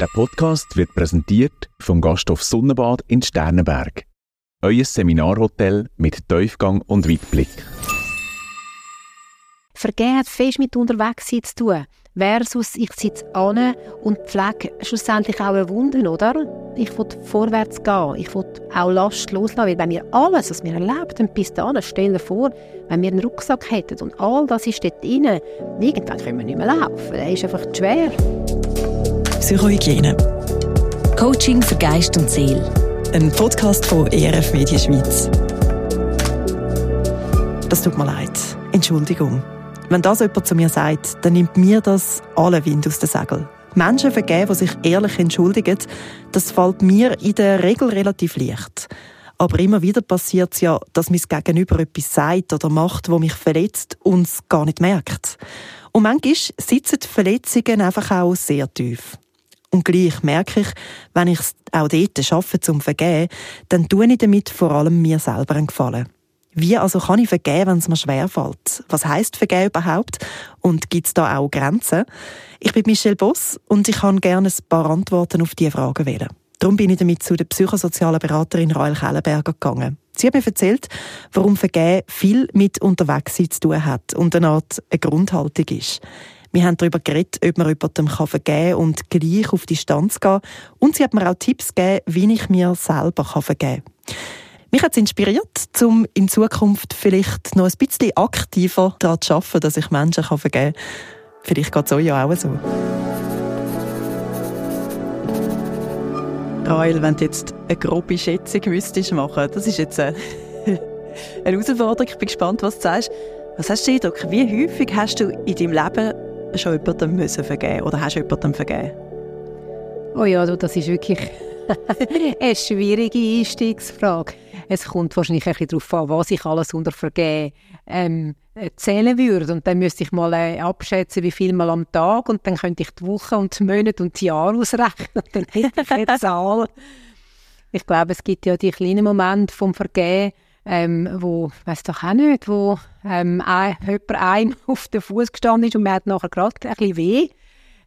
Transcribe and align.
Der 0.00 0.06
Podcast 0.06 0.78
wird 0.78 0.94
präsentiert 0.94 1.68
vom 1.78 2.00
Gasthof 2.00 2.42
Sonnenbad 2.42 3.02
in 3.06 3.20
Sternenberg. 3.20 4.04
Euer 4.62 4.86
Seminarhotel 4.86 5.90
mit 5.98 6.26
Tiefgang 6.26 6.80
und 6.86 7.06
Weitblick. 7.06 7.50
Vergehen 9.74 10.16
hat 10.16 10.26
fest 10.26 10.58
mit 10.58 10.74
Unterwegssein 10.74 11.42
zu 11.42 11.54
tun. 11.54 11.84
Versus 12.16 12.76
ich 12.76 12.90
sitze 12.94 13.26
an 13.34 13.74
und 14.02 14.16
pflege 14.20 14.72
schlussendlich 14.80 15.38
auch 15.38 15.48
eine 15.48 15.68
Wunden, 15.68 16.06
oder? 16.06 16.34
Ich 16.76 16.96
will 16.96 17.06
vorwärts 17.24 17.82
gehen. 17.82 18.14
Ich 18.16 18.34
will 18.34 18.46
auch 18.74 18.90
Last 18.90 19.30
loslassen. 19.32 19.68
Weil 19.68 19.78
wenn 19.78 19.90
wir 19.90 20.06
alles, 20.14 20.48
was 20.48 20.64
wir 20.64 20.72
erlebt 20.72 21.18
haben, 21.18 21.28
bis 21.34 21.52
dahin, 21.52 21.82
stellen 21.82 22.18
vor, 22.18 22.50
wenn 22.88 23.02
wir 23.02 23.10
einen 23.10 23.20
Rucksack 23.20 23.70
hätten 23.70 24.02
und 24.02 24.18
all 24.18 24.46
das 24.46 24.66
ist 24.66 24.82
dort 24.82 25.04
drin, 25.04 25.40
irgendwann 25.78 26.16
können 26.16 26.38
wir 26.38 26.46
nicht 26.46 26.56
mehr 26.56 26.74
laufen. 26.74 27.12
Der 27.12 27.30
ist 27.30 27.44
einfach 27.44 27.66
zu 27.66 27.74
schwer. 27.74 28.10
Psychohygiene. 29.40 30.14
Coaching 31.18 31.62
für 31.62 31.74
Geist 31.76 32.14
und 32.18 32.30
Seele. 32.30 32.62
Ein 33.14 33.32
Podcast 33.32 33.86
von 33.86 34.06
ERF 34.08 34.52
Media 34.52 34.78
Schweiz. 34.78 35.30
Das 37.70 37.82
tut 37.82 37.96
mir 37.96 38.04
leid. 38.04 38.38
Entschuldigung. 38.72 39.42
Wenn 39.88 40.02
das 40.02 40.20
jemand 40.20 40.46
zu 40.46 40.54
mir 40.54 40.68
sagt, 40.68 41.16
dann 41.22 41.32
nimmt 41.32 41.56
mir 41.56 41.80
das 41.80 42.22
alle 42.36 42.62
Wind 42.66 42.86
aus 42.86 42.98
den 42.98 43.08
Segeln. 43.08 43.48
Menschen 43.74 44.12
vergeben, 44.12 44.48
die 44.48 44.54
sich 44.54 44.72
ehrlich 44.82 45.18
entschuldigen, 45.18 45.78
das 46.32 46.50
fällt 46.52 46.82
mir 46.82 47.18
in 47.22 47.34
der 47.34 47.62
Regel 47.62 47.88
relativ 47.88 48.36
leicht. 48.36 48.88
Aber 49.38 49.58
immer 49.58 49.80
wieder 49.80 50.02
passiert 50.02 50.52
es 50.52 50.60
ja, 50.60 50.78
dass 50.92 51.08
mein 51.08 51.22
Gegenüber 51.26 51.80
etwas 51.80 52.12
sagt 52.12 52.52
oder 52.52 52.68
macht, 52.68 53.08
wo 53.08 53.18
mich 53.18 53.32
verletzt 53.32 53.96
und 54.02 54.26
es 54.26 54.40
gar 54.50 54.66
nicht 54.66 54.82
merkt. 54.82 55.38
Und 55.92 56.02
manchmal 56.02 56.34
sitzen 56.34 56.98
die 57.02 57.08
Verletzungen 57.08 57.80
einfach 57.80 58.10
auch 58.10 58.34
sehr 58.36 58.72
tief. 58.72 59.16
Und 59.70 59.84
gleich 59.84 60.22
merke 60.22 60.60
ich, 60.60 60.68
wenn 61.14 61.28
ich 61.28 61.40
es 61.40 61.54
auch 61.72 61.88
dort 61.88 62.24
schaffe 62.24 62.58
zum 62.60 62.80
Vergeben, 62.80 63.28
dann 63.68 63.88
tue 63.88 64.06
ich 64.06 64.18
damit 64.18 64.50
vor 64.50 64.72
allem 64.72 65.00
mir 65.00 65.18
selber 65.18 65.54
einen 65.54 65.68
Gefallen. 65.68 66.08
Wie 66.52 66.76
also 66.76 66.98
kann 66.98 67.20
ich 67.20 67.28
vergeben, 67.28 67.70
wenn 67.70 67.78
es 67.78 67.88
mir 67.88 67.96
schwerfällt? 67.96 68.82
Was 68.88 69.06
heißt 69.06 69.36
vergeben 69.36 69.66
überhaupt? 69.66 70.18
Und 70.60 70.90
gibt 70.90 71.06
es 71.06 71.14
da 71.14 71.38
auch 71.38 71.50
Grenzen? 71.50 72.04
Ich 72.58 72.72
bin 72.72 72.82
Michelle 72.86 73.14
Boss 73.14 73.60
und 73.68 73.88
ich 73.88 73.96
kann 73.96 74.20
gerne 74.20 74.48
ein 74.48 74.64
paar 74.68 74.90
Antworten 74.90 75.42
auf 75.42 75.54
diese 75.54 75.70
Fragen 75.70 76.06
wählen. 76.06 76.28
Darum 76.58 76.76
bin 76.76 76.90
ich 76.90 76.98
damit 76.98 77.22
zu 77.22 77.36
der 77.36 77.44
psychosozialen 77.44 78.18
Beraterin 78.18 78.72
Rael 78.72 78.94
Kellenberger 78.94 79.52
gegangen. 79.52 79.96
Sie 80.14 80.26
hat 80.26 80.34
mir 80.34 80.44
erzählt, 80.44 80.88
warum 81.32 81.56
Vergehen 81.56 82.02
viel 82.08 82.48
mit 82.52 82.82
Unterwegssein 82.82 83.50
zu 83.50 83.60
tun 83.60 83.84
hat 83.84 84.12
und 84.14 84.34
eine 84.34 84.48
Art 84.48 84.82
eine 84.90 84.98
Grundhaltung 84.98 85.64
ist. 85.78 86.00
Wir 86.52 86.64
haben 86.64 86.76
darüber 86.76 86.98
geredet, 86.98 87.38
ob 87.44 87.58
man 87.58 87.68
jemandem 87.68 88.08
vergeben 88.08 88.70
kann 88.70 88.74
und 88.74 89.10
gleich 89.10 89.52
auf 89.52 89.66
Distanz 89.66 90.18
gehen. 90.18 90.40
Und 90.78 90.96
sie 90.96 91.04
hat 91.04 91.14
mir 91.14 91.30
auch 91.30 91.34
Tipps 91.38 91.74
gegeben, 91.74 92.00
wie 92.06 92.32
ich 92.32 92.48
mir 92.48 92.74
selber 92.74 93.24
vergeben 93.24 93.82
kann. 93.84 94.16
Mich 94.72 94.82
hat 94.82 94.92
es 94.92 94.98
inspiriert, 94.98 95.68
um 95.82 96.06
in 96.14 96.28
Zukunft 96.28 96.94
vielleicht 96.94 97.56
noch 97.56 97.64
ein 97.64 97.72
bisschen 97.76 98.16
aktiver 98.16 98.94
daran 99.00 99.20
zu 99.20 99.34
arbeiten, 99.34 99.60
dass 99.60 99.76
ich 99.76 99.90
Menschen 99.90 100.22
vergeben 100.22 100.74
kann. 100.74 100.82
Vielleicht 101.42 101.72
geht 101.72 101.86
es 101.86 101.92
euch 101.92 102.06
ja 102.06 102.24
auch 102.24 102.36
so. 102.36 102.50
Rael, 106.66 107.02
wenn 107.02 107.16
du 107.16 107.24
jetzt 107.24 107.52
eine 107.68 107.76
grobe 107.76 108.16
Schätzung 108.16 108.60
müsstest 108.66 109.12
machen, 109.12 109.48
das 109.52 109.66
ist 109.66 109.78
jetzt 109.78 109.98
eine, 109.98 110.14
eine 110.66 110.80
Herausforderung. 111.44 112.06
Ich 112.08 112.18
bin 112.18 112.26
gespannt, 112.26 112.62
was 112.62 112.76
du 112.76 112.82
sagst. 112.82 113.10
Was 113.56 113.70
hast 113.70 113.86
du 113.88 113.92
Eindruck? 113.92 114.30
Wie 114.30 114.64
häufig 114.64 114.94
hast 114.94 115.18
du 115.18 115.30
in 115.46 115.54
deinem 115.56 115.72
Leben 115.72 116.14
schon 116.58 116.72
jemandem 116.72 117.16
müssen 117.16 117.44
vergeben 117.44 117.82
oder 117.82 118.00
hast 118.00 118.16
du 118.16 118.20
jemandem 118.20 118.54
vergeben? 118.54 118.92
Oh 120.14 120.24
ja, 120.24 120.44
das 120.44 120.76
ist 120.76 120.88
wirklich 120.88 121.18
eine 122.40 122.56
schwierige 122.56 123.18
Einstiegsfrage. 123.18 124.34
Es 124.68 124.84
kommt 124.84 125.16
wahrscheinlich 125.16 125.46
ein 125.46 125.52
bisschen 125.52 125.68
darauf 125.68 125.94
an, 125.94 126.08
was 126.08 126.30
ich 126.30 126.44
alles 126.44 126.74
unter 126.74 126.92
Vergehen 126.92 127.52
ähm, 127.86 128.34
zählen 128.76 129.16
würde. 129.16 129.52
Und 129.52 129.66
dann 129.66 129.78
müsste 129.78 130.04
ich 130.04 130.12
mal 130.12 130.32
äh, 130.32 130.60
abschätzen, 130.60 131.22
wie 131.22 131.30
viel 131.30 131.52
mal 131.52 131.70
am 131.70 131.90
Tag. 131.90 132.28
Und 132.28 132.46
dann 132.46 132.56
könnte 132.56 132.82
ich 132.82 132.90
die 132.90 133.06
Woche 133.06 133.36
und 133.36 133.58
die 133.58 133.64
Monate 133.64 134.02
und 134.02 134.20
die 134.20 134.26
Jahre 134.26 134.58
ausrechnen. 134.58 135.08
Und 135.14 135.28
dann 135.32 135.46
hätte 135.50 135.80
ich 135.80 135.90
eine 135.90 136.06
Zahl. 136.18 136.68
Ich 137.72 137.86
glaube, 137.86 138.12
es 138.12 138.24
gibt 138.24 138.46
ja 138.46 138.56
die 138.56 138.70
kleinen 138.70 139.04
Momente 139.04 139.54
vom 139.54 139.74
Vergehen, 139.74 140.32
ähm, 140.64 141.08
wo, 141.20 141.50
weiß 141.64 141.82
doch 141.84 142.02
auch 142.02 142.14
nicht, 142.14 142.48
wo 142.48 142.78
ähm, 143.04 143.42
ein, 143.44 143.76
jemand 143.82 144.10
ein 144.10 144.56
auf 144.66 144.88
den 144.88 145.00
Fuß 145.00 145.32
gestanden 145.32 145.68
ist 145.68 145.76
und 145.76 145.82
man 145.82 145.94
hat 145.94 146.06
nachher 146.06 146.28
gerade 146.28 146.68
ein 146.68 146.74
bisschen 146.74 146.96
weh 146.96 147.28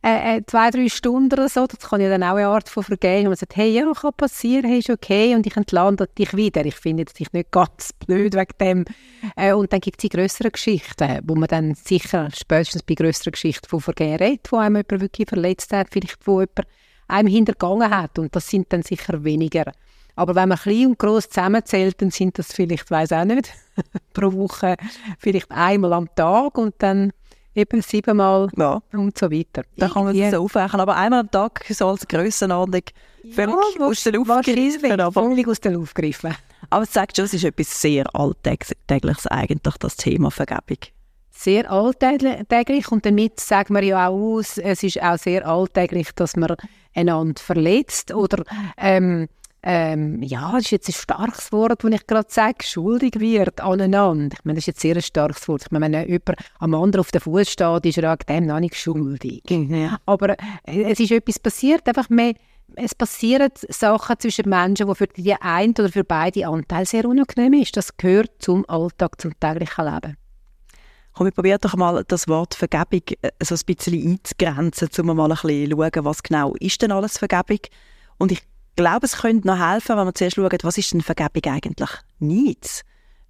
äh, 0.06 0.38
äh, 0.38 0.45
zwei, 0.45 0.69
drei 0.69 0.89
Stunden 0.89 1.31
oder 1.33 1.47
so, 1.47 1.66
das 1.66 1.79
kann 1.79 2.01
ja 2.01 2.09
dann 2.09 2.23
auch 2.23 2.35
eine 2.35 2.47
Art 2.47 2.67
von 2.67 2.83
Vergehen, 2.83 3.23
wo 3.23 3.29
man 3.29 3.38
sagt, 3.38 3.56
hey, 3.56 3.72
ja, 3.72 3.89
kann 3.94 4.12
passieren, 4.17 4.69
hey, 4.69 4.79
ist 4.79 4.89
okay, 4.89 5.33
und 5.33 5.47
ich 5.47 5.56
entlande 5.56 6.07
dich 6.07 6.35
wieder. 6.35 6.66
Ich 6.66 6.75
finde 6.75 7.06
dich 7.06 7.31
nicht 7.31 7.51
ganz 7.51 7.94
blöd 7.94 8.35
wegen 8.35 8.57
dem. 8.59 8.85
Äh, 9.38 9.53
und 9.53 9.72
dann 9.72 9.79
gibt 9.79 10.00
es 10.00 10.01
die 10.01 10.09
grösseren 10.09 10.51
Geschichten, 10.51 11.22
wo 11.23 11.35
man 11.35 11.47
dann 11.47 11.73
sicher 11.75 12.28
spätestens 12.35 12.83
bei 12.83 12.95
grösseren 12.95 13.31
Geschichten 13.31 13.69
von 13.69 13.79
Vergehen 13.79 14.17
redet, 14.17 14.51
wo 14.51 14.57
einem 14.57 14.75
jemand 14.75 15.01
wirklich 15.01 15.29
verletzt 15.29 15.72
hat, 15.72 15.88
vielleicht 15.89 16.28
wo 16.28 16.41
jemand 16.41 16.67
einem 17.07 17.29
hintergangen 17.29 17.89
hat, 17.89 18.19
und 18.19 18.35
das 18.35 18.50
sind 18.50 18.73
dann 18.73 18.83
sicher 18.83 19.23
weniger. 19.23 19.72
Aber 20.16 20.35
wenn 20.35 20.50
man 20.50 20.57
klein 20.57 20.88
und 20.88 21.00
groß 21.00 21.29
zusammenzählt, 21.29 22.01
dann 22.01 22.12
sind 22.12 22.38
das 22.38 22.53
vielleicht, 22.53 22.90
weiß 22.91 23.13
auch 23.13 23.25
nicht, 23.25 23.51
pro 24.13 24.31
Woche 24.34 24.78
vielleicht 25.18 25.50
einmal 25.50 25.94
am 25.94 26.13
Tag 26.16 26.57
und 26.57 26.75
dann 26.78 27.12
eben 27.56 27.81
siebenmal 27.81 28.50
ja. 28.57 28.81
und 28.91 29.18
so 29.18 29.31
weiter. 29.31 29.63
Da 29.78 29.90
kann 29.90 30.06
man 30.06 30.16
es 30.16 30.31
so 30.31 30.50
aber 30.53 30.96
einmal 30.96 31.22
am 31.22 31.31
Tag 31.31 31.66
so 31.69 31.88
als 31.88 32.07
Grössenordnung 32.07 32.84
völlig 33.31 33.56
ja, 33.79 33.85
aus 33.85 34.03
der 34.03 34.13
Luft 34.13 34.46
gegriffen. 34.46 35.00
Aber, 35.00 35.24
völlig 35.24 35.47
aus 35.47 35.59
der 35.59 35.72
Luft 35.74 35.96
gegriffen. 35.96 36.35
Aber 36.69 36.84
es 36.84 36.94
sagt 36.94 37.16
schon, 37.16 37.25
es 37.25 37.34
ist 37.34 37.44
etwas 37.44 37.81
sehr 37.81 38.06
Alltägliches 38.16 39.28
eigentlich, 39.28 39.75
das 39.80 39.95
Thema 39.95 40.31
Vergebung. 40.31 40.78
Sehr 41.31 41.69
alltäglich 41.69 42.91
und 42.91 43.06
damit 43.06 43.40
sagen 43.40 43.74
wir 43.74 43.84
ja 43.84 44.07
auch 44.07 44.38
aus, 44.38 44.57
es 44.57 44.84
ist 44.84 45.01
auch 45.01 45.18
sehr 45.18 45.47
alltäglich, 45.47 46.12
dass 46.16 46.35
man 46.35 46.56
einander 46.94 47.41
verletzt 47.41 48.13
oder 48.13 48.44
ähm, 48.78 49.28
ähm, 49.66 50.22
ja, 50.22 50.51
das 50.51 50.63
ist 50.63 50.72
jetzt 50.72 50.90
ein 50.90 50.94
starkes 50.94 51.51
Wort, 51.53 51.84
das 51.84 51.91
ich 51.91 52.06
gerade 52.06 52.28
sage, 52.29 52.63
schuldig 52.63 53.19
wird 53.19 53.62
aneinander. 53.62 54.35
Ich 54.38 54.44
meine, 54.44 54.57
das 54.57 54.63
ist 54.63 54.68
jetzt 54.68 54.81
sehr 54.81 54.96
ein 54.96 55.01
starkes 55.01 55.47
Wort. 55.47 55.62
Ich 55.63 55.72
meine, 55.72 55.85
wenn 55.85 56.07
jemand 56.09 56.38
am 56.59 56.75
anderen 56.75 57.00
auf 57.00 57.12
dem 57.12 57.22
Fuß 57.22 57.50
steht, 57.50 57.85
ist 57.85 57.97
er 57.97 58.13
auch 58.13 58.18
dem 58.18 58.46
noch 58.46 58.59
nicht 58.59 58.75
schuldig. 58.75 59.41
Ja. 59.50 60.00
Aber 60.06 60.31
äh, 60.31 60.91
es 60.91 61.00
ist 61.00 61.12
etwas 61.12 61.40
passiert, 61.40 61.88
einfach 61.88 62.09
mehr, 62.09 62.34
es 62.75 62.94
passieren 62.94 63.51
Sachen 63.69 64.19
zwischen 64.19 64.50
Menschen, 64.50 64.88
die 64.88 64.96
für 64.96 65.07
die 65.07 65.34
einen 65.34 65.74
oder 65.74 65.90
für 65.90 66.03
beide 66.03 66.45
Anteile 66.45 66.85
sehr 66.85 67.06
unangenehm 67.06 67.53
ist. 67.53 67.78
Das 67.78 67.95
gehört 67.95 68.31
zum 68.40 68.68
Alltag, 68.68 69.22
zum 69.22 69.40
täglichen 69.40 69.85
Leben. 69.85 70.18
Komm, 71.13 71.25
wir 71.25 71.31
probieren 71.31 71.59
doch 71.62 71.75
mal 71.75 72.03
das 72.06 72.28
Wort 72.28 72.56
Vergebung 72.56 73.03
äh, 73.22 73.30
so 73.41 73.56
ein 73.56 73.62
bisschen 73.66 74.12
einzugrenzen, 74.12 74.90
um 74.97 75.16
mal 75.16 75.31
ein 75.31 75.38
bisschen 75.38 75.69
zu 75.69 75.78
schauen, 75.78 76.06
was 76.06 76.24
genau 76.24 76.53
ist 76.59 76.81
denn 76.81 76.91
alles 76.91 77.18
Vergebung. 77.18 77.59
Und 78.18 78.31
ich 78.31 78.41
glaube, 78.75 79.06
es 79.06 79.17
könnte 79.17 79.47
noch 79.47 79.59
helfen, 79.59 79.97
wenn 79.97 80.06
man 80.06 80.16
zuerst 80.16 80.35
schaut, 80.35 80.63
was 80.63 80.78
ist 80.78 80.94
denn 80.94 81.01
Vergebung 81.01 81.53
eigentlich 81.53 81.89
nicht? 82.19 82.84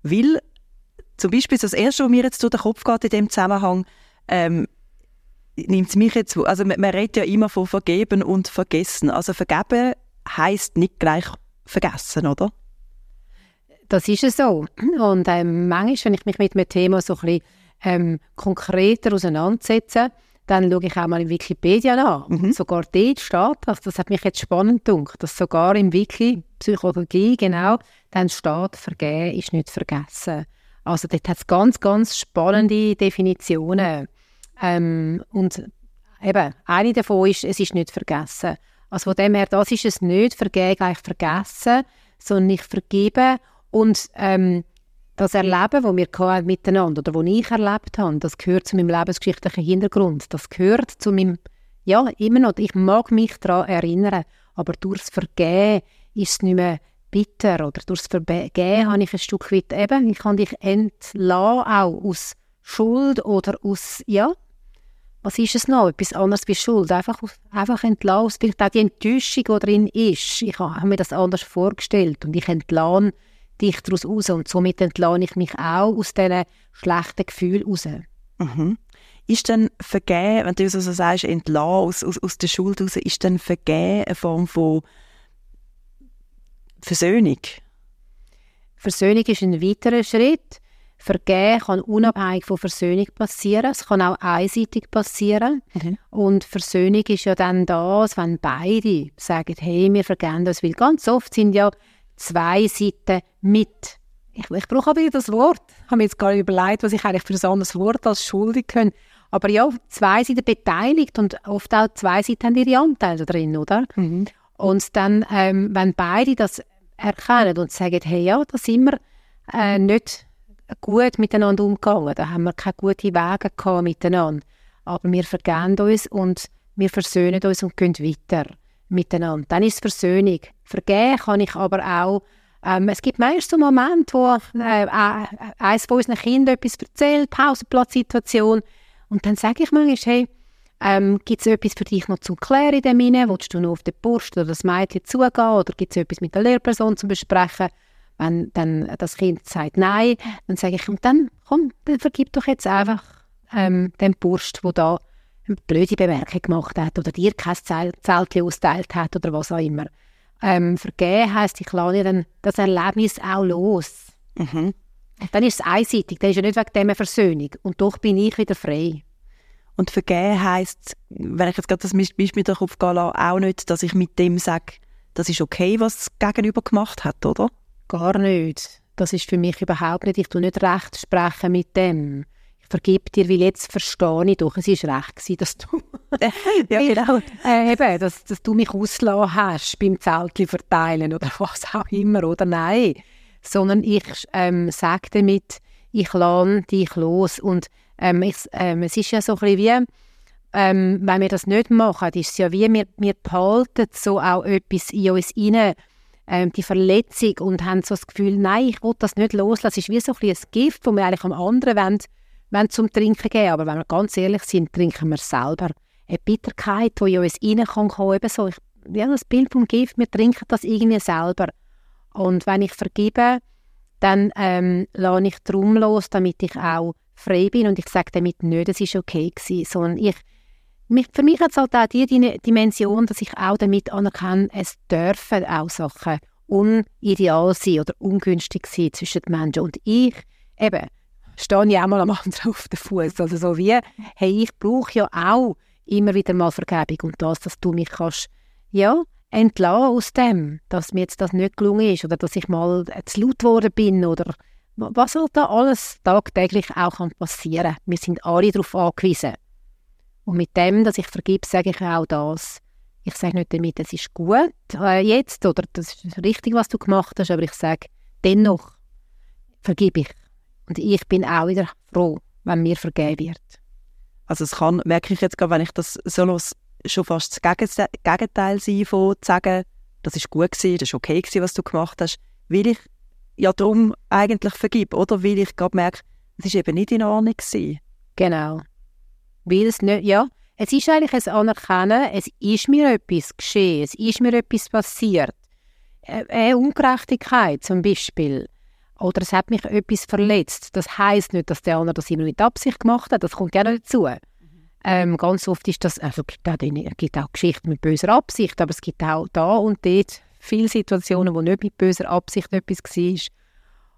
Weil 0.04 0.40
zum 1.18 1.32
Beispiel 1.32 1.58
das 1.58 1.74
Erste, 1.74 2.04
was 2.04 2.10
mir 2.10 2.24
jetzt 2.24 2.42
durch 2.44 2.52
den 2.52 2.60
Kopf 2.60 2.84
geht 2.84 3.04
in 3.06 3.10
dem 3.10 3.30
Zusammenhang, 3.30 3.86
ähm, 4.28 4.68
nimmt 5.56 5.90
es 5.90 5.96
mich 5.96 6.16
jetzt, 6.16 6.38
also 6.38 6.66
man, 6.66 6.80
man 6.80 6.92
redet 6.92 7.18
ja 7.18 7.24
immer 7.24 7.50
von 7.50 7.68
vergeben 7.68 8.24
und 8.24 8.48
vergessen. 8.48 9.10
Also 9.10 9.34
vergeben 9.34 9.94
heißt 10.28 10.78
nicht 10.78 11.00
gleich 11.00 11.26
vergessen, 11.66 12.28
oder? 12.28 12.50
Das 13.90 14.08
ist 14.08 14.24
es 14.24 14.38
so. 14.38 14.66
Und 15.00 15.28
ähm, 15.28 15.68
manchmal, 15.68 16.06
wenn 16.06 16.14
ich 16.14 16.26
mich 16.26 16.40
mit 16.40 16.56
einem 16.56 16.70
Thema 16.70 17.02
so 17.02 17.14
ein 17.14 17.20
bisschen 17.20 17.42
ähm, 17.84 18.20
konkreter 18.36 19.14
auseinandersetze, 19.14 20.12
dann 20.46 20.70
schaue 20.70 20.86
ich 20.86 20.98
auch 20.98 21.08
mal 21.08 21.22
in 21.22 21.30
Wikipedia 21.30 21.96
nach. 21.96 22.28
Mhm. 22.28 22.52
Sogar 22.52 22.84
dort 22.92 23.20
steht 23.20 23.58
das, 23.66 23.82
das 23.82 24.00
hat 24.00 24.10
mich 24.10 24.24
jetzt 24.24 24.40
spannend 24.40 24.86
gedacht, 24.86 25.22
dass 25.24 25.38
sogar 25.38 25.76
im 25.76 25.94
Wiki 25.94 26.44
Psychologie 26.60 27.38
genau 27.38 27.78
dann 28.12 28.30
steht, 28.30 28.76
vergehen 28.76 29.38
ist 29.38 29.54
nicht 29.54 29.70
vergessen. 29.70 30.46
Also 30.84 31.08
dort 31.08 31.28
hat 31.30 31.38
es 31.38 31.48
ganz, 31.48 31.80
ganz 31.80 32.18
spannende 32.18 32.96
Definitionen. 32.96 34.08
Ähm, 34.62 35.24
und 35.32 35.64
eben, 36.22 36.54
eine 36.66 36.94
davon 36.94 37.30
ist, 37.30 37.44
es 37.44 37.60
ist 37.60 37.74
nicht 37.74 37.92
vergessen. 37.92 38.58
Also 38.90 39.06
von 39.06 39.16
dem 39.16 39.36
her, 39.36 39.48
das 39.50 39.72
ist 39.72 39.86
es 39.86 40.02
nicht, 40.02 40.36
vergehen 40.36 40.76
gleich 40.76 41.00
vergessen, 41.00 41.84
sondern 42.20 42.50
ich 42.52 42.62
vergebe 42.62 43.38
und 43.72 44.10
ähm, 44.16 44.64
das 45.16 45.34
Erleben, 45.34 45.84
das 45.84 45.96
wir 45.96 46.42
miteinander 46.44 47.00
oder 47.00 47.12
das 47.12 47.24
ich 47.26 47.52
erlebt 47.52 47.98
habe, 47.98 48.18
das 48.18 48.38
gehört 48.38 48.68
zu 48.68 48.76
meinem 48.76 48.90
lebensgeschichtlichen 48.90 49.64
Hintergrund. 49.64 50.34
Das 50.34 50.50
gehört 50.50 50.90
zu 50.90 51.12
meinem, 51.12 51.38
ja, 51.86 52.08
immer 52.18 52.40
noch, 52.40 52.54
ich 52.58 52.74
mag 52.74 53.12
mich 53.12 53.38
daran 53.40 53.70
erinnern, 53.70 54.24
aber 54.56 54.74
durchs 54.80 55.10
Vergehen 55.10 55.82
ist 56.16 56.32
es 56.32 56.42
nicht 56.42 56.56
mehr 56.56 56.80
bitter 57.12 57.68
oder 57.68 57.82
durchs 57.86 58.08
Vergehen 58.08 58.92
habe 58.92 59.04
ich 59.04 59.14
ein 59.14 59.20
Stück 59.20 59.52
weit 59.52 59.72
eben, 59.72 60.10
ich 60.10 60.18
kann 60.18 60.38
dich 60.38 60.56
entlassen, 60.62 61.30
auch 61.30 62.04
aus 62.04 62.34
Schuld 62.62 63.24
oder 63.24 63.58
aus, 63.62 64.02
ja, 64.08 64.34
was 65.22 65.40
ist 65.40 65.56
es 65.56 65.68
noch? 65.70 65.88
Etwas 65.88 66.12
anderes 66.14 66.48
wie 66.48 66.56
Schuld. 66.56 66.92
Einfach, 66.92 67.18
einfach 67.50 67.82
entlassen. 67.86 68.38
Vielleicht 68.42 68.62
auch 68.62 68.70
die 68.70 68.80
Enttäuschung, 68.80 69.44
die 69.46 69.60
drin 69.60 69.88
ist. 69.88 70.42
Ich 70.42 70.60
habe 70.60 70.86
mir 70.86 70.98
das 70.98 71.14
anders 71.14 71.42
vorgestellt 71.42 72.26
und 72.26 72.36
ich 72.36 72.48
entlasse 72.50 73.14
dich 73.64 73.82
daraus 73.82 74.06
raus 74.06 74.30
und 74.30 74.48
somit 74.48 74.82
entlasse 74.82 75.24
ich 75.24 75.36
mich 75.36 75.54
auch 75.58 75.96
aus 75.96 76.14
diesen 76.14 76.44
schlechten 76.74 77.26
Gefühlen 77.26 77.64
raus. 77.64 77.88
Mhm. 78.38 78.78
Ist 79.26 79.48
dann 79.48 79.70
Vergehen, 79.80 80.46
wenn 80.46 80.56
du 80.56 80.70
so 80.70 80.80
sagst, 80.82 81.24
entlassen 81.24 81.58
aus, 81.58 82.04
aus, 82.04 82.18
aus 82.22 82.38
der 82.38 82.48
Schuld 82.48 82.82
raus, 82.82 82.98
ist 82.98 83.24
dann 83.24 83.40
Vergehen 83.40 84.04
eine 84.06 84.16
Form 84.16 84.48
von 84.48 84.82
Versöhnung? 86.82 87.40
Versöhnung 88.76 89.24
ist 89.24 89.42
ein 89.42 89.62
weiterer 89.62 90.04
Schritt. 90.04 90.60
Vergehen 90.98 91.60
kann 91.60 91.82
unabhängig 91.82 92.46
von 92.46 92.58
Versöhnung 92.58 93.08
passieren. 93.16 93.72
Es 93.72 93.86
kann 93.86 94.02
auch 94.02 94.16
einseitig 94.20 94.92
passieren. 94.92 95.62
Mhm. 95.74 95.98
Und 96.10 96.44
Versöhnung 96.44 97.04
ist 97.08 97.26
ja 97.26 97.36
dann 97.36 97.66
das, 97.66 98.18
wenn 98.18 98.40
beide 98.40 99.10
sagen, 99.18 99.56
hey, 99.58 99.94
wir 99.94 100.04
vergehen 100.04 100.46
das. 100.46 100.64
Weil 100.64 100.72
ganz 100.72 101.08
oft 101.08 101.34
sind 101.34 101.54
ja 101.54 101.72
zwei 102.16 102.68
Seiten 102.68 103.22
mit. 103.42 104.00
Ich, 104.34 104.50
ich 104.50 104.68
brauche 104.68 104.90
aber 104.90 105.10
das 105.10 105.32
Wort. 105.32 105.62
Ich 105.70 105.86
habe 105.86 105.98
mir 105.98 106.04
jetzt 106.04 106.18
gar 106.18 106.32
nicht 106.32 106.42
überlegt, 106.42 106.84
was 106.84 106.94
ich 106.94 107.04
eigentlich 107.06 107.24
für 107.24 107.34
ein 107.34 107.52
anderes 107.52 107.76
Wort 107.76 108.06
als 108.08 108.26
schuldig 108.26 108.68
kann. 108.68 108.92
Aber 109.32 109.50
ja, 109.50 109.70
zwei 109.90 110.24
Seiten 110.24 110.44
beteiligt 110.44 111.18
und 111.18 111.38
oft 111.48 111.74
auch 111.74 111.88
zwei 111.96 112.22
Seiten 112.22 112.48
haben 112.48 112.56
ihre 112.56 112.80
Anteile 112.80 113.26
drin, 113.26 113.58
oder? 113.58 113.86
Mhm. 113.96 114.26
Und 114.58 114.96
dann, 114.96 115.26
ähm, 115.32 115.70
wenn 115.74 115.94
beide 115.94 116.36
das 116.36 116.62
erkennen 116.98 117.58
und 117.58 117.72
sagen, 117.72 118.00
hey, 118.04 118.24
ja, 118.24 118.44
da 118.46 118.58
sind 118.58 118.86
wir 118.86 119.00
äh, 119.52 119.80
nicht 119.80 120.26
gut 120.82 121.20
miteinander 121.20 121.64
umgegangen. 121.64 122.14
Da 122.16 122.30
haben 122.30 122.44
wir 122.44 122.54
keine 122.54 122.76
guten 122.78 123.14
Wege 123.14 123.50
gehabt 123.56 123.84
miteinander. 123.84 124.46
Aber 124.86 125.12
wir 125.12 125.24
vergeben 125.24 125.80
uns 125.80 126.08
und 126.08 126.46
wir 126.76 126.90
versöhnen 126.90 127.42
uns 127.44 127.64
und 127.64 127.78
gehen 127.78 127.94
weiter 128.00 128.46
miteinander. 128.94 129.46
Dann 129.50 129.64
ist 129.64 129.82
Versöhnung. 129.82 130.40
Vergeben 130.64 131.18
kann 131.18 131.40
ich 131.40 131.56
aber 131.56 131.86
auch 131.86 132.24
ähm, 132.66 132.88
es 132.88 133.02
gibt 133.02 133.20
meistens 133.20 133.50
so 133.50 133.58
Momente, 133.58 134.14
wo 134.14 134.38
äh, 134.58 134.88
eines 135.60 135.86
von 135.86 135.98
unseren 135.98 136.16
Kindern 136.16 136.56
etwas 136.56 136.76
erzählt, 136.76 137.30
Pausenplatzsituation, 137.30 138.62
und 139.10 139.26
dann 139.26 139.36
sage 139.36 139.64
ich 139.64 139.72
manchmal, 139.72 140.16
hey, 140.16 140.28
ähm, 140.82 141.20
gibt 141.24 141.42
es 141.42 141.48
etwas 141.48 141.74
für 141.78 141.84
dich 141.84 142.08
noch 142.08 142.18
zu 142.20 142.36
klären 142.36 142.74
in 142.74 142.82
dem 142.82 143.00
Sinne? 143.00 143.30
Willst 143.30 143.54
du 143.54 143.60
noch 143.60 143.72
auf 143.72 143.84
die 143.84 143.92
Brust 143.92 144.36
oder 144.36 144.46
das 144.48 144.64
Mädchen 144.64 145.04
zugehen? 145.06 145.30
Oder 145.36 145.74
gibt 145.78 145.92
es 145.92 145.98
etwas 145.98 146.20
mit 146.20 146.34
der 146.34 146.42
Lehrperson 146.42 146.98
zu 146.98 147.08
besprechen? 147.08 147.68
Wenn 148.18 148.52
dann 148.54 148.92
das 148.98 149.16
Kind 149.16 149.48
sagt 149.48 149.78
Nein, 149.78 150.16
dann 150.48 150.58
sage 150.58 150.76
ich, 150.76 150.90
und 150.90 151.06
dann, 151.06 151.30
komm, 151.48 151.72
dann 151.86 152.00
vergib 152.00 152.34
doch 152.34 152.48
jetzt 152.48 152.66
einfach 152.66 153.04
ähm, 153.56 153.94
dem 154.02 154.16
Burst, 154.20 154.62
der 154.64 154.74
da 154.74 155.00
eine 155.48 155.58
blöde 155.68 155.96
Bemerkung 155.96 156.42
gemacht 156.42 156.78
hat 156.78 156.98
oder 156.98 157.12
dir 157.12 157.34
kein 157.34 157.56
Zeltchen 157.56 158.44
austeilt 158.44 158.96
hat 158.96 159.16
oder 159.16 159.34
was 159.34 159.52
auch 159.52 159.58
immer. 159.58 159.88
Ähm, 160.42 160.78
vergeben 160.78 161.34
heisst, 161.34 161.62
ich 161.62 161.72
lasse 161.72 162.04
dann 162.04 162.26
das 162.42 162.58
Erlebnis 162.58 163.20
auch 163.20 163.44
los. 163.44 164.08
Mhm. 164.38 164.74
Dann 165.32 165.44
ist 165.44 165.60
es 165.60 165.66
einseitig, 165.66 166.20
dann 166.20 166.32
ist 166.32 166.36
ja 166.36 166.42
nicht 166.42 166.58
wegen 166.58 166.74
dem 166.74 166.82
eine 166.82 166.96
Versöhnung. 166.96 167.50
Und 167.62 167.80
doch 167.80 167.98
bin 167.98 168.18
ich 168.18 168.38
wieder 168.38 168.56
frei. 168.56 169.04
Und 169.76 169.90
vergeben 169.90 170.44
heisst, 170.44 170.98
wenn 171.10 171.48
ich 171.48 171.58
jetzt 171.58 171.68
gerade 171.68 171.82
das 171.82 171.94
Beispiel 171.94 172.44
darauf 172.44 172.78
gehen 172.78 172.96
lasse, 172.96 173.18
auch 173.18 173.40
nicht, 173.40 173.70
dass 173.70 173.84
ich 173.84 173.94
mit 173.94 174.20
dem 174.20 174.38
sage, 174.38 174.74
das 175.14 175.30
ist 175.30 175.42
okay, 175.42 175.80
was 175.80 176.10
das 176.20 176.34
Gegenüber 176.34 176.62
gemacht 176.62 177.06
hat, 177.06 177.26
oder? 177.26 177.48
Gar 177.88 178.18
nicht. 178.18 178.82
Das 178.96 179.14
ist 179.14 179.30
für 179.30 179.38
mich 179.38 179.62
überhaupt 179.62 180.06
nicht. 180.06 180.18
Ich 180.18 180.28
tue 180.28 180.42
nicht 180.42 180.62
recht 180.62 180.98
sprechen 180.98 181.52
mit 181.52 181.76
dem. 181.76 182.26
Ich 182.64 182.70
vergebe 182.70 183.10
dir, 183.14 183.30
weil 183.30 183.42
jetzt 183.42 183.72
verstehe 183.72 184.26
ich 184.26 184.38
doch, 184.38 184.58
es 184.58 184.68
war 184.68 184.98
recht 184.98 185.16
gewesen, 185.16 185.38
dass 185.38 185.58
du, 185.58 185.82
ja, 186.70 186.80
genau. 186.80 187.20
äh, 187.46 187.72
eben, 187.74 188.00
dass, 188.00 188.24
dass 188.24 188.42
du 188.42 188.54
mich 188.54 188.72
ausgelassen 188.72 189.36
hast 189.36 189.80
beim 189.80 190.00
Zeltchen 190.00 190.48
verteilen 190.48 191.14
oder 191.14 191.30
was 191.38 191.64
auch 191.74 191.88
immer, 191.92 192.24
oder? 192.24 192.46
Nein. 192.46 192.96
Sondern 193.42 193.84
ich 193.84 194.04
ähm, 194.34 194.72
sage 194.72 195.10
damit, 195.12 195.60
ich 195.92 196.12
lade 196.14 196.64
dich 196.64 196.96
los 196.96 197.40
und 197.40 197.68
ähm, 198.00 198.22
ich, 198.24 198.36
ähm, 198.54 198.84
es 198.84 198.98
ist 198.98 199.12
ja 199.12 199.22
so 199.22 199.34
ein 199.34 199.40
bisschen 199.40 199.86
wie, 199.86 199.86
ähm, 200.54 201.00
wenn 201.02 201.22
wir 201.22 201.30
das 201.30 201.48
nicht 201.48 201.70
machen, 201.70 202.10
ist 202.14 202.32
es 202.32 202.38
ja 202.38 202.52
wie, 202.52 202.72
wir, 202.72 202.86
wir 202.98 203.14
behalten 203.22 203.88
so 203.92 204.20
auch 204.20 204.44
etwas 204.44 204.92
in 204.92 205.12
uns 205.12 205.34
rein, 205.36 205.74
ähm, 206.28 206.52
die 206.54 206.64
Verletzung 206.64 207.34
und 207.40 207.66
haben 207.66 207.82
so 207.82 207.96
das 207.96 208.08
Gefühl, 208.08 208.38
nein, 208.38 208.70
ich 208.70 208.84
will 208.84 208.94
das 208.98 209.16
nicht 209.16 209.34
loslassen. 209.34 209.80
Es 209.80 209.90
ist 209.90 209.90
wie 209.90 210.00
so 210.00 210.14
ein, 210.14 210.30
ein 210.30 210.38
Gift, 210.52 210.86
das 210.88 210.96
wir 210.96 211.06
eigentlich 211.06 211.24
am 211.24 211.34
anderen 211.34 211.76
wollen, 211.76 212.00
wollen 212.54 212.70
zum 212.70 212.92
Trinken 212.92 213.30
geben. 213.30 213.52
Aber 213.52 213.66
wenn 213.66 213.78
wir 213.78 213.86
ganz 213.86 214.16
ehrlich 214.18 214.44
sind, 214.44 214.72
trinken 214.72 215.10
wir 215.10 215.18
selber. 215.18 215.70
Eine 216.08 216.18
Bitterkeit, 216.24 216.94
die 217.00 217.14
in 217.14 217.22
uns 217.22 217.38
rein 217.42 217.66
kann 217.66 218.16
eben 218.16 218.30
so, 218.30 218.48
ich, 218.48 218.56
ja, 218.94 219.08
das 219.08 219.26
Bild 219.26 219.52
vom 219.52 219.66
Gift, 219.66 219.98
wir 219.98 220.10
trinken 220.10 220.46
das 220.48 220.64
irgendwie 220.64 221.00
selber. 221.00 221.48
Und 222.14 222.46
wenn 222.46 222.62
ich 222.62 222.74
vergebe, 222.74 223.40
dann 224.00 224.32
ähm, 224.36 224.88
lasse 224.94 225.28
ich 225.28 225.40
drum 225.44 225.78
los, 225.78 226.10
damit 226.10 226.44
ich 226.44 226.56
auch 226.58 226.94
frei 227.16 227.50
bin 227.50 227.68
und 227.68 227.80
ich 227.80 227.88
sage 227.88 228.12
damit 228.12 228.44
nicht, 228.44 228.70
es 228.70 228.82
ist 228.82 228.96
okay 228.96 229.32
gewesen, 229.34 229.66
sondern 229.66 229.98
ich, 229.98 230.16
mich, 230.90 231.08
für 231.14 231.24
mich 231.24 231.40
hat 231.40 231.52
es 231.52 231.58
halt 231.58 231.74
auch 231.74 231.88
die 231.88 232.06
Dimension, 232.46 233.06
dass 233.06 233.22
ich 233.22 233.36
auch 233.38 233.58
damit 233.58 233.92
anerkenne, 233.92 234.50
es 234.52 234.76
dürfen 234.92 235.46
auch 235.46 235.70
Sachen 235.70 236.20
unideal 236.48 237.54
sein 237.54 237.80
oder 237.80 237.94
ungünstig 238.00 238.68
sein 238.68 238.92
zwischen 238.94 239.22
den 239.22 239.40
Menschen. 239.40 239.64
Und 239.64 239.78
ich, 239.86 240.16
eben, 240.60 240.88
stehe 241.38 241.66
ich 241.68 241.78
auch 241.78 241.88
mal 241.88 242.02
am 242.02 242.12
anderen 242.12 242.34
auf 242.50 242.68
den 242.68 242.78
Fuß. 242.78 243.20
Also 243.20 243.38
so 243.38 243.58
wie, 243.58 243.78
hey, 244.16 244.44
ich 244.44 244.58
brauche 244.58 244.94
ja 244.94 245.08
auch 245.12 245.56
immer 245.86 246.14
wieder 246.14 246.34
mal 246.34 246.52
Vergebung 246.52 247.12
und 247.12 247.22
das, 247.22 247.40
dass 247.40 247.60
du 247.60 247.74
mich 247.74 247.90
kannst, 247.90 248.30
ja, 248.72 249.04
entlassen 249.30 249.98
aus 249.98 250.14
dem, 250.14 250.60
dass 250.70 250.94
mir 250.94 251.02
jetzt 251.02 251.20
das 251.20 251.34
nicht 251.34 251.58
gelungen 251.58 251.94
ist 251.94 252.06
oder 252.06 252.18
dass 252.18 252.36
ich 252.36 252.48
mal 252.48 252.86
zu 253.06 253.22
laut 253.22 253.40
geworden 253.40 253.72
bin 253.74 254.06
oder 254.06 254.34
was 254.76 255.14
soll 255.14 255.28
da 255.34 255.46
alles 255.46 255.98
tagtäglich 256.04 256.76
auch 256.76 256.98
passieren 257.20 257.76
Wir 257.86 257.98
sind 257.98 258.24
alle 258.26 258.52
darauf 258.52 258.74
angewiesen. 258.76 259.34
Und 260.26 260.38
mit 260.38 260.56
dem, 260.56 260.84
dass 260.84 260.98
ich 260.98 261.08
vergib, 261.08 261.46
sage 261.46 261.72
ich 261.72 261.82
auch 261.82 262.06
das. 262.06 262.60
Ich 263.04 263.16
sage 263.16 263.38
nicht 263.38 263.54
damit, 263.54 263.80
es 263.80 263.92
ist 263.92 264.14
gut 264.14 264.54
äh, 264.74 265.02
jetzt 265.02 265.46
oder 265.46 265.64
das 265.74 266.04
ist 266.04 266.24
richtig, 266.24 266.54
was 266.54 266.70
du 266.70 266.78
gemacht 266.78 267.20
hast, 267.20 267.30
aber 267.30 267.42
ich 267.42 267.54
sage, 267.54 267.88
dennoch 268.24 268.78
vergib 269.62 269.98
ich. 269.98 270.10
Und 270.68 270.80
ich 270.80 271.06
bin 271.08 271.26
auch 271.26 271.48
wieder 271.48 271.70
froh, 271.92 272.20
wenn 272.44 272.62
mir 272.62 272.76
vergeben 272.76 273.28
wird. 273.28 273.42
Also 274.26 274.44
es 274.46 274.52
kann, 274.52 274.82
merke 274.86 275.14
ich 275.14 275.22
jetzt 275.22 275.38
gerade, 275.38 275.52
wenn 275.52 275.62
ich 275.62 275.72
das 275.72 276.00
so 276.06 276.26
los, 276.26 276.56
schon 276.86 277.04
fast 277.04 277.40
das 277.44 277.88
Gegenteil 278.04 278.60
sein 278.60 278.86
von 278.86 279.16
zu 279.22 279.28
sagen, 279.28 279.64
das 280.02 280.16
ist 280.16 280.30
gut 280.30 280.52
gewesen, 280.52 280.78
das 280.78 280.90
ist 280.90 280.94
okay 280.94 281.22
gewesen, 281.22 281.42
was 281.42 281.54
du 281.54 281.64
gemacht 281.64 282.02
hast, 282.02 282.18
weil 282.50 282.68
ich 282.68 282.78
ja 283.36 283.52
darum 283.54 283.94
eigentlich 284.10 284.54
vergib, 284.54 284.94
oder? 284.94 285.24
Weil 285.24 285.40
ich 285.40 285.56
gerade 285.56 285.76
merke, 285.76 286.02
es 286.38 286.46
ist 286.46 286.56
eben 286.56 286.76
nicht 286.76 286.92
in 286.92 287.04
Ordnung 287.04 287.34
gewesen. 287.36 287.80
Genau. 288.16 288.62
Weil 289.46 289.68
es 289.68 289.82
nicht, 289.82 290.04
ja, 290.04 290.28
es 290.56 290.72
ist 290.72 290.90
eigentlich 290.90 291.14
ein 291.14 291.34
Anerkennen, 291.34 292.10
es 292.14 292.30
ist 292.40 292.68
mir 292.68 292.94
etwas 292.94 293.36
geschehen, 293.36 293.84
es 293.84 293.94
ist 293.96 294.22
mir 294.22 294.34
etwas 294.34 294.70
passiert. 294.70 295.36
Eine 296.04 296.58
Ungerechtigkeit 296.58 297.64
zum 297.64 297.82
Beispiel. 297.82 298.48
Oder 299.04 299.22
es 299.22 299.34
hat 299.34 299.50
mich 299.50 299.66
etwas 299.66 300.06
verletzt. 300.06 300.70
Das 300.78 300.98
heißt 300.98 301.34
nicht, 301.34 301.50
dass 301.50 301.62
der 301.62 301.78
andere 301.78 301.96
das 301.96 302.10
immer 302.10 302.24
mit 302.24 302.40
Absicht 302.40 302.80
gemacht 302.80 303.12
hat. 303.12 303.22
Das 303.22 303.34
kommt 303.34 303.54
ja 303.54 303.66
noch 303.66 303.74
dazu. 303.74 304.08
Ähm, 304.86 305.18
ganz 305.18 305.46
oft 305.50 305.68
ist 305.68 305.84
das, 305.84 306.00
also 306.00 306.24
gibt 306.24 306.48
auch, 306.48 306.58
gibt 306.58 307.18
auch 307.18 307.32
Geschichten 307.34 307.68
mit 307.68 307.82
böser 307.82 308.08
Absicht, 308.08 308.62
aber 308.62 308.72
es 308.72 308.80
gibt 308.80 309.04
auch 309.04 309.28
da 309.34 309.58
und 309.58 309.86
dort 309.86 310.22
viele 310.40 310.70
Situationen, 310.70 311.36
wo 311.36 311.42
nicht 311.42 311.64
mit 311.64 311.78
böser 311.78 312.10
Absicht 312.10 312.54
etwas 312.54 312.80
war. 312.80 313.20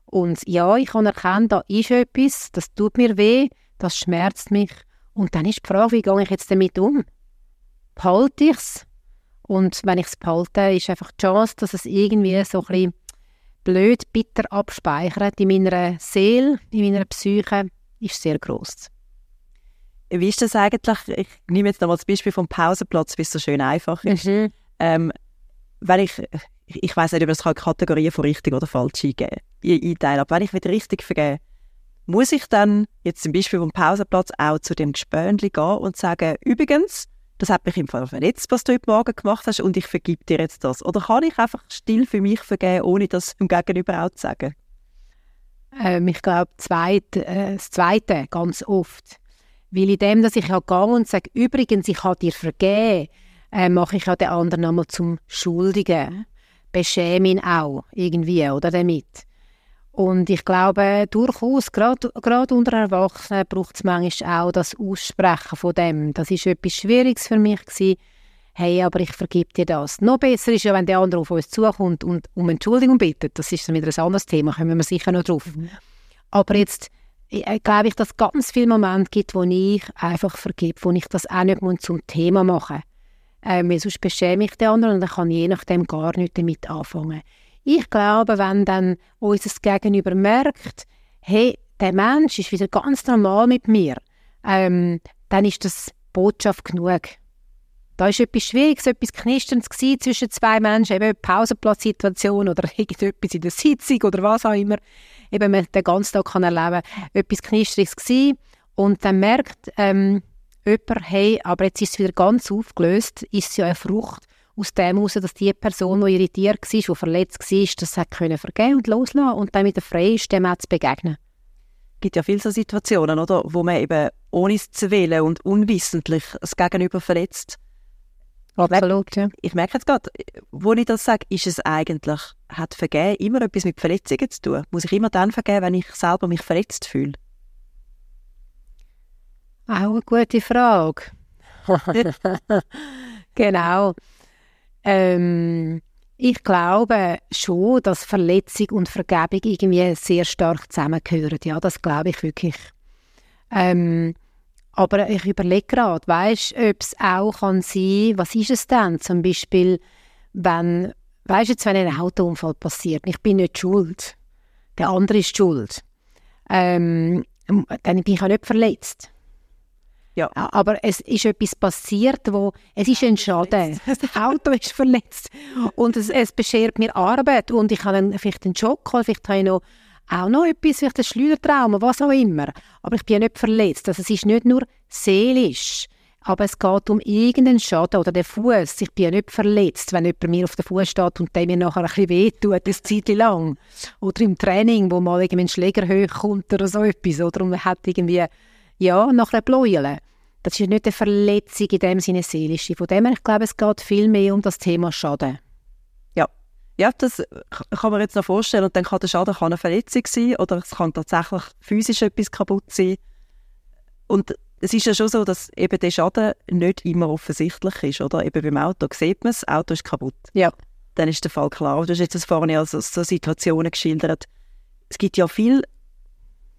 Und 0.07 0.41
ja, 0.47 0.75
ich 0.75 0.87
kann 0.87 1.05
erkennen, 1.05 1.49
da 1.49 1.63
ist 1.67 1.91
etwas, 1.91 2.51
das 2.51 2.73
tut 2.73 2.97
mir 2.97 3.15
weh, 3.15 3.49
das 3.77 3.95
schmerzt 3.95 4.49
mich. 4.49 4.71
Und 5.13 5.35
dann 5.35 5.45
ist 5.45 5.59
die 5.63 5.67
Frage, 5.67 5.91
wie 5.91 6.01
gehe 6.01 6.23
ich 6.23 6.31
jetzt 6.31 6.49
damit 6.49 6.79
um? 6.79 7.05
Behalte 7.93 8.45
ich 8.45 8.57
es? 8.57 8.87
Und 9.43 9.81
wenn 9.83 9.99
ich 9.99 10.07
es 10.07 10.15
behalte, 10.15 10.61
ist 10.71 10.89
einfach 10.89 11.11
die 11.11 11.21
Chance, 11.21 11.53
dass 11.57 11.75
es 11.75 11.85
irgendwie 11.85 12.43
so 12.43 12.61
ein 12.61 12.65
bisschen 12.65 12.93
blöd, 13.65 14.03
bitter 14.13 14.49
abspeichert 14.51 15.41
in 15.41 15.49
meiner 15.49 15.97
Seele, 15.99 16.59
in 16.71 16.81
meiner 16.81 17.03
Psyche, 17.03 17.67
ist 17.99 18.21
sehr 18.21 18.39
groß. 18.39 18.87
Wie 20.11 20.29
ist 20.29 20.41
das 20.41 20.55
eigentlich? 20.55 20.99
Ich 21.07 21.27
nehme 21.49 21.67
jetzt 21.67 21.81
nochmal 21.81 21.97
das 21.97 22.05
Beispiel 22.05 22.31
vom 22.31 22.47
Pausenplatz, 22.47 23.17
wie 23.17 23.23
es 23.23 23.31
so 23.31 23.39
schön 23.39 23.59
einfach 23.59 24.03
ist. 24.05 24.25
Mhm. 24.25 24.51
Ähm, 24.79 25.11
wenn 25.81 25.99
ich, 25.99 26.21
ich 26.67 26.95
weiß 26.95 27.11
nicht, 27.11 27.23
ob 27.23 27.29
es 27.29 27.43
Kategorien 27.43 28.11
von 28.11 28.23
richtig 28.23 28.53
oder 28.53 28.67
falsch 28.67 29.03
eingeben, 29.03 29.41
einteilen, 29.63 30.19
aber 30.19 30.35
wenn 30.35 30.43
ich 30.43 30.53
wieder 30.53 30.69
richtig 30.69 31.03
vergebe, 31.03 31.39
muss 32.05 32.31
ich 32.31 32.45
dann 32.47 32.85
jetzt 33.03 33.23
zum 33.23 33.31
Beispiel 33.31 33.59
vom 33.59 33.71
Pausenplatz 33.71 34.29
auch 34.37 34.59
zu 34.59 34.75
dem 34.75 34.91
Gespönli 34.91 35.49
gehen 35.49 35.77
und 35.77 35.97
sagen, 35.97 36.35
übrigens, 36.41 37.07
das 37.37 37.49
hat 37.49 37.65
mich 37.65 37.77
im 37.77 37.87
Fall 37.87 38.07
verletzt, 38.07 38.47
was 38.51 38.63
du 38.63 38.73
heute 38.73 38.89
Morgen 38.89 39.13
gemacht 39.15 39.45
hast 39.47 39.59
und 39.59 39.75
ich 39.75 39.87
vergib 39.87 40.25
dir 40.25 40.39
jetzt 40.39 40.63
das. 40.63 40.83
Oder 40.85 41.01
kann 41.01 41.23
ich 41.23 41.37
einfach 41.37 41.63
still 41.69 42.05
für 42.05 42.21
mich 42.21 42.39
vergeben, 42.41 42.85
ohne 42.85 43.07
das 43.07 43.35
dem 43.35 43.47
Gegenüber 43.47 44.03
auch 44.03 44.09
zu 44.11 44.21
sagen? 44.21 44.55
Ähm, 45.81 46.07
ich 46.07 46.21
glaube, 46.21 46.51
zweit, 46.57 47.15
äh, 47.15 47.55
das 47.55 47.69
Zweite 47.69 48.27
ganz 48.29 48.63
oft. 48.63 49.17
Weil 49.71 49.89
in 49.89 49.97
dem, 49.97 50.21
dass 50.21 50.35
ich 50.35 50.47
ja 50.47 50.59
gehe 50.59 50.85
und 50.85 51.07
sage, 51.07 51.29
übrigens, 51.33 51.87
ich 51.87 52.03
habe 52.03 52.17
dir 52.17 52.31
vergeben, 52.31 53.09
äh, 53.51 53.69
mache 53.69 53.97
ich 53.97 54.05
ja 54.05 54.15
den 54.15 54.29
anderen 54.29 54.61
nochmal 54.61 54.87
zum 54.87 55.17
Schuldigen. 55.27 56.25
Beschäme 56.71 57.27
ihn 57.27 57.39
auch 57.39 57.83
irgendwie, 57.93 58.49
oder 58.49 58.71
damit. 58.71 59.25
Und 59.95 60.29
ich 60.29 60.43
glaube 60.43 61.05
durchaus, 61.09 61.71
gerade, 61.71 62.09
unter 62.53 62.77
Erwachsenen 62.77 63.45
braucht 63.47 63.75
es 63.75 63.83
manchmal 63.85 64.41
auch 64.41 64.51
das 64.51 64.75
Aussprechen 64.77 65.55
von 65.55 65.73
dem. 65.73 66.13
Das 66.13 66.29
ist 66.31 66.45
etwas 66.45 66.73
Schwieriges 66.73 67.27
für 67.27 67.39
mich 67.39 67.63
gewesen. 67.65 67.95
Hey, 68.53 68.83
aber 68.83 68.99
ich 68.99 69.11
vergib 69.13 69.53
dir 69.53 69.65
das. 69.65 70.01
Noch 70.01 70.17
besser 70.17 70.51
ist 70.51 70.63
ja, 70.63 70.73
wenn 70.73 70.85
der 70.85 70.99
andere 70.99 71.21
auf 71.21 71.31
uns 71.31 71.49
zukommt 71.49 72.03
und 72.03 72.27
um 72.33 72.49
Entschuldigung 72.49 72.97
bittet. 72.97 73.39
Das 73.39 73.51
ist 73.53 73.67
dann 73.67 73.75
wieder 73.75 73.87
ein 73.87 74.03
anderes 74.03 74.25
Thema, 74.25 74.53
kommen 74.53 74.77
wir 74.77 74.83
sicher 74.83 75.13
noch 75.13 75.23
drauf. 75.23 75.45
Mhm. 75.55 75.69
Aber 76.31 76.55
jetzt 76.55 76.91
ich, 77.29 77.63
glaube 77.63 77.87
ich, 77.87 77.95
dass 77.95 78.09
es 78.09 78.17
ganz 78.17 78.51
viele 78.51 78.67
Momente 78.67 79.09
gibt, 79.09 79.33
wo 79.33 79.43
ich 79.43 79.83
einfach 79.95 80.37
vergib, 80.37 80.83
wo 80.83 80.91
ich 80.91 81.05
das 81.07 81.25
auch 81.29 81.43
nicht 81.43 81.61
zum 81.81 82.05
Thema 82.05 82.43
machen 82.43 82.77
muss. 82.77 82.83
Ähm, 83.47 83.79
sonst 83.79 84.01
beschäme 84.01 84.45
ich 84.45 84.55
den 84.55 84.69
anderen 84.69 84.95
und 84.95 85.01
dann 85.01 85.09
kann 85.09 85.31
ich 85.31 85.37
je 85.37 85.47
nachdem 85.47 85.85
gar 85.85 86.17
nicht 86.17 86.37
damit 86.37 86.69
anfangen. 86.69 87.21
Ich 87.67 87.89
glaube, 87.89 88.37
wenn 88.37 88.63
dann 88.63 88.95
unser 89.17 89.49
Gegenüber 89.59 90.13
merkt, 90.13 90.83
hey, 91.19 91.57
der 91.79 91.93
Mensch 91.93 92.37
ist 92.37 92.51
wieder 92.51 92.67
ganz 92.67 93.07
normal 93.07 93.47
mit 93.47 93.67
mir, 93.67 93.97
ähm, 94.43 95.01
dann 95.29 95.45
ist 95.45 95.65
das 95.65 95.89
Botschaft 96.13 96.63
genug. 96.63 97.01
Da 97.97 98.09
ist 98.09 98.19
etwas 98.19 98.43
Schwieriges, 98.43 98.85
etwas 98.85 99.11
Knisterndes 99.11 99.67
zwischen 99.99 100.29
zwei 100.29 100.59
Menschen, 100.59 100.95
eben 100.95 101.05
eine 101.05 101.13
Pausenplatzsituation 101.15 102.49
oder 102.49 102.69
irgendetwas 102.77 103.33
in 103.33 103.41
der 103.41 103.51
Sitzung 103.51 104.03
oder 104.03 104.21
was 104.21 104.45
auch 104.45 104.53
immer. 104.53 104.77
Eben 105.31 105.51
man 105.51 105.65
den 105.73 105.83
ganzen 105.83 106.13
Tag 106.13 106.25
kann 106.25 106.43
erleben, 106.43 106.83
etwas 107.13 107.41
Knisterliches 107.41 107.95
gewesen 107.95 108.37
und 108.75 109.03
dann 109.03 109.19
merkt 109.19 109.71
ähm, 109.77 110.21
jemand, 110.67 111.09
hey, 111.09 111.39
aber 111.43 111.65
jetzt 111.65 111.81
ist 111.81 111.93
es 111.93 111.99
wieder 111.99 112.13
ganz 112.13 112.51
aufgelöst, 112.51 113.23
ist 113.31 113.57
ja 113.57 113.65
eine 113.65 113.73
Frucht 113.73 114.27
aus 114.55 114.73
dem 114.73 114.97
heraus, 114.97 115.13
dass 115.13 115.33
die 115.33 115.53
Person, 115.53 116.05
die 116.05 116.15
irritiert 116.15 116.61
war, 116.61 116.81
die 116.81 116.95
verletzt 116.95 117.51
war, 117.51 117.67
das 117.77 117.97
hat 117.97 118.11
können 118.11 118.37
vergeben 118.37 118.75
und 118.75 118.87
loslassen 118.87 119.37
und 119.37 119.53
dann 119.55 119.65
wieder 119.65 119.81
frei 119.81 120.13
ist, 120.13 120.31
dem 120.31 120.45
auch 120.45 120.55
zu 120.57 120.67
begegnen. 120.67 121.17
Es 121.95 122.01
gibt 122.01 122.15
ja 122.15 122.23
viele 122.23 122.39
so 122.39 122.51
Situationen, 122.51 123.19
oder, 123.19 123.41
wo 123.45 123.63
man 123.63 123.77
eben 123.77 124.09
ohne 124.31 124.53
es 124.53 124.69
zu 124.71 124.91
wählen 124.91 125.21
und 125.21 125.43
unwissentlich 125.45 126.23
das 126.41 126.55
Gegenüber 126.55 127.01
verletzt. 127.01 127.57
Absolut, 128.57 129.15
ja. 129.15 129.29
Ich 129.41 129.53
merke 129.53 129.73
jetzt 129.73 129.85
gerade, 129.85 130.09
wo 130.51 130.73
ich 130.73 130.85
das 130.85 131.03
sage, 131.03 131.25
ist 131.29 131.47
es 131.47 131.59
eigentlich, 131.59 132.21
hat 132.47 132.73
Vergehen 132.73 133.15
immer 133.15 133.41
etwas 133.41 133.65
mit 133.65 133.81
Verletzungen 133.81 134.29
zu 134.29 134.41
tun? 134.41 134.63
Muss 134.71 134.85
ich 134.85 134.93
immer 134.93 135.09
dann 135.09 135.31
vergeben, 135.31 135.61
wenn 135.61 135.73
ich 135.73 135.87
selber 135.93 136.27
mich 136.27 136.41
verletzt 136.41 136.85
fühle? 136.85 137.13
Auch 139.67 139.91
eine 139.91 140.01
gute 140.01 140.39
Frage. 140.39 141.03
genau. 143.35 143.93
Ähm, 144.85 145.81
ich 146.17 146.43
glaube 146.43 147.17
schon, 147.31 147.81
dass 147.81 148.05
Verletzung 148.05 148.67
und 148.71 148.89
Vergebung 148.89 149.41
irgendwie 149.43 149.95
sehr 149.95 150.23
stark 150.23 150.71
zusammengehören. 150.71 151.39
Ja, 151.43 151.59
das 151.59 151.81
glaube 151.81 152.09
ich 152.09 152.23
wirklich. 152.23 152.55
Ähm, 153.51 154.13
aber 154.71 155.09
ich 155.09 155.25
überlege 155.25 155.67
gerade, 155.67 156.07
weißt, 156.07 156.55
ob 156.57 156.81
es 156.81 156.95
auch 156.99 157.39
kann 157.39 157.61
sein, 157.61 158.13
was 158.17 158.35
ist 158.35 158.51
es 158.51 158.67
denn? 158.67 158.99
Zum 158.99 159.21
Beispiel, 159.21 159.79
wenn, 160.33 160.93
weißt 161.25 161.49
jetzt, 161.49 161.65
wenn 161.65 161.77
ein 161.77 161.99
Autounfall 161.99 162.53
passiert, 162.53 163.03
ich 163.05 163.19
bin 163.21 163.37
nicht 163.37 163.57
schuld, 163.57 164.15
der 164.77 164.89
andere 164.89 165.19
ist 165.19 165.35
schuld, 165.35 165.81
ähm, 166.49 167.25
dann 167.47 168.03
bin 168.03 168.13
ich 168.13 168.21
auch 168.21 168.27
nicht 168.27 168.45
verletzt. 168.45 169.11
Ja. 170.15 170.29
Aber 170.33 170.81
es 170.81 171.01
ist 171.01 171.25
etwas 171.25 171.55
passiert, 171.55 172.31
wo 172.31 172.53
es 172.73 172.87
ist 172.87 173.03
ein 173.03 173.17
Schaden. 173.17 173.79
Das 173.85 173.99
Auto 174.15 174.51
ist 174.51 174.71
verletzt 174.71 175.29
und 175.75 175.97
es, 175.97 176.09
es 176.09 176.31
beschert 176.31 176.79
mir 176.79 176.95
Arbeit 176.95 177.51
und 177.51 177.71
ich 177.71 177.83
habe 177.83 177.97
dann 177.97 178.17
vielleicht 178.17 178.45
einen 178.45 178.55
Schock, 178.55 178.89
vielleicht 178.89 179.27
habe 179.27 179.39
ich 179.39 179.45
noch 179.45 179.61
auch 180.09 180.29
noch 180.29 180.45
etwas, 180.45 180.77
vielleicht 180.77 180.99
ein 180.99 181.03
Schleudertrauma, 181.03 181.81
was 181.81 182.01
auch 182.01 182.11
immer. 182.11 182.49
Aber 182.83 182.95
ich 182.95 183.05
bin 183.05 183.15
ja 183.15 183.19
nicht 183.19 183.39
verletzt. 183.39 183.87
Also 183.87 184.03
es 184.03 184.09
ist 184.09 184.25
nicht 184.25 184.45
nur 184.45 184.61
seelisch, 184.87 185.87
aber 186.21 186.45
es 186.45 186.57
geht 186.57 186.89
um 186.89 186.99
irgendeinen 186.99 187.59
Schaden 187.59 187.99
oder 187.99 188.11
den 188.11 188.23
Fuß. 188.23 188.81
Ich 188.81 188.91
bin 188.91 189.05
ja 189.05 189.11
nicht 189.11 189.31
verletzt, 189.31 189.93
wenn 189.93 190.05
jemand 190.05 190.27
mir 190.27 190.43
auf 190.43 190.55
den 190.55 190.63
Fuß 190.63 190.89
steht 190.89 191.19
und 191.19 191.35
der 191.35 191.45
mir 191.47 191.57
nachher 191.57 191.81
ein 191.81 191.85
bisschen 191.85 192.09
wehtut, 192.09 192.65
eine 192.65 192.75
Zeit 192.75 193.09
lang. 193.09 193.57
Oder 193.99 194.21
im 194.21 194.37
Training, 194.37 194.91
wo 194.91 195.01
mal 195.01 195.21
irgendwie 195.21 195.45
ein 195.45 195.49
Schläger 195.49 195.87
hochkommt 195.87 196.53
oder 196.53 196.67
so 196.67 196.83
etwas. 196.83 197.21
Oder 197.21 197.45
man 197.45 197.63
hat 197.63 197.79
irgendwie 197.85 198.25
ja, 198.77 199.11
nach 199.11 199.33
einer 199.33 199.41
Bläule. 199.41 199.99
Das 200.43 200.59
ist 200.59 200.69
nicht 200.69 200.85
eine 200.85 200.91
Verletzung 200.91 201.67
in 201.71 201.79
dem 201.79 201.99
Sinne 201.99 202.21
seelische. 202.21 202.75
Von 202.75 202.87
dem 202.87 203.05
her, 203.05 203.13
ich 203.13 203.23
glaube, 203.23 203.43
es 203.45 203.57
geht 203.57 203.81
viel 203.81 204.07
mehr 204.07 204.33
um 204.33 204.41
das 204.41 204.57
Thema 204.59 204.91
Schaden. 204.91 205.39
Ja, 206.15 206.27
ja, 206.77 206.91
das 206.95 207.23
kann 207.71 207.91
man 207.91 208.01
jetzt 208.01 208.15
noch 208.15 208.25
vorstellen. 208.25 208.65
Und 208.65 208.75
dann 208.75 208.83
kann 208.83 208.99
der 208.99 209.07
Schaden 209.07 209.33
kann 209.33 209.47
eine 209.47 209.57
Verletzung 209.57 210.03
sein 210.07 210.35
oder 210.35 210.57
es 210.57 210.69
kann 210.69 210.93
tatsächlich 210.93 211.41
physisch 211.61 212.03
etwas 212.03 212.29
kaputt 212.29 212.65
sein. 212.67 212.97
Und 214.07 214.35
es 214.61 214.73
ist 214.73 214.85
ja 214.85 214.93
schon 214.93 215.07
so, 215.07 215.23
dass 215.23 215.49
eben 215.57 215.79
der 215.79 215.91
Schaden 215.91 216.33
nicht 216.51 216.85
immer 216.85 217.09
offensichtlich 217.09 217.83
ist, 217.83 218.01
oder? 218.01 218.23
Eben 218.23 218.41
beim 218.41 218.57
Auto 218.57 218.87
sieht 218.93 219.23
man 219.23 219.31
es, 219.31 219.41
das 219.41 219.47
Auto 219.47 219.73
ist 219.73 219.83
kaputt. 219.83 220.15
Ja. 220.33 220.53
Dann 220.93 221.09
ist 221.09 221.23
der 221.23 221.31
Fall 221.31 221.49
klar. 221.49 221.85
Du 221.85 221.91
hast 221.91 221.99
jetzt 221.99 222.25
vorhin 222.25 222.55
also 222.55 222.79
so 222.79 223.03
Situationen 223.03 223.71
geschildert. 223.71 224.25
Es 224.89 224.97
gibt 224.97 225.17
ja 225.17 225.27
viele 225.27 225.63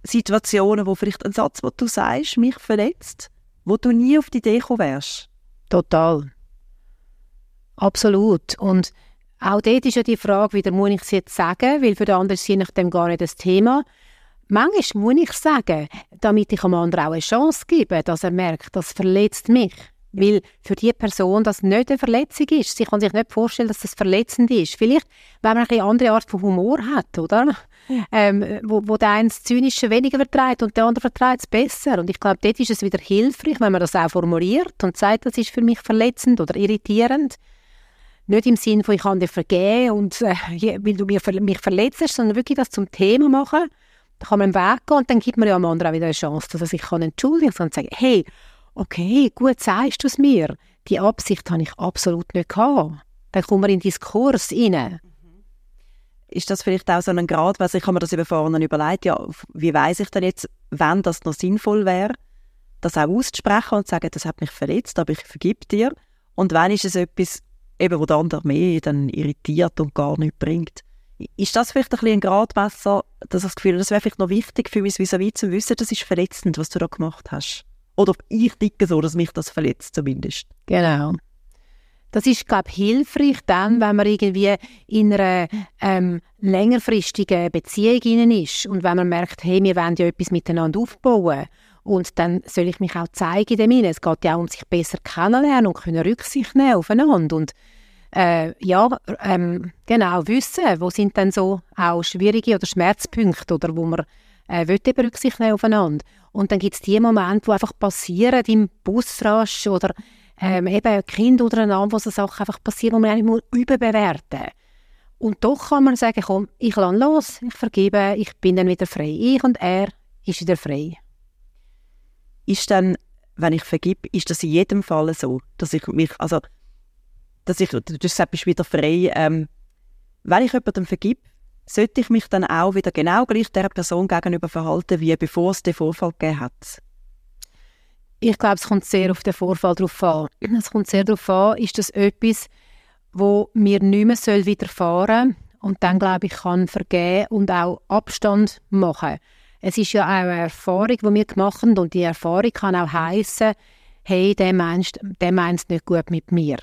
Situationen, 0.06 0.86
wo 0.86 0.94
vielleicht 0.94 1.24
ein 1.24 1.32
Satz, 1.32 1.60
den 1.60 1.70
du 1.76 1.86
sagst, 1.86 2.36
mich 2.36 2.58
verletzt, 2.58 3.30
wo 3.64 3.76
du 3.76 3.92
nie 3.92 4.18
auf 4.18 4.30
die 4.30 4.38
Idee 4.38 4.58
gekommen 4.58 4.80
wärst. 4.80 5.28
Total. 5.68 6.30
Absolut. 7.76 8.58
Und 8.58 8.92
auch 9.40 9.60
dort 9.60 9.84
ist 9.84 9.96
ja 9.96 10.02
die 10.02 10.16
Frage, 10.16 10.64
wie 10.64 10.70
muss 10.70 10.90
ich 10.90 11.02
es 11.02 11.10
jetzt 11.10 11.34
sagen, 11.34 11.82
weil 11.82 11.94
für 11.94 12.04
den 12.04 12.14
anderen 12.14 12.34
ist 12.34 12.48
je 12.48 12.56
nachdem 12.56 12.90
gar 12.90 13.08
nicht 13.08 13.20
das 13.20 13.36
Thema. 13.36 13.84
Manchmal 14.48 15.02
muss 15.02 15.22
ich 15.22 15.32
sagen, 15.32 15.88
damit 16.20 16.52
ich 16.52 16.60
dem 16.60 16.74
anderen 16.74 17.06
auch 17.06 17.12
eine 17.12 17.20
Chance 17.20 17.64
gebe, 17.66 18.02
dass 18.02 18.24
er 18.24 18.30
merkt, 18.30 18.74
das 18.76 18.92
verletzt 18.92 19.48
mich. 19.48 19.74
Weil 20.18 20.40
für 20.62 20.74
die 20.74 20.92
Person 20.92 21.44
das 21.44 21.62
nicht 21.62 21.90
eine 21.90 21.98
Verletzung 21.98 22.46
ist. 22.48 22.76
Sie 22.76 22.84
kann 22.84 23.00
sich 23.00 23.12
nicht 23.12 23.30
vorstellen, 23.30 23.68
dass 23.68 23.80
das 23.80 23.94
verletzend 23.94 24.50
ist. 24.50 24.76
Vielleicht, 24.76 25.06
wenn 25.42 25.56
man 25.56 25.66
eine 25.68 25.82
andere 25.82 26.12
Art 26.12 26.30
von 26.30 26.40
Humor 26.40 26.78
hat, 26.94 27.18
oder? 27.18 27.54
Ähm, 28.10 28.60
wo, 28.64 28.82
wo 28.84 28.96
der 28.96 29.10
eine 29.10 29.28
das 29.28 29.42
Zynische 29.42 29.90
weniger 29.90 30.18
vertreibt 30.18 30.62
und 30.62 30.76
der 30.76 30.86
andere 30.86 31.02
vertreibt 31.02 31.42
es 31.42 31.46
besser. 31.46 31.98
Und 31.98 32.10
ich 32.10 32.18
glaube, 32.18 32.38
dort 32.40 32.58
ist 32.58 32.70
es 32.70 32.82
wieder 32.82 32.98
hilfreich, 32.98 33.60
wenn 33.60 33.72
man 33.72 33.80
das 33.80 33.94
auch 33.94 34.10
formuliert 34.10 34.82
und 34.82 34.96
sagt, 34.96 35.26
das 35.26 35.38
ist 35.38 35.50
für 35.50 35.60
mich 35.60 35.78
verletzend 35.80 36.40
oder 36.40 36.56
irritierend. 36.56 37.36
Nicht 38.26 38.46
im 38.46 38.56
Sinne 38.56 38.82
von, 38.82 38.94
ich 38.94 39.02
kann 39.02 39.20
dir 39.20 39.28
vergeben 39.28 39.92
und 39.92 40.20
äh, 40.22 40.34
weil 40.80 40.94
du 40.94 41.04
mich, 41.04 41.24
mich 41.40 41.60
verletzt, 41.60 42.08
sondern 42.08 42.34
wirklich 42.34 42.56
das 42.56 42.70
zum 42.70 42.90
Thema 42.90 43.28
machen. 43.28 43.68
Da 44.18 44.28
kann 44.28 44.38
man 44.40 44.54
weggehen 44.54 44.98
und 44.98 45.10
dann 45.10 45.20
gibt 45.20 45.36
man 45.36 45.46
ja 45.46 45.54
am 45.54 45.64
anderen 45.64 45.90
auch 45.90 45.94
wieder 45.94 46.06
eine 46.06 46.12
Chance, 46.12 46.48
dass 46.50 46.62
er 46.62 46.66
sich 46.66 46.82
kann 46.82 47.02
entschuldigen 47.02 47.52
kann 47.52 47.66
und 47.66 47.74
sagen, 47.74 47.88
hey, 47.92 48.24
okay, 48.76 49.32
gut 49.34 49.60
sagst 49.60 50.02
du 50.04 50.06
es 50.06 50.18
mir. 50.18 50.56
Die 50.88 51.00
Absicht 51.00 51.50
habe 51.50 51.62
ich 51.62 51.72
absolut 51.78 52.32
nicht 52.34 52.48
gehabt. 52.48 52.92
Dann 53.32 53.42
kommen 53.42 53.64
wir 53.64 53.70
in 53.70 53.80
Diskurs 53.80 54.52
rein. 54.52 55.00
Ist 56.28 56.50
das 56.50 56.62
vielleicht 56.62 56.90
auch 56.90 57.02
so 57.02 57.10
ein 57.10 57.26
Grad, 57.26 57.58
weil 57.58 57.70
ich 57.72 57.82
habe 57.82 57.94
mir 57.94 57.98
das 58.00 58.12
über 58.12 58.24
vorne 58.24 58.62
überlegt, 58.64 59.04
ja, 59.04 59.18
wie 59.52 59.72
weiß 59.72 60.00
ich 60.00 60.10
denn 60.10 60.24
jetzt, 60.24 60.48
wenn 60.70 61.02
das 61.02 61.24
noch 61.24 61.34
sinnvoll 61.34 61.86
wäre, 61.86 62.14
das 62.80 62.96
auch 62.96 63.08
auszusprechen 63.08 63.78
und 63.78 63.86
zu 63.86 63.90
sagen, 63.90 64.08
das 64.12 64.24
hat 64.24 64.40
mich 64.40 64.50
verletzt, 64.50 64.98
aber 64.98 65.12
ich 65.12 65.20
vergib 65.20 65.68
dir. 65.68 65.92
Und 66.34 66.52
wenn 66.52 66.72
ist 66.72 66.84
es 66.84 66.94
etwas, 66.94 67.42
eben, 67.78 67.98
wo 67.98 68.06
der 68.06 68.16
andere 68.16 68.42
mehr 68.44 68.80
dann 68.80 69.08
irritiert 69.08 69.80
und 69.80 69.94
gar 69.94 70.18
nichts 70.18 70.38
bringt. 70.38 70.80
Ist 71.36 71.56
das 71.56 71.72
vielleicht 71.72 71.92
ein, 71.94 71.98
bisschen 71.98 72.12
ein 72.14 72.20
Gradmesser, 72.20 73.04
dass 73.20 73.42
ich 73.42 73.48
das 73.48 73.54
Gefühl 73.54 73.78
das 73.78 73.90
wäre 73.90 74.00
vielleicht 74.00 74.18
noch 74.18 74.28
wichtig 74.28 74.68
für 74.68 74.82
mich, 74.82 74.96
vis-à-vis 74.96 75.34
zu 75.34 75.50
wissen, 75.50 75.76
das 75.76 75.90
ist 75.90 76.02
verletzend, 76.02 76.58
was 76.58 76.68
du 76.68 76.78
da 76.78 76.86
gemacht 76.86 77.32
hast? 77.32 77.64
Oder 77.96 78.14
ich 78.28 78.54
denke 78.54 78.86
so, 78.86 79.00
dass 79.00 79.14
mich 79.14 79.30
das 79.32 79.50
verletzt 79.50 79.94
zumindest. 79.94 80.46
Genau. 80.66 81.12
Das 82.12 82.26
ist, 82.26 82.46
glaube 82.46 82.68
ich, 82.68 82.76
hilfreich 82.76 83.38
dann, 83.46 83.80
wenn 83.80 83.96
man 83.96 84.06
irgendwie 84.06 84.54
in 84.86 85.12
einer 85.12 85.48
ähm, 85.80 86.20
längerfristigen 86.38 87.50
Beziehung 87.50 88.30
ist 88.30 88.66
und 88.66 88.82
wenn 88.82 88.96
man 88.96 89.08
merkt, 89.08 89.44
hey, 89.44 89.62
wir 89.62 89.76
wollen 89.76 89.96
ja 89.96 90.06
etwas 90.06 90.30
miteinander 90.30 90.80
aufbauen 90.80 91.46
und 91.82 92.18
dann 92.18 92.42
soll 92.46 92.68
ich 92.68 92.80
mich 92.80 92.96
auch 92.96 93.08
zeigen 93.08 93.54
in 93.54 93.58
dem 93.58 93.70
Sinne. 93.70 93.88
Es 93.88 94.00
geht 94.00 94.24
ja 94.24 94.36
auch 94.36 94.40
um 94.40 94.48
sich 94.48 94.66
besser 94.66 94.98
kennenlernen 95.04 95.66
und 95.66 95.76
können 95.76 96.02
Rücksicht 96.02 96.54
nehmen 96.54 96.74
aufeinander 96.74 97.36
und 97.36 97.52
äh, 98.14 98.54
ja, 98.64 98.88
ähm, 99.22 99.72
genau, 99.84 100.26
wissen, 100.26 100.80
wo 100.80 100.90
sind 100.90 101.16
denn 101.16 101.32
so 101.32 101.60
auch 101.76 102.02
schwierige 102.02 102.54
oder 102.54 102.66
Schmerzpunkte 102.66 103.54
oder 103.54 103.76
wo 103.76 103.84
man 103.84 104.06
äh, 104.48 104.66
will 104.68 104.78
eben 104.86 105.04
Rücksicht 105.04 105.38
nehmen 105.38 105.52
aufeinander. 105.52 106.04
Und 106.36 106.52
dann 106.52 106.58
gibt 106.58 106.74
es 106.74 106.82
die 106.82 107.00
Momente, 107.00 107.46
die 107.46 107.50
einfach 107.50 107.72
passieren 107.78 108.42
im 108.46 108.68
Busrasch 108.84 109.68
oder 109.68 109.94
ähm, 110.38 110.66
eben 110.66 111.02
Kind 111.06 111.40
oder 111.40 111.62
einander, 111.62 111.92
wo 111.92 111.98
so 111.98 112.10
Sachen 112.10 112.40
einfach 112.40 112.62
passieren, 112.62 112.96
die 112.96 113.08
man 113.08 113.10
eigentlich 113.10 113.42
überbewerten 113.54 114.40
muss. 114.40 114.50
Und 115.16 115.42
doch 115.42 115.70
kann 115.70 115.84
man 115.84 115.96
sagen, 115.96 116.20
komm, 116.20 116.48
ich 116.58 116.76
lasse 116.76 116.96
los, 116.98 117.40
ich 117.40 117.54
vergebe, 117.54 118.16
ich 118.18 118.36
bin 118.36 118.56
dann 118.56 118.68
wieder 118.68 118.86
frei. 118.86 119.16
Ich 119.18 119.42
und 119.44 119.58
er 119.62 119.88
ist 120.26 120.42
wieder 120.42 120.58
frei. 120.58 120.98
ist 122.44 122.70
dann, 122.70 122.98
wenn 123.36 123.54
ich 123.54 123.64
vergib, 123.64 124.06
ist 124.14 124.28
das 124.28 124.42
in 124.42 124.50
jedem 124.50 124.82
Fall 124.82 125.14
so, 125.14 125.40
dass 125.56 125.72
ich 125.72 125.86
mich, 125.86 126.10
also, 126.18 126.40
dass 127.46 127.60
ich, 127.60 127.70
du 127.70 128.08
sagst, 128.08 128.30
bist 128.30 128.44
wieder 128.44 128.64
frei, 128.64 129.10
ähm, 129.14 129.48
wenn 130.22 130.42
ich 130.42 130.52
jemandem 130.52 130.84
vergib, 130.84 131.18
sollte 131.66 132.00
ich 132.00 132.10
mich 132.10 132.28
dann 132.28 132.44
auch 132.44 132.74
wieder 132.74 132.92
genau 132.92 133.26
gleich 133.26 133.50
der 133.50 133.68
Person 133.68 134.08
gegenüber 134.08 134.48
verhalten, 134.48 135.00
wie 135.00 135.16
bevor 135.16 135.50
es 135.50 135.62
den 135.62 135.74
Vorfall 135.74 136.12
gegeben 136.12 136.40
hat? 136.40 136.82
Ich 138.20 138.38
glaube, 138.38 138.54
es 138.54 138.66
kommt 138.66 138.84
sehr 138.84 139.10
auf 139.10 139.22
den 139.22 139.32
Vorfall 139.32 139.74
drauf 139.74 140.02
an. 140.02 140.28
Es 140.40 140.70
kommt 140.70 140.86
sehr 140.86 141.04
darauf 141.04 141.28
an, 141.28 141.58
ist 141.58 141.76
das 141.78 141.90
etwas, 141.90 142.46
wo 143.12 143.50
mir 143.52 143.82
nicht 143.82 144.06
mehr 144.06 144.16
soll 144.16 144.46
widerfahren 144.46 145.36
soll 145.36 145.46
und 145.60 145.82
dann, 145.82 145.98
glaube 145.98 146.26
ich, 146.26 146.32
kann 146.32 146.68
vergeben 146.68 147.26
und 147.28 147.50
auch 147.50 147.80
Abstand 147.88 148.60
machen. 148.70 149.18
Es 149.60 149.76
ist 149.78 149.92
ja 149.92 150.04
auch 150.04 150.08
eine 150.08 150.38
Erfahrung, 150.38 150.96
die 150.96 151.14
wir 151.14 151.24
gemacht 151.24 151.62
haben 151.62 151.76
und 151.76 151.92
die 151.92 152.02
Erfahrung 152.02 152.50
kann 152.52 152.76
auch 152.76 152.92
heißen, 152.92 153.54
hey, 154.04 154.34
der 154.34 154.52
Mensch, 154.52 154.92
der 155.20 155.32
meint 155.32 155.60
es 155.60 155.68
nicht 155.68 155.84
gut 155.84 156.10
mit 156.10 156.30
mir. 156.30 156.58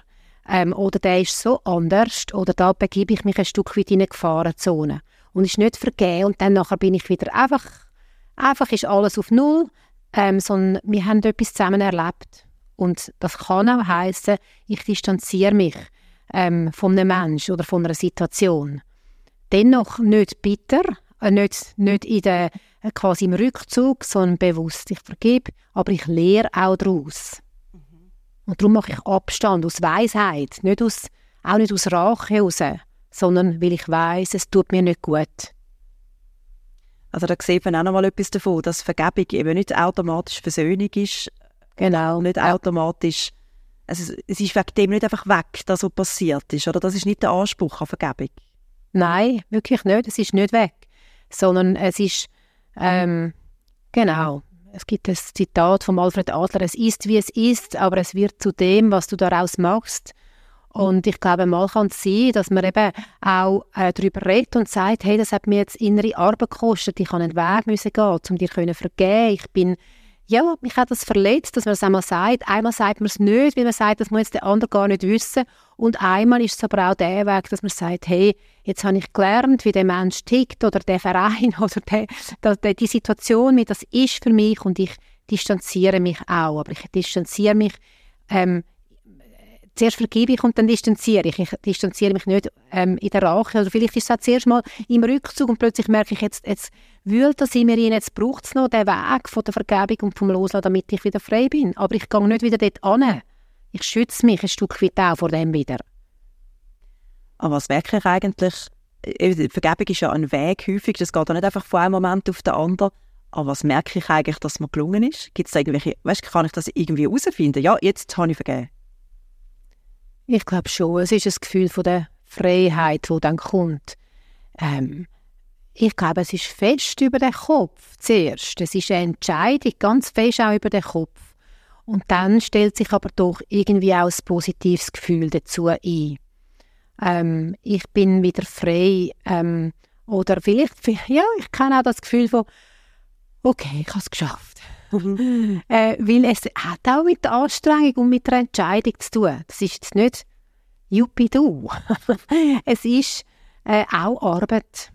Ähm, 0.48 0.74
oder 0.74 1.00
der 1.00 1.22
ist 1.22 1.40
so 1.40 1.62
anders 1.64 2.26
oder 2.34 2.54
da 2.54 2.74
begebe 2.74 3.14
ich 3.14 3.24
mich 3.24 3.38
ein 3.38 3.46
Stück 3.46 3.78
weit 3.78 3.92
in 3.92 4.00
eine 4.00 4.08
Gefahrenzone. 4.08 5.02
Und 5.34 5.46
ist 5.46 5.58
nicht 5.58 5.78
vergeben 5.78 6.26
und 6.26 6.42
dann 6.42 6.54
nachher 6.54 6.78
bin 6.78 6.94
ich 6.94 7.10
wieder 7.10 7.34
einfach, 7.34 7.64
einfach 8.36 8.72
ist 8.72 8.86
alles 8.86 9.18
auf 9.18 9.32
Null, 9.32 9.68
ähm, 10.14 10.40
sondern 10.40 10.80
wir 10.84 11.06
haben 11.06 11.24
etwas 11.24 11.54
zusammen 11.54 11.82
erlebt. 11.82 12.46
Und 12.76 13.14
das 13.20 13.38
kann 13.38 13.70
auch 13.70 13.88
heißen, 13.88 14.38
ich 14.68 14.84
distanziere 14.84 15.54
mich 15.54 15.76
ähm, 16.34 16.72
von 16.74 16.98
einem 16.98 17.08
Menschen 17.08 17.54
oder 17.54 17.64
von 17.64 17.86
einer 17.86 17.94
Situation. 17.94 18.82
Dennoch 19.52 20.00
nicht 20.00 20.42
bitter, 20.42 20.84
äh, 21.22 21.32
nicht, 21.32 21.78
nicht 21.78 22.06
in 22.06 22.22
der, 22.22 22.52
äh, 22.82 22.92
quasi 22.94 23.26
im 23.26 23.34
Rückzug, 23.34 24.04
sondern 24.04 24.38
bewusst. 24.38 24.92
Ich 24.92 25.00
vergebe, 25.00 25.52
aber 25.74 25.92
ich 25.92 26.06
lehre 26.08 26.50
auch 26.54 26.76
daraus. 26.76 27.42
Und 28.46 28.62
darum 28.62 28.74
mache 28.74 28.92
ich 28.94 29.00
Abstand 29.06 29.66
aus 29.66 29.82
Weisheit, 29.82 30.60
nicht 30.64 30.82
aus, 30.82 31.08
auch 31.44 31.58
nicht 31.58 31.72
aus 31.72 31.92
Rache 31.92 32.34
heraus, 32.34 32.60
sondern 33.12 33.62
weil 33.62 33.74
ich 33.74 33.88
weiß, 33.88 34.34
es 34.34 34.50
tut 34.50 34.72
mir 34.72 34.82
nicht 34.82 35.02
gut. 35.02 35.28
Also 37.12 37.28
da 37.28 37.36
sieht 37.40 37.64
man 37.66 37.76
auch 37.76 37.84
noch 37.84 37.94
mal 37.94 38.06
etwas 38.06 38.32
davon, 38.32 38.62
dass 38.64 38.82
Vergebung 38.82 39.26
eben 39.32 39.54
nicht 39.54 39.76
automatisch 39.76 40.42
Versöhnung 40.42 40.90
ist. 40.96 41.32
Genau. 41.76 42.22
Nicht 42.22 42.40
automatisch 42.40 43.32
also 43.88 44.14
es 44.28 44.40
ist 44.40 44.56
wegen 44.56 44.74
dem 44.78 44.90
nicht 44.92 45.04
einfach 45.04 45.28
weg, 45.28 45.66
dass 45.66 45.82
so 45.82 45.90
passiert 45.90 46.52
ist, 46.54 46.68
oder? 46.68 46.80
Das 46.80 46.96
ist 46.96 47.06
nicht 47.06 47.22
der 47.24 47.32
Anspruch 47.32 47.82
an 47.82 47.88
Vergebung. 47.88 48.30
Nein, 48.94 49.42
wirklich 49.50 49.84
nicht. 49.84 50.08
Es 50.08 50.18
ist 50.18 50.34
nicht 50.34 50.54
weg, 50.54 50.74
sondern 51.30 51.76
es 51.76 52.00
ist, 52.00 52.28
ähm, 52.78 53.34
genau, 53.92 54.42
es 54.74 54.88
gibt 54.88 55.08
ein 55.08 55.16
Zitat 55.16 55.84
von 55.84 56.00
Alfred 56.00 56.34
Adler, 56.34 56.62
es 56.62 56.74
ist, 56.74 57.08
wie 57.08 57.18
es 57.18 57.30
ist, 57.30 57.76
aber 57.76 57.98
es 57.98 58.16
wird 58.16 58.42
zu 58.42 58.52
dem, 58.52 58.92
was 58.92 59.08
du 59.08 59.16
daraus 59.16 59.58
machst. 59.60 60.16
Und 60.70 61.06
ich 61.06 61.20
glaube, 61.20 61.46
mal 61.46 61.68
kann 61.68 61.88
es 61.88 62.02
sein, 62.02 62.32
dass 62.32 62.50
man 62.50 62.64
eben 62.64 62.92
auch 63.22 63.66
äh, 63.76 63.94
darüber 63.94 64.26
redet 64.26 64.56
und 64.56 64.68
sagt, 64.68 65.04
hey, 65.04 65.18
das 65.18 65.32
hat 65.32 65.46
mir 65.46 65.58
jetzt 65.58 65.76
innere 65.76 66.18
Arbeit 66.18 66.50
gekostet, 66.50 67.00
ich 67.00 67.12
habe 67.12 67.24
einen 67.24 67.36
Weg 67.36 67.68
müssen 67.68 67.94
gehen, 67.94 68.20
um 68.30 68.38
dir 68.38 68.50
zu 68.50 68.74
vergeben. 68.74 69.34
Ich 69.34 69.52
bin 69.52 69.78
ja, 70.34 70.56
mich 70.62 70.76
hat 70.76 70.90
das 70.90 71.04
verletzt, 71.04 71.56
dass 71.56 71.66
man 71.66 71.74
es 71.74 71.84
einmal 71.84 72.02
sagt. 72.02 72.48
Einmal 72.48 72.72
sagt 72.72 73.02
man 73.02 73.06
es 73.06 73.20
nicht, 73.20 73.56
weil 73.56 73.66
man 73.66 73.74
sagt, 73.74 74.02
das 74.02 74.10
muss 74.10 74.22
jetzt 74.22 74.34
der 74.34 74.44
andere 74.44 74.68
gar 74.68 74.88
nicht 74.88 75.04
wissen. 75.04 75.44
Und 75.78 76.02
einmal 76.02 76.42
ist 76.42 76.56
es 76.56 76.64
aber 76.64 76.90
auch 76.90 76.96
der 76.96 77.28
Weg, 77.28 77.50
dass 77.50 77.62
man 77.62 77.70
sagt, 77.70 78.08
hey, 78.08 78.36
jetzt 78.64 78.84
habe 78.84 78.98
ich 78.98 79.14
gelernt, 79.14 79.64
wie 79.64 79.72
der 79.72 79.84
Mensch 79.84 80.24
tickt 80.26 80.64
oder 80.64 80.80
der 80.80 81.00
Verein 81.00 81.54
oder 81.60 81.80
der, 82.42 82.56
der, 82.56 82.74
die 82.74 82.88
Situation, 82.88 83.58
wie 83.58 83.66
das 83.66 83.84
ist 83.92 84.24
für 84.24 84.34
mich 84.34 84.66
und 84.66 84.80
ich 84.80 84.96
distanziere 85.30 86.00
mich 86.00 86.20
auch. 86.22 86.62
Aber 86.62 86.72
ich 86.72 86.82
distanziere 86.96 87.54
mich 87.54 87.74
ähm, 88.30 88.64
zuerst 89.76 89.98
vergebe 89.98 90.34
ich 90.34 90.44
und 90.44 90.58
dann 90.58 90.68
distanziere 90.68 91.28
ich. 91.28 91.40
Ich 91.40 91.50
distanziere 91.66 92.14
mich 92.14 92.26
nicht 92.26 92.50
ähm, 92.72 92.98
in 92.98 93.10
der 93.10 93.24
Rache. 93.24 93.60
Oder 93.60 93.72
vielleicht 93.72 93.96
ist 93.96 94.10
es 94.10 94.12
auch 94.12 94.20
zuerst 94.20 94.48
mal 94.48 94.62
im 94.88 95.04
Rückzug 95.04 95.50
und 95.50 95.60
plötzlich 95.60 95.88
merke 95.88 96.14
ich, 96.14 96.22
jetzt, 96.22 96.46
jetzt 96.48 96.72
wühlt 97.04 97.42
das 97.42 97.56
in 97.56 97.68
mir 97.68 97.78
rein, 97.78 97.92
jetzt 97.92 98.14
braucht 98.14 98.46
es 98.46 98.56
noch 98.56 98.68
den 98.68 98.88
Weg 98.88 99.30
von 99.30 99.44
der 99.44 99.54
Vergebung 99.54 100.10
und 100.10 100.18
vom 100.18 100.30
Loslassen, 100.30 100.64
damit 100.64 100.92
ich 100.92 101.04
wieder 101.04 101.20
frei 101.20 101.48
bin. 101.50 101.76
Aber 101.78 101.96
ich 101.96 102.10
gehe 102.10 102.28
nicht 102.28 102.42
wieder 102.42 102.58
dort 102.58 102.84
an. 102.84 103.22
Ich 103.72 103.84
schütze 103.84 104.26
mich 104.26 104.42
ein 104.44 104.50
Stück 104.50 104.82
weit 104.82 105.00
auch 105.00 105.18
vor 105.18 105.30
dem 105.30 105.54
wieder. 105.54 105.78
Aber 107.40 107.56
was 107.56 107.70
merke 107.70 107.98
ich 107.98 108.06
eigentlich? 108.06 108.68
Äh, 109.02 109.50
Vergebung 109.50 109.88
ist 109.88 110.00
ja 110.00 110.12
ein 110.12 110.32
Weg 110.32 110.66
häufig, 110.68 110.98
das 110.98 111.12
geht 111.12 111.30
auch 111.30 111.34
nicht 111.34 111.44
einfach 111.44 111.66
von 111.66 111.82
einem 111.82 111.92
Moment 111.94 112.30
auf 112.30 112.42
den 112.42 112.54
anderen. 112.54 112.92
Aber 113.32 113.48
was 113.48 113.64
merke 113.64 113.98
ich 113.98 114.10
eigentlich, 114.10 114.38
dass 114.38 114.60
mir 114.60 114.70
gelungen 114.70 115.04
ist? 115.04 115.34
Gibt 115.34 115.50
es 115.50 115.56
irgendwelche, 115.56 115.96
weißt, 116.04 116.22
kann 116.22 116.46
ich 116.46 116.52
das 116.52 116.70
irgendwie 116.76 117.04
herausfinden? 117.04 117.64
Ja, 117.64 117.78
jetzt 117.82 118.16
habe 118.16 118.30
ich 118.30 118.38
vergeben. 118.38 118.70
Ich 120.26 120.46
glaube 120.46 120.70
schon. 120.70 121.02
Es 121.02 121.12
ist 121.12 121.28
ein 121.28 121.36
Gefühl 121.42 121.70
von 121.70 121.84
der 121.84 122.08
Freiheit, 122.24 123.10
wo 123.10 123.20
dann 123.20 123.38
kommt. 123.38 123.96
Ähm, 124.60 125.08
ich 125.74 125.96
glaube, 125.96 126.22
es 126.22 126.34
ist 126.34 126.46
fest 126.46 127.02
über 127.02 127.20
den 127.20 127.34
Kopf 127.34 127.98
zuerst. 127.98 128.62
Es 128.62 128.76
ist 128.76 128.92
eine 128.92 129.04
Entscheidung, 129.04 129.74
ganz 129.80 130.10
fest 130.10 130.40
auch 130.40 130.54
über 130.54 130.70
den 130.70 130.84
Kopf. 130.84 131.36
Und 131.86 132.04
dann 132.08 132.40
stellt 132.40 132.78
sich 132.78 132.92
aber 132.94 133.10
doch 133.16 133.42
irgendwie 133.50 133.94
auch 133.94 134.06
ein 134.06 134.26
positives 134.26 134.92
Gefühl 134.92 135.30
dazu 135.30 135.68
ein. 135.68 136.18
Ähm, 137.02 137.56
ich 137.62 137.84
bin 137.90 138.24
wieder 138.24 138.44
frei. 138.44 139.12
Ähm, 139.26 139.74
oder 140.06 140.40
vielleicht, 140.42 140.88
ja, 141.08 141.24
ich 141.40 141.52
kenne 141.52 141.80
auch 141.80 141.84
das 141.84 142.02
Gefühl 142.02 142.30
von, 142.30 142.46
okay, 143.42 143.82
ich 143.82 143.90
habe 143.90 144.00
es 144.00 144.10
geschafft. 144.10 144.53
äh, 145.68 145.98
weil 146.00 146.26
es 146.26 146.42
hat 146.56 146.80
auch 146.88 147.04
mit 147.04 147.24
der 147.24 147.34
Anstrengung 147.34 147.96
und 147.96 148.10
mit 148.10 148.28
der 148.28 148.40
Entscheidung 148.40 148.94
zu 149.00 149.12
tun. 149.12 149.44
Das 149.48 149.62
ist 149.62 149.74
jetzt 149.74 149.96
nicht 149.96 150.26
Juppie 150.90 151.30
du. 151.30 151.70
es 152.66 152.86
ist 152.86 153.26
äh, 153.66 153.86
auch 153.92 154.22
Arbeit. 154.22 154.92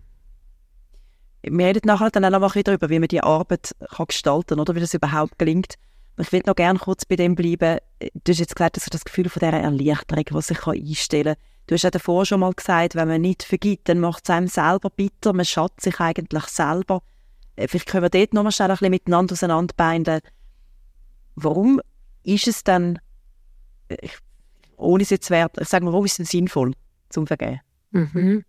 Wir 1.42 1.66
reden 1.66 1.86
nachher 1.86 2.10
dann 2.10 2.24
auch 2.24 2.40
noch 2.40 2.54
ein 2.54 2.62
darüber, 2.62 2.88
wie 2.90 2.98
man 2.98 3.08
die 3.08 3.22
Arbeit 3.22 3.74
kann 3.90 4.06
gestalten 4.06 4.56
kann, 4.56 4.60
oder 4.60 4.74
wie 4.74 4.80
das 4.80 4.94
überhaupt 4.94 5.38
gelingt. 5.38 5.74
Ich 6.18 6.32
würde 6.32 6.48
noch 6.48 6.56
gerne 6.56 6.78
kurz 6.78 7.04
bei 7.04 7.16
dem 7.16 7.34
bleiben. 7.34 7.78
Du 8.24 8.32
hast 8.32 8.38
jetzt 8.38 8.56
gesagt, 8.56 8.76
dass 8.76 8.84
du 8.84 8.90
das 8.90 9.04
Gefühl 9.04 9.28
von 9.28 9.40
dieser 9.40 9.60
Erleichterung, 9.60 10.24
die 10.24 10.42
sich 10.42 10.66
einstellen 10.66 11.34
kann. 11.34 11.44
Du 11.68 11.74
hast 11.74 11.82
ja 11.82 11.90
davor 11.90 12.24
schon 12.26 12.40
mal 12.40 12.52
gesagt, 12.52 12.94
wenn 12.94 13.08
man 13.08 13.20
nicht 13.20 13.42
vergibt, 13.42 13.88
dann 13.88 14.00
macht 14.00 14.24
es 14.24 14.30
einem 14.30 14.48
selber 14.48 14.90
bitter. 14.90 15.32
Man 15.32 15.44
schadet 15.44 15.80
sich 15.80 16.00
eigentlich 16.00 16.44
selber. 16.44 17.02
Äh, 17.58 17.68
vielleicht 17.68 17.88
können 17.88 18.04
wir 18.04 18.10
dort 18.10 18.34
noch 18.34 18.44
mal 18.44 18.52
schnell 18.52 18.70
ein 18.70 18.74
bisschen 18.76 18.90
miteinander 18.90 19.32
auseinanderbinden. 19.32 20.20
Warum 21.34 21.80
ist 22.22 22.46
es 22.46 22.62
dann, 22.62 22.98
äh, 23.88 24.08
ohne 24.76 25.02
es 25.02 25.10
jetzt 25.10 25.30
wert, 25.30 25.56
ich 25.60 25.68
sage 25.68 25.84
warum 25.86 26.04
ist 26.04 26.12
es 26.12 26.16
denn 26.18 26.26
sinnvoll 26.26 26.72
zum 27.08 27.26
Vergeben? 27.26 27.60
Mhm. 27.90 28.44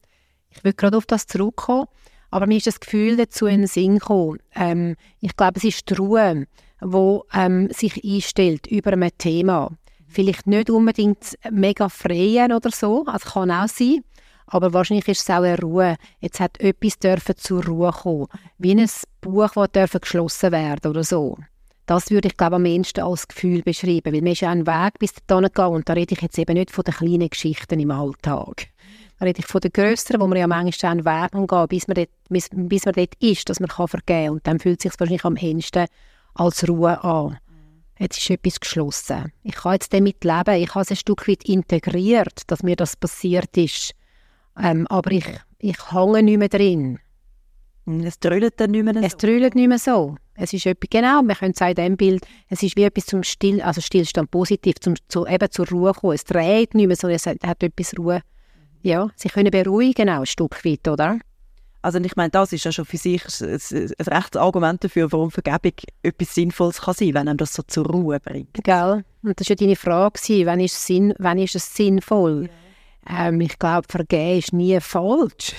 Ich 0.51 0.63
will 0.63 0.73
gerade 0.73 0.97
auf 0.97 1.05
das 1.05 1.25
zurückkommen, 1.25 1.87
aber 2.29 2.45
mir 2.45 2.57
ist 2.57 2.67
das 2.67 2.79
Gefühl 2.79 3.17
dazu 3.17 3.47
in 3.47 3.61
den 3.61 3.67
Sinn 3.67 3.97
gekommen. 3.97 4.39
Ähm, 4.55 4.95
ich 5.21 5.35
glaube, 5.35 5.57
es 5.57 5.63
ist 5.63 5.89
die 5.89 5.95
Ruhe, 5.95 6.47
die 6.81 7.19
ähm, 7.33 7.69
sich 7.71 8.03
einstellt 8.03 8.67
über 8.67 8.93
ein 8.93 9.09
Thema. 9.17 9.71
Vielleicht 10.07 10.47
nicht 10.47 10.69
unbedingt 10.69 11.37
mega 11.51 11.89
freien 11.89 12.51
oder 12.51 12.71
so, 12.71 13.05
also 13.05 13.29
kann 13.29 13.51
auch 13.51 13.67
sein, 13.67 14.03
aber 14.51 14.73
wahrscheinlich 14.73 15.07
ist 15.07 15.21
es 15.21 15.29
auch 15.29 15.43
eine 15.43 15.59
Ruhe. 15.59 15.95
Jetzt 16.19 16.39
hat 16.39 16.59
etwas 16.59 16.99
dürfen 16.99 17.35
zur 17.37 17.65
Ruhe 17.65 17.91
kommen. 17.91 18.27
Wie 18.57 18.71
ein 18.71 18.89
Buch, 19.21 19.51
das 19.71 19.91
geschlossen 19.91 20.51
werden 20.51 20.89
oder 20.89 21.03
so. 21.03 21.37
Das 21.85 22.11
würde 22.11 22.27
ich, 22.27 22.37
glaube 22.37 22.57
am 22.57 22.65
ehesten 22.65 23.01
als 23.01 23.27
Gefühl 23.27 23.63
beschreiben. 23.63 24.13
Weil 24.13 24.21
mir 24.21 24.33
ist 24.33 24.41
ja 24.41 24.51
ein 24.51 24.67
Weg 24.67 24.99
bis 24.99 25.13
dahin 25.25 25.45
gegangen. 25.45 25.75
Und 25.75 25.89
da 25.89 25.93
rede 25.93 26.13
ich 26.13 26.21
jetzt 26.21 26.37
eben 26.37 26.53
nicht 26.53 26.71
von 26.71 26.83
den 26.83 26.93
kleinen 26.93 27.29
Geschichten 27.29 27.79
im 27.79 27.91
Alltag. 27.91 28.67
Da 29.17 29.25
rede 29.25 29.39
ich 29.39 29.47
von 29.47 29.61
den 29.61 29.71
grösseren, 29.71 30.21
wo 30.21 30.27
man 30.27 30.37
ja 30.37 30.47
manchmal 30.47 30.91
einen 30.91 31.05
Weg 31.05 31.33
umgehen 31.33 31.67
bis 31.67 31.87
man, 31.87 31.95
dort, 31.95 32.09
bis, 32.29 32.49
bis 32.51 32.85
man 32.85 32.93
dort 32.93 33.15
ist, 33.19 33.49
dass 33.49 33.59
man 33.59 33.69
kann 33.69 33.87
vergeben 33.87 34.25
kann. 34.25 34.33
Und 34.33 34.47
dann 34.47 34.59
fühlt 34.59 34.79
es 34.79 34.91
sich 34.91 34.99
wahrscheinlich 34.99 35.25
am 35.25 35.35
ehesten 35.35 35.87
als 36.35 36.67
Ruhe 36.67 37.03
an. 37.03 37.37
Jetzt 37.99 38.17
ist 38.19 38.29
etwas 38.29 38.59
geschlossen. 38.59 39.33
Ich 39.43 39.55
kann 39.55 39.73
jetzt 39.73 39.93
damit 39.93 40.23
leben. 40.23 40.61
Ich 40.61 40.73
habe 40.73 40.83
es 40.83 40.91
ein 40.91 40.95
Stück 40.95 41.27
weit 41.27 41.43
integriert, 41.43 42.43
dass 42.47 42.63
mir 42.63 42.77
das 42.77 42.95
passiert 42.95 43.57
ist. 43.57 43.93
Ähm, 44.61 44.87
aber 44.87 45.11
ich, 45.11 45.25
ich 45.59 45.91
hänge 45.91 46.23
nicht 46.23 46.37
mehr 46.37 46.49
drin. 46.49 46.99
Es 48.03 48.19
trüllt 48.19 48.59
dann 48.59 48.71
nicht 48.71 48.83
mehr 48.83 48.93
so. 48.93 48.99
Es 48.99 49.17
trüllt 49.17 49.55
nicht 49.55 49.67
mehr 49.67 49.79
so. 49.79 50.15
Es 50.35 50.53
ist 50.53 50.65
etwas, 50.65 50.89
genau, 50.89 51.21
wir 51.23 51.35
können 51.35 51.53
sagen, 51.53 51.71
in 51.71 51.75
diesem 51.75 51.97
Bild, 51.97 52.27
es 52.49 52.63
ist 52.63 52.75
wie 52.77 52.83
etwas 52.83 53.07
zum 53.07 53.23
Still, 53.23 53.61
also 53.61 53.81
Stillstand 53.81 54.31
positiv, 54.31 54.75
zum, 54.79 54.93
zu, 55.07 55.25
eben 55.25 55.51
zur 55.51 55.67
Ruhe 55.67 55.93
kommen. 55.93 56.13
Es 56.13 56.23
dreht 56.23 56.75
nicht 56.75 56.87
mehr 56.87 56.95
so, 56.95 57.07
es 57.07 57.25
hat, 57.25 57.37
hat 57.43 57.63
etwas 57.63 57.97
Ruhe. 57.97 58.21
Ja, 58.81 59.09
sie 59.15 59.29
können 59.29 59.51
beruhigen 59.51 60.09
auch 60.09 60.21
ein 60.21 60.25
Stück 60.25 60.63
weit, 60.63 60.87
oder? 60.87 61.19
Also 61.81 61.99
ich 61.99 62.15
meine, 62.15 62.29
das 62.29 62.53
ist 62.53 62.63
ja 62.65 62.71
schon 62.71 62.85
für 62.85 62.97
sich 62.97 63.23
ein, 63.41 63.59
ein 63.99 64.13
rechtes 64.13 64.39
Argument 64.39 64.83
dafür, 64.83 65.11
warum 65.11 65.31
Vergebung 65.31 65.73
etwas 66.03 66.35
Sinnvolles 66.35 66.81
kann 66.81 66.93
sein, 66.93 67.13
wenn 67.13 67.27
einem 67.27 67.37
das 67.37 67.53
so 67.53 67.63
zur 67.63 67.85
Ruhe 67.87 68.19
bringt. 68.19 68.53
Gell? 68.63 69.03
Und 69.23 69.39
das 69.39 69.49
war 69.49 69.55
ja 69.55 69.55
deine 69.55 69.75
Frage, 69.75 70.19
wann 70.45 70.59
ist, 70.59 70.89
wann 71.17 71.39
ist 71.39 71.55
es 71.55 71.73
sinnvoll? 71.73 72.43
Ja. 72.43 72.68
Ähm, 73.09 73.41
ich 73.41 73.57
glaube, 73.57 73.87
vergeben 73.89 74.39
ist 74.39 74.53
nie 74.53 74.79
falsch. 74.79 75.53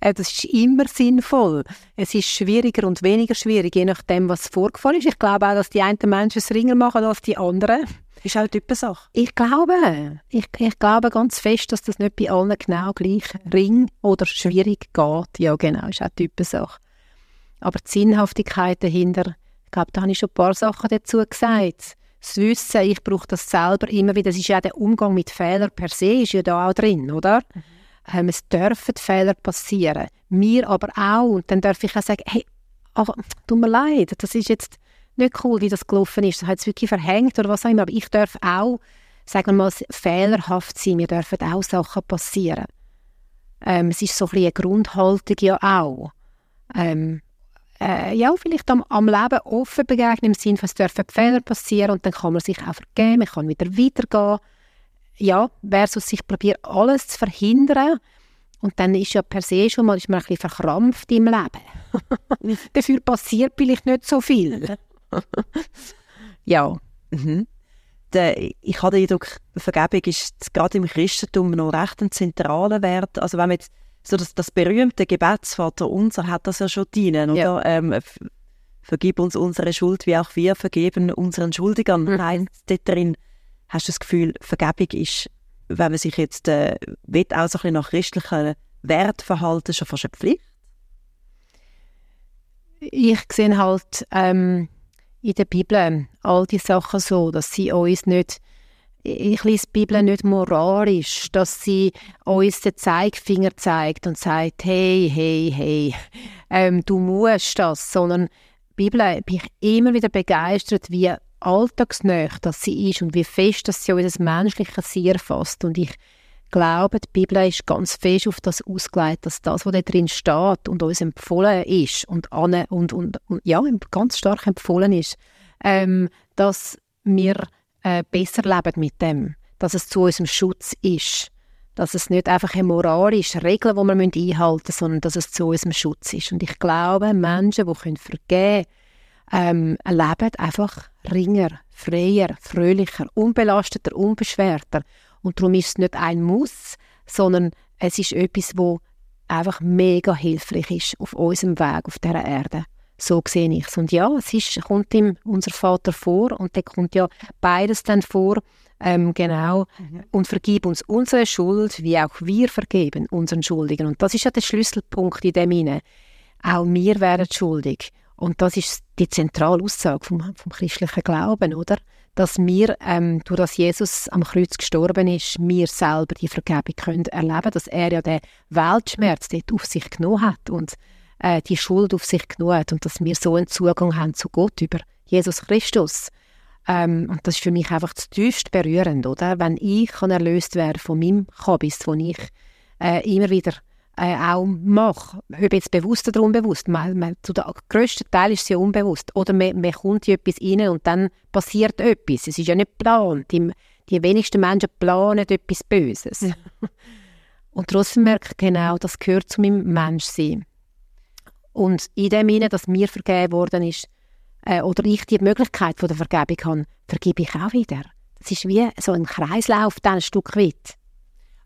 Äh, 0.00 0.14
das 0.14 0.32
ist 0.32 0.44
immer 0.44 0.86
sinnvoll. 0.86 1.64
Es 1.96 2.14
ist 2.14 2.28
schwieriger 2.28 2.86
und 2.86 3.02
weniger 3.02 3.34
schwierig, 3.34 3.74
je 3.76 3.84
nachdem, 3.84 4.28
was 4.28 4.48
vorgefallen 4.48 4.98
ist. 4.98 5.06
Ich 5.06 5.18
glaube 5.18 5.46
auch, 5.46 5.54
dass 5.54 5.70
die 5.70 5.82
einen 5.82 5.98
Menschen 6.06 6.38
es 6.38 6.50
ringer 6.50 6.74
machen 6.74 7.04
als 7.04 7.22
die 7.22 7.36
anderen. 7.36 7.86
Ist 8.24 8.36
auch 8.36 8.46
die 8.46 8.62
Sache. 8.72 9.08
Ich 9.12 9.34
glaube, 9.34 10.20
ich, 10.28 10.44
ich 10.58 10.78
glaube 10.78 11.10
ganz 11.10 11.40
fest, 11.40 11.72
dass 11.72 11.82
das 11.82 11.98
nicht 11.98 12.14
bei 12.14 12.30
allen 12.30 12.54
genau 12.56 12.92
gleich 12.92 13.24
ring 13.52 13.90
oder 14.00 14.26
schwierig 14.26 14.92
geht. 14.92 15.38
Ja, 15.38 15.56
genau, 15.56 15.88
ist 15.88 16.02
auch 16.02 16.08
die 16.16 16.30
Sache. 16.40 16.78
Aber 17.58 17.78
die 17.80 17.90
Sinnhaftigkeit 17.90 18.82
dahinter, 18.82 19.34
ich 19.64 19.70
glaube, 19.72 19.90
da 19.92 20.02
habe 20.02 20.12
ich 20.12 20.18
schon 20.18 20.28
ein 20.28 20.34
paar 20.34 20.54
Sachen 20.54 20.88
dazu 20.88 21.24
gesagt. 21.28 21.96
Das 22.22 22.36
Wissen, 22.36 22.82
ich 22.82 23.02
brauche 23.02 23.26
das 23.26 23.50
selber 23.50 23.90
immer 23.90 24.14
wieder. 24.14 24.30
Das 24.30 24.38
ist 24.38 24.46
ja 24.46 24.60
der 24.60 24.76
Umgang 24.76 25.12
mit 25.12 25.28
Fehlern 25.28 25.72
per 25.74 25.88
se, 25.88 26.22
ist 26.22 26.32
ja 26.32 26.42
da 26.42 26.68
auch 26.68 26.72
drin, 26.72 27.10
oder? 27.10 27.42
Mhm. 27.52 27.62
Ähm, 28.14 28.28
es 28.28 28.46
dürfen 28.48 28.94
Fehler 28.96 29.34
passieren. 29.34 30.06
Mir 30.28 30.68
aber 30.68 30.88
auch. 30.96 31.34
Und 31.34 31.50
dann 31.50 31.60
darf 31.60 31.82
ich 31.82 31.96
auch 31.96 32.02
sagen, 32.02 32.22
hey, 32.26 32.46
ach, 32.94 33.08
tut 33.46 33.58
mir 33.58 33.68
leid, 33.68 34.12
das 34.18 34.34
ist 34.36 34.48
jetzt 34.48 34.78
nicht 35.16 35.44
cool, 35.44 35.60
wie 35.60 35.68
das 35.68 35.86
gelaufen 35.86 36.24
ist. 36.24 36.42
Das 36.42 36.48
hat 36.48 36.60
es 36.60 36.66
wirklich 36.66 36.88
verhängt 36.88 37.38
oder 37.38 37.48
was 37.48 37.66
auch 37.66 37.70
immer. 37.70 37.82
Aber 37.82 37.92
ich 37.92 38.08
darf 38.08 38.36
auch, 38.40 38.78
sagen 39.26 39.46
wir 39.48 39.64
mal, 39.64 39.72
fehlerhaft 39.90 40.78
sein. 40.78 40.96
Mir 40.96 41.08
dürfen 41.08 41.40
auch 41.40 41.62
Sachen 41.62 42.02
passieren. 42.04 42.66
Ähm, 43.64 43.88
es 43.88 44.00
ist 44.00 44.16
so 44.16 44.26
ein 44.26 44.30
bisschen 44.30 44.44
eine 44.44 44.52
Grundhaltung 44.52 45.36
ja 45.40 45.58
auch. 45.60 46.12
Ähm, 46.74 47.20
äh, 47.82 48.14
ja, 48.14 48.32
vielleicht 48.36 48.70
am, 48.70 48.84
am 48.88 49.08
Leben 49.08 49.38
offen 49.44 49.84
begegnen, 49.86 50.32
im 50.32 50.34
Sinne 50.34 50.58
es 50.62 50.74
dürfen 50.74 51.04
Fehler 51.10 51.40
passieren 51.40 51.90
und 51.90 52.06
dann 52.06 52.12
kann 52.12 52.32
man 52.32 52.40
sich 52.40 52.58
auch 52.60 52.74
vergeben, 52.74 53.18
man 53.18 53.26
kann 53.26 53.48
wieder 53.48 53.66
weitergehen. 53.66 54.38
Ja, 55.16 55.50
versus 55.68 56.06
sich 56.06 56.26
probiert 56.26 56.58
alles 56.62 57.08
zu 57.08 57.18
verhindern 57.18 57.98
und 58.60 58.78
dann 58.78 58.94
ist 58.94 59.12
ja 59.12 59.22
per 59.22 59.42
se 59.42 59.68
schon 59.68 59.86
mal 59.86 59.96
ist 59.96 60.08
man 60.08 60.20
ein 60.20 60.26
bisschen 60.26 60.48
verkrampft 60.48 61.10
im 61.10 61.26
Leben. 61.26 62.56
Dafür 62.72 63.00
passiert 63.00 63.54
vielleicht 63.56 63.84
nicht 63.84 64.06
so 64.06 64.20
viel. 64.20 64.76
ja. 66.44 66.74
Mhm. 67.10 67.46
Der, 68.12 68.38
ich 68.38 68.82
habe 68.82 68.96
den 68.96 69.02
Eindruck, 69.02 69.38
Vergebung 69.56 70.02
ist 70.04 70.54
gerade 70.54 70.78
im 70.78 70.86
Christentum 70.86 71.50
noch 71.50 71.72
recht 71.72 72.00
ein 72.02 72.10
zentraler 72.10 72.82
Wert. 72.82 73.18
Also 73.18 73.36
wenn 73.38 73.48
man 73.48 73.58
jetzt 73.58 73.72
so 74.02 74.16
das, 74.16 74.34
das 74.34 74.50
berühmte 74.50 75.06
Gebetsvater 75.06 75.88
unser 75.88 76.26
hat 76.26 76.46
das 76.46 76.58
ja 76.58 76.68
schon 76.68 76.86
dienen, 76.94 77.30
oder? 77.30 77.40
Ja. 77.40 77.64
Ähm, 77.64 77.98
vergib 78.82 79.20
uns 79.20 79.36
unsere 79.36 79.72
Schuld, 79.72 80.06
wie 80.06 80.18
auch 80.18 80.34
wir 80.34 80.56
vergeben 80.56 81.10
unseren 81.12 81.52
Schuldigern. 81.52 82.04
Mhm. 82.04 82.16
Nein, 82.16 82.48
dort 82.66 82.88
drin 82.88 83.16
hast 83.68 83.88
du 83.88 83.92
das 83.92 84.00
Gefühl, 84.00 84.34
Vergebung 84.40 84.88
ist, 85.00 85.30
wenn 85.68 85.92
man 85.92 85.98
sich 85.98 86.16
jetzt 86.16 86.48
äh, 86.48 86.76
will, 87.06 87.24
auch 87.30 87.48
so 87.48 87.58
ein 87.58 87.62
bisschen 87.62 87.74
nach 87.74 87.90
christlichen 87.90 88.54
Wert 88.82 89.22
verhalten, 89.22 89.72
schon 89.72 89.86
fast 89.86 90.04
eine 90.04 90.10
Pflicht? 90.10 90.42
Ich 92.80 93.20
sehe 93.30 93.56
halt 93.56 94.06
ähm, 94.10 94.68
in 95.22 95.34
der 95.34 95.44
Bibel 95.44 96.08
all 96.22 96.46
die 96.46 96.58
Sachen 96.58 96.98
so, 96.98 97.30
dass 97.30 97.52
sie 97.52 97.70
uns 97.70 98.06
nicht 98.06 98.40
ich 99.02 99.42
lese 99.44 99.66
die 99.66 99.80
Bibel 99.80 100.02
nicht 100.02 100.24
moralisch, 100.24 101.30
dass 101.32 101.62
sie 101.62 101.92
uns 102.24 102.60
den 102.60 102.76
Zeigefinger 102.76 103.56
zeigt 103.56 104.06
und 104.06 104.16
sagt, 104.16 104.64
hey, 104.64 105.10
hey, 105.12 105.52
hey, 105.54 105.94
ähm, 106.50 106.84
du 106.84 106.98
musst 106.98 107.58
das, 107.58 107.92
sondern 107.92 108.28
die 108.70 108.74
Bibel 108.76 109.20
bin 109.26 109.36
ich 109.36 109.76
immer 109.76 109.92
wieder 109.92 110.08
begeistert, 110.08 110.90
wie 110.90 111.12
alltagsnah 111.40 112.28
das 112.40 112.62
sie 112.62 112.90
ist 112.90 113.02
und 113.02 113.14
wie 113.14 113.24
fest 113.24 113.66
dass 113.66 113.84
sie 113.84 113.92
unser 113.92 114.22
menschliches 114.22 114.92
Sein 114.92 115.06
erfasst. 115.06 115.64
Und 115.64 115.78
ich 115.78 115.94
glaube, 116.52 117.00
die 117.00 117.08
Bibel 117.12 117.48
ist 117.48 117.66
ganz 117.66 117.96
fest 117.96 118.28
auf 118.28 118.40
das 118.40 118.62
ausgelegt, 118.62 119.26
dass 119.26 119.42
das, 119.42 119.66
was 119.66 119.72
da 119.72 119.82
drin 119.82 120.06
steht 120.06 120.68
und 120.68 120.82
uns 120.82 121.00
empfohlen 121.00 121.64
ist 121.64 122.06
und, 122.06 122.30
und, 122.30 122.92
und, 122.92 123.18
und 123.26 123.40
ja, 123.42 123.60
ganz 123.90 124.18
stark 124.18 124.46
empfohlen 124.46 124.92
ist, 124.92 125.16
ähm, 125.64 126.08
dass 126.36 126.78
wir 127.04 127.34
äh, 127.82 128.02
besser 128.10 128.42
leben 128.42 128.72
mit 128.80 129.00
dem, 129.00 129.34
dass 129.58 129.74
es 129.74 129.88
zu 129.88 130.02
unserem 130.02 130.26
Schutz 130.26 130.74
ist, 130.82 131.28
dass 131.74 131.94
es 131.94 132.10
nicht 132.10 132.28
einfach 132.28 132.54
eine 132.54 132.64
moralische 132.64 133.42
Regel, 133.42 133.72
die 133.72 133.76
wir 133.76 133.92
einhalten 133.92 134.62
müssen, 134.66 134.78
sondern 134.78 135.00
dass 135.00 135.16
es 135.16 135.30
zu 135.30 135.48
unserem 135.48 135.72
Schutz 135.72 136.12
ist. 136.12 136.32
Und 136.32 136.42
ich 136.42 136.58
glaube, 136.58 137.14
Menschen, 137.14 137.66
die 137.66 137.74
vergeben 137.74 138.18
können, 138.28 138.66
ähm, 139.32 139.78
leben 139.88 140.30
einfach 140.38 140.90
ringer, 141.10 141.60
freier, 141.70 142.36
fröhlicher, 142.40 143.06
unbelasteter, 143.14 143.96
unbeschwerter. 143.96 144.82
Und 145.22 145.40
darum 145.40 145.54
ist 145.54 145.68
es 145.68 145.78
nicht 145.78 145.96
ein 145.96 146.22
Muss, 146.22 146.76
sondern 147.06 147.52
es 147.78 147.98
ist 147.98 148.12
etwas, 148.12 148.52
wo 148.56 148.80
einfach 149.28 149.60
mega 149.60 150.14
hilfreich 150.14 150.70
ist 150.70 151.00
auf 151.00 151.14
unserem 151.14 151.58
Weg 151.58 151.86
auf 151.86 151.98
dieser 151.98 152.24
Erde. 152.24 152.64
So 152.98 153.22
sehe 153.26 153.50
ich 153.50 153.66
es. 153.66 153.76
Und 153.76 153.90
ja, 153.92 154.08
es 154.16 154.32
ist, 154.32 154.60
kommt 154.62 154.92
ihm 154.94 155.16
unser 155.24 155.50
Vater 155.50 155.92
vor 155.92 156.38
und 156.38 156.56
da 156.56 156.62
kommt 156.62 156.94
ja 156.94 157.08
beides 157.40 157.82
dann 157.82 158.02
vor. 158.02 158.38
Ähm, 158.82 159.14
genau. 159.14 159.66
Mhm. 159.78 160.04
Und 160.10 160.26
vergib 160.26 160.66
uns 160.66 160.82
unsere 160.82 161.24
Schuld, 161.26 161.82
wie 161.82 161.98
auch 161.98 162.20
wir 162.20 162.48
vergeben 162.48 163.06
unseren 163.10 163.42
Schuldigen. 163.42 163.86
Und 163.86 164.02
das 164.02 164.14
ist 164.14 164.24
ja 164.24 164.30
der 164.30 164.40
Schlüsselpunkt 164.40 165.24
in 165.24 165.32
dem 165.32 165.50
Inne. 165.52 165.80
Auch 166.42 166.64
wir 166.66 167.00
werden 167.00 167.26
schuldig. 167.32 167.92
Und 168.16 168.40
das 168.42 168.56
ist 168.56 168.82
die 168.98 169.08
zentrale 169.08 169.62
Aussage 169.62 170.04
vom, 170.04 170.20
vom 170.36 170.52
christlichen 170.52 171.02
Glauben, 171.02 171.54
oder? 171.54 171.78
Dass 172.14 172.38
wir, 172.38 172.76
ähm, 172.84 173.22
durch 173.24 173.38
das 173.38 173.56
Jesus 173.56 174.08
am 174.08 174.22
Kreuz 174.22 174.56
gestorben 174.56 175.08
ist, 175.08 175.38
wir 175.40 175.66
selber 175.66 176.14
die 176.14 176.28
Vergebung 176.28 176.74
können 176.76 177.06
erleben, 177.06 177.50
dass 177.52 177.66
er 177.66 177.90
ja 177.90 178.02
den 178.02 178.20
Weltschmerz 178.50 179.28
dort 179.28 179.52
auf 179.52 179.64
sich 179.64 179.88
genommen 179.90 180.20
hat 180.20 180.50
und 180.50 180.74
äh, 181.22 181.40
die 181.40 181.56
Schuld 181.56 181.94
auf 181.94 182.04
sich 182.04 182.28
genommen 182.28 182.58
hat 182.58 182.72
und 182.72 182.84
dass 182.84 183.00
wir 183.00 183.14
so 183.14 183.36
einen 183.36 183.46
Zugang 183.46 183.96
haben 183.96 184.14
zu 184.14 184.28
Gott 184.28 184.60
über 184.60 184.80
Jesus 185.06 185.42
Christus. 185.42 186.08
Ähm, 186.68 187.08
und 187.10 187.20
das 187.22 187.36
ist 187.36 187.42
für 187.42 187.50
mich 187.50 187.70
einfach 187.70 187.92
das 187.92 188.10
tiefst 188.10 188.50
berührend, 188.50 189.06
oder? 189.06 189.38
Wenn 189.38 189.56
ich 189.60 189.88
kann 189.88 190.10
erlöst 190.10 190.54
werden 190.54 190.78
von 190.78 190.98
meinem 190.98 191.26
Kabis, 191.26 191.78
den 191.78 192.00
ich 192.00 192.18
äh, 192.80 193.08
immer 193.08 193.30
wieder 193.30 193.54
äh, 193.96 194.16
auch 194.16 194.44
mache, 194.44 195.20
ob 195.32 195.52
jetzt 195.52 195.70
bewusst 195.70 196.08
oder 196.08 196.22
unbewusst, 196.22 196.68
man, 196.68 196.98
man, 196.98 197.16
zu 197.22 197.32
der 197.32 197.52
grössten 197.68 198.10
Teil 198.10 198.32
ist 198.32 198.42
es 198.42 198.48
ja 198.50 198.56
unbewusst. 198.58 199.14
Oder 199.14 199.32
man, 199.32 199.60
man 199.60 199.72
kommt 199.72 200.08
in 200.08 200.14
etwas 200.14 200.36
rein 200.40 200.68
und 200.68 200.86
dann 200.86 201.08
passiert 201.30 201.80
etwas. 201.80 202.26
Es 202.26 202.38
ist 202.38 202.48
ja 202.48 202.54
nicht 202.54 202.78
geplant. 202.78 203.30
Die, 203.30 203.52
die 203.88 204.02
wenigsten 204.02 204.40
Menschen 204.40 204.70
planen 204.78 205.26
etwas 205.28 205.62
Böses. 205.64 206.26
Und 207.54 207.68
trotzdem 207.68 208.04
merke 208.04 208.28
ich 208.30 208.36
genau, 208.38 208.78
das 208.78 208.98
gehört 208.98 209.28
zu 209.28 209.42
meinem 209.42 209.64
Menschsein. 209.64 210.46
Und 211.52 211.86
in 211.94 212.10
dem 212.10 212.28
Sinne, 212.28 212.48
dass 212.48 212.66
mir 212.66 212.88
vergeben 212.88 213.32
worden 213.32 213.62
ist, 213.62 213.88
äh, 214.44 214.62
oder 214.62 214.84
ich 214.84 215.04
die 215.06 215.18
Möglichkeit 215.18 215.78
von 215.78 215.88
der 215.88 215.96
Vergebung 215.96 216.36
habe, 216.44 216.64
vergebe 216.88 217.22
ich 217.22 217.34
auch 217.34 217.52
wieder. 217.52 217.82
Das 218.18 218.30
ist 218.30 218.46
wie 218.46 218.68
so 218.80 218.92
ein 218.92 219.04
Kreislauf, 219.04 219.80
dann 219.80 219.94
ein 219.94 220.00
Stück 220.00 220.36
weit. 220.36 220.76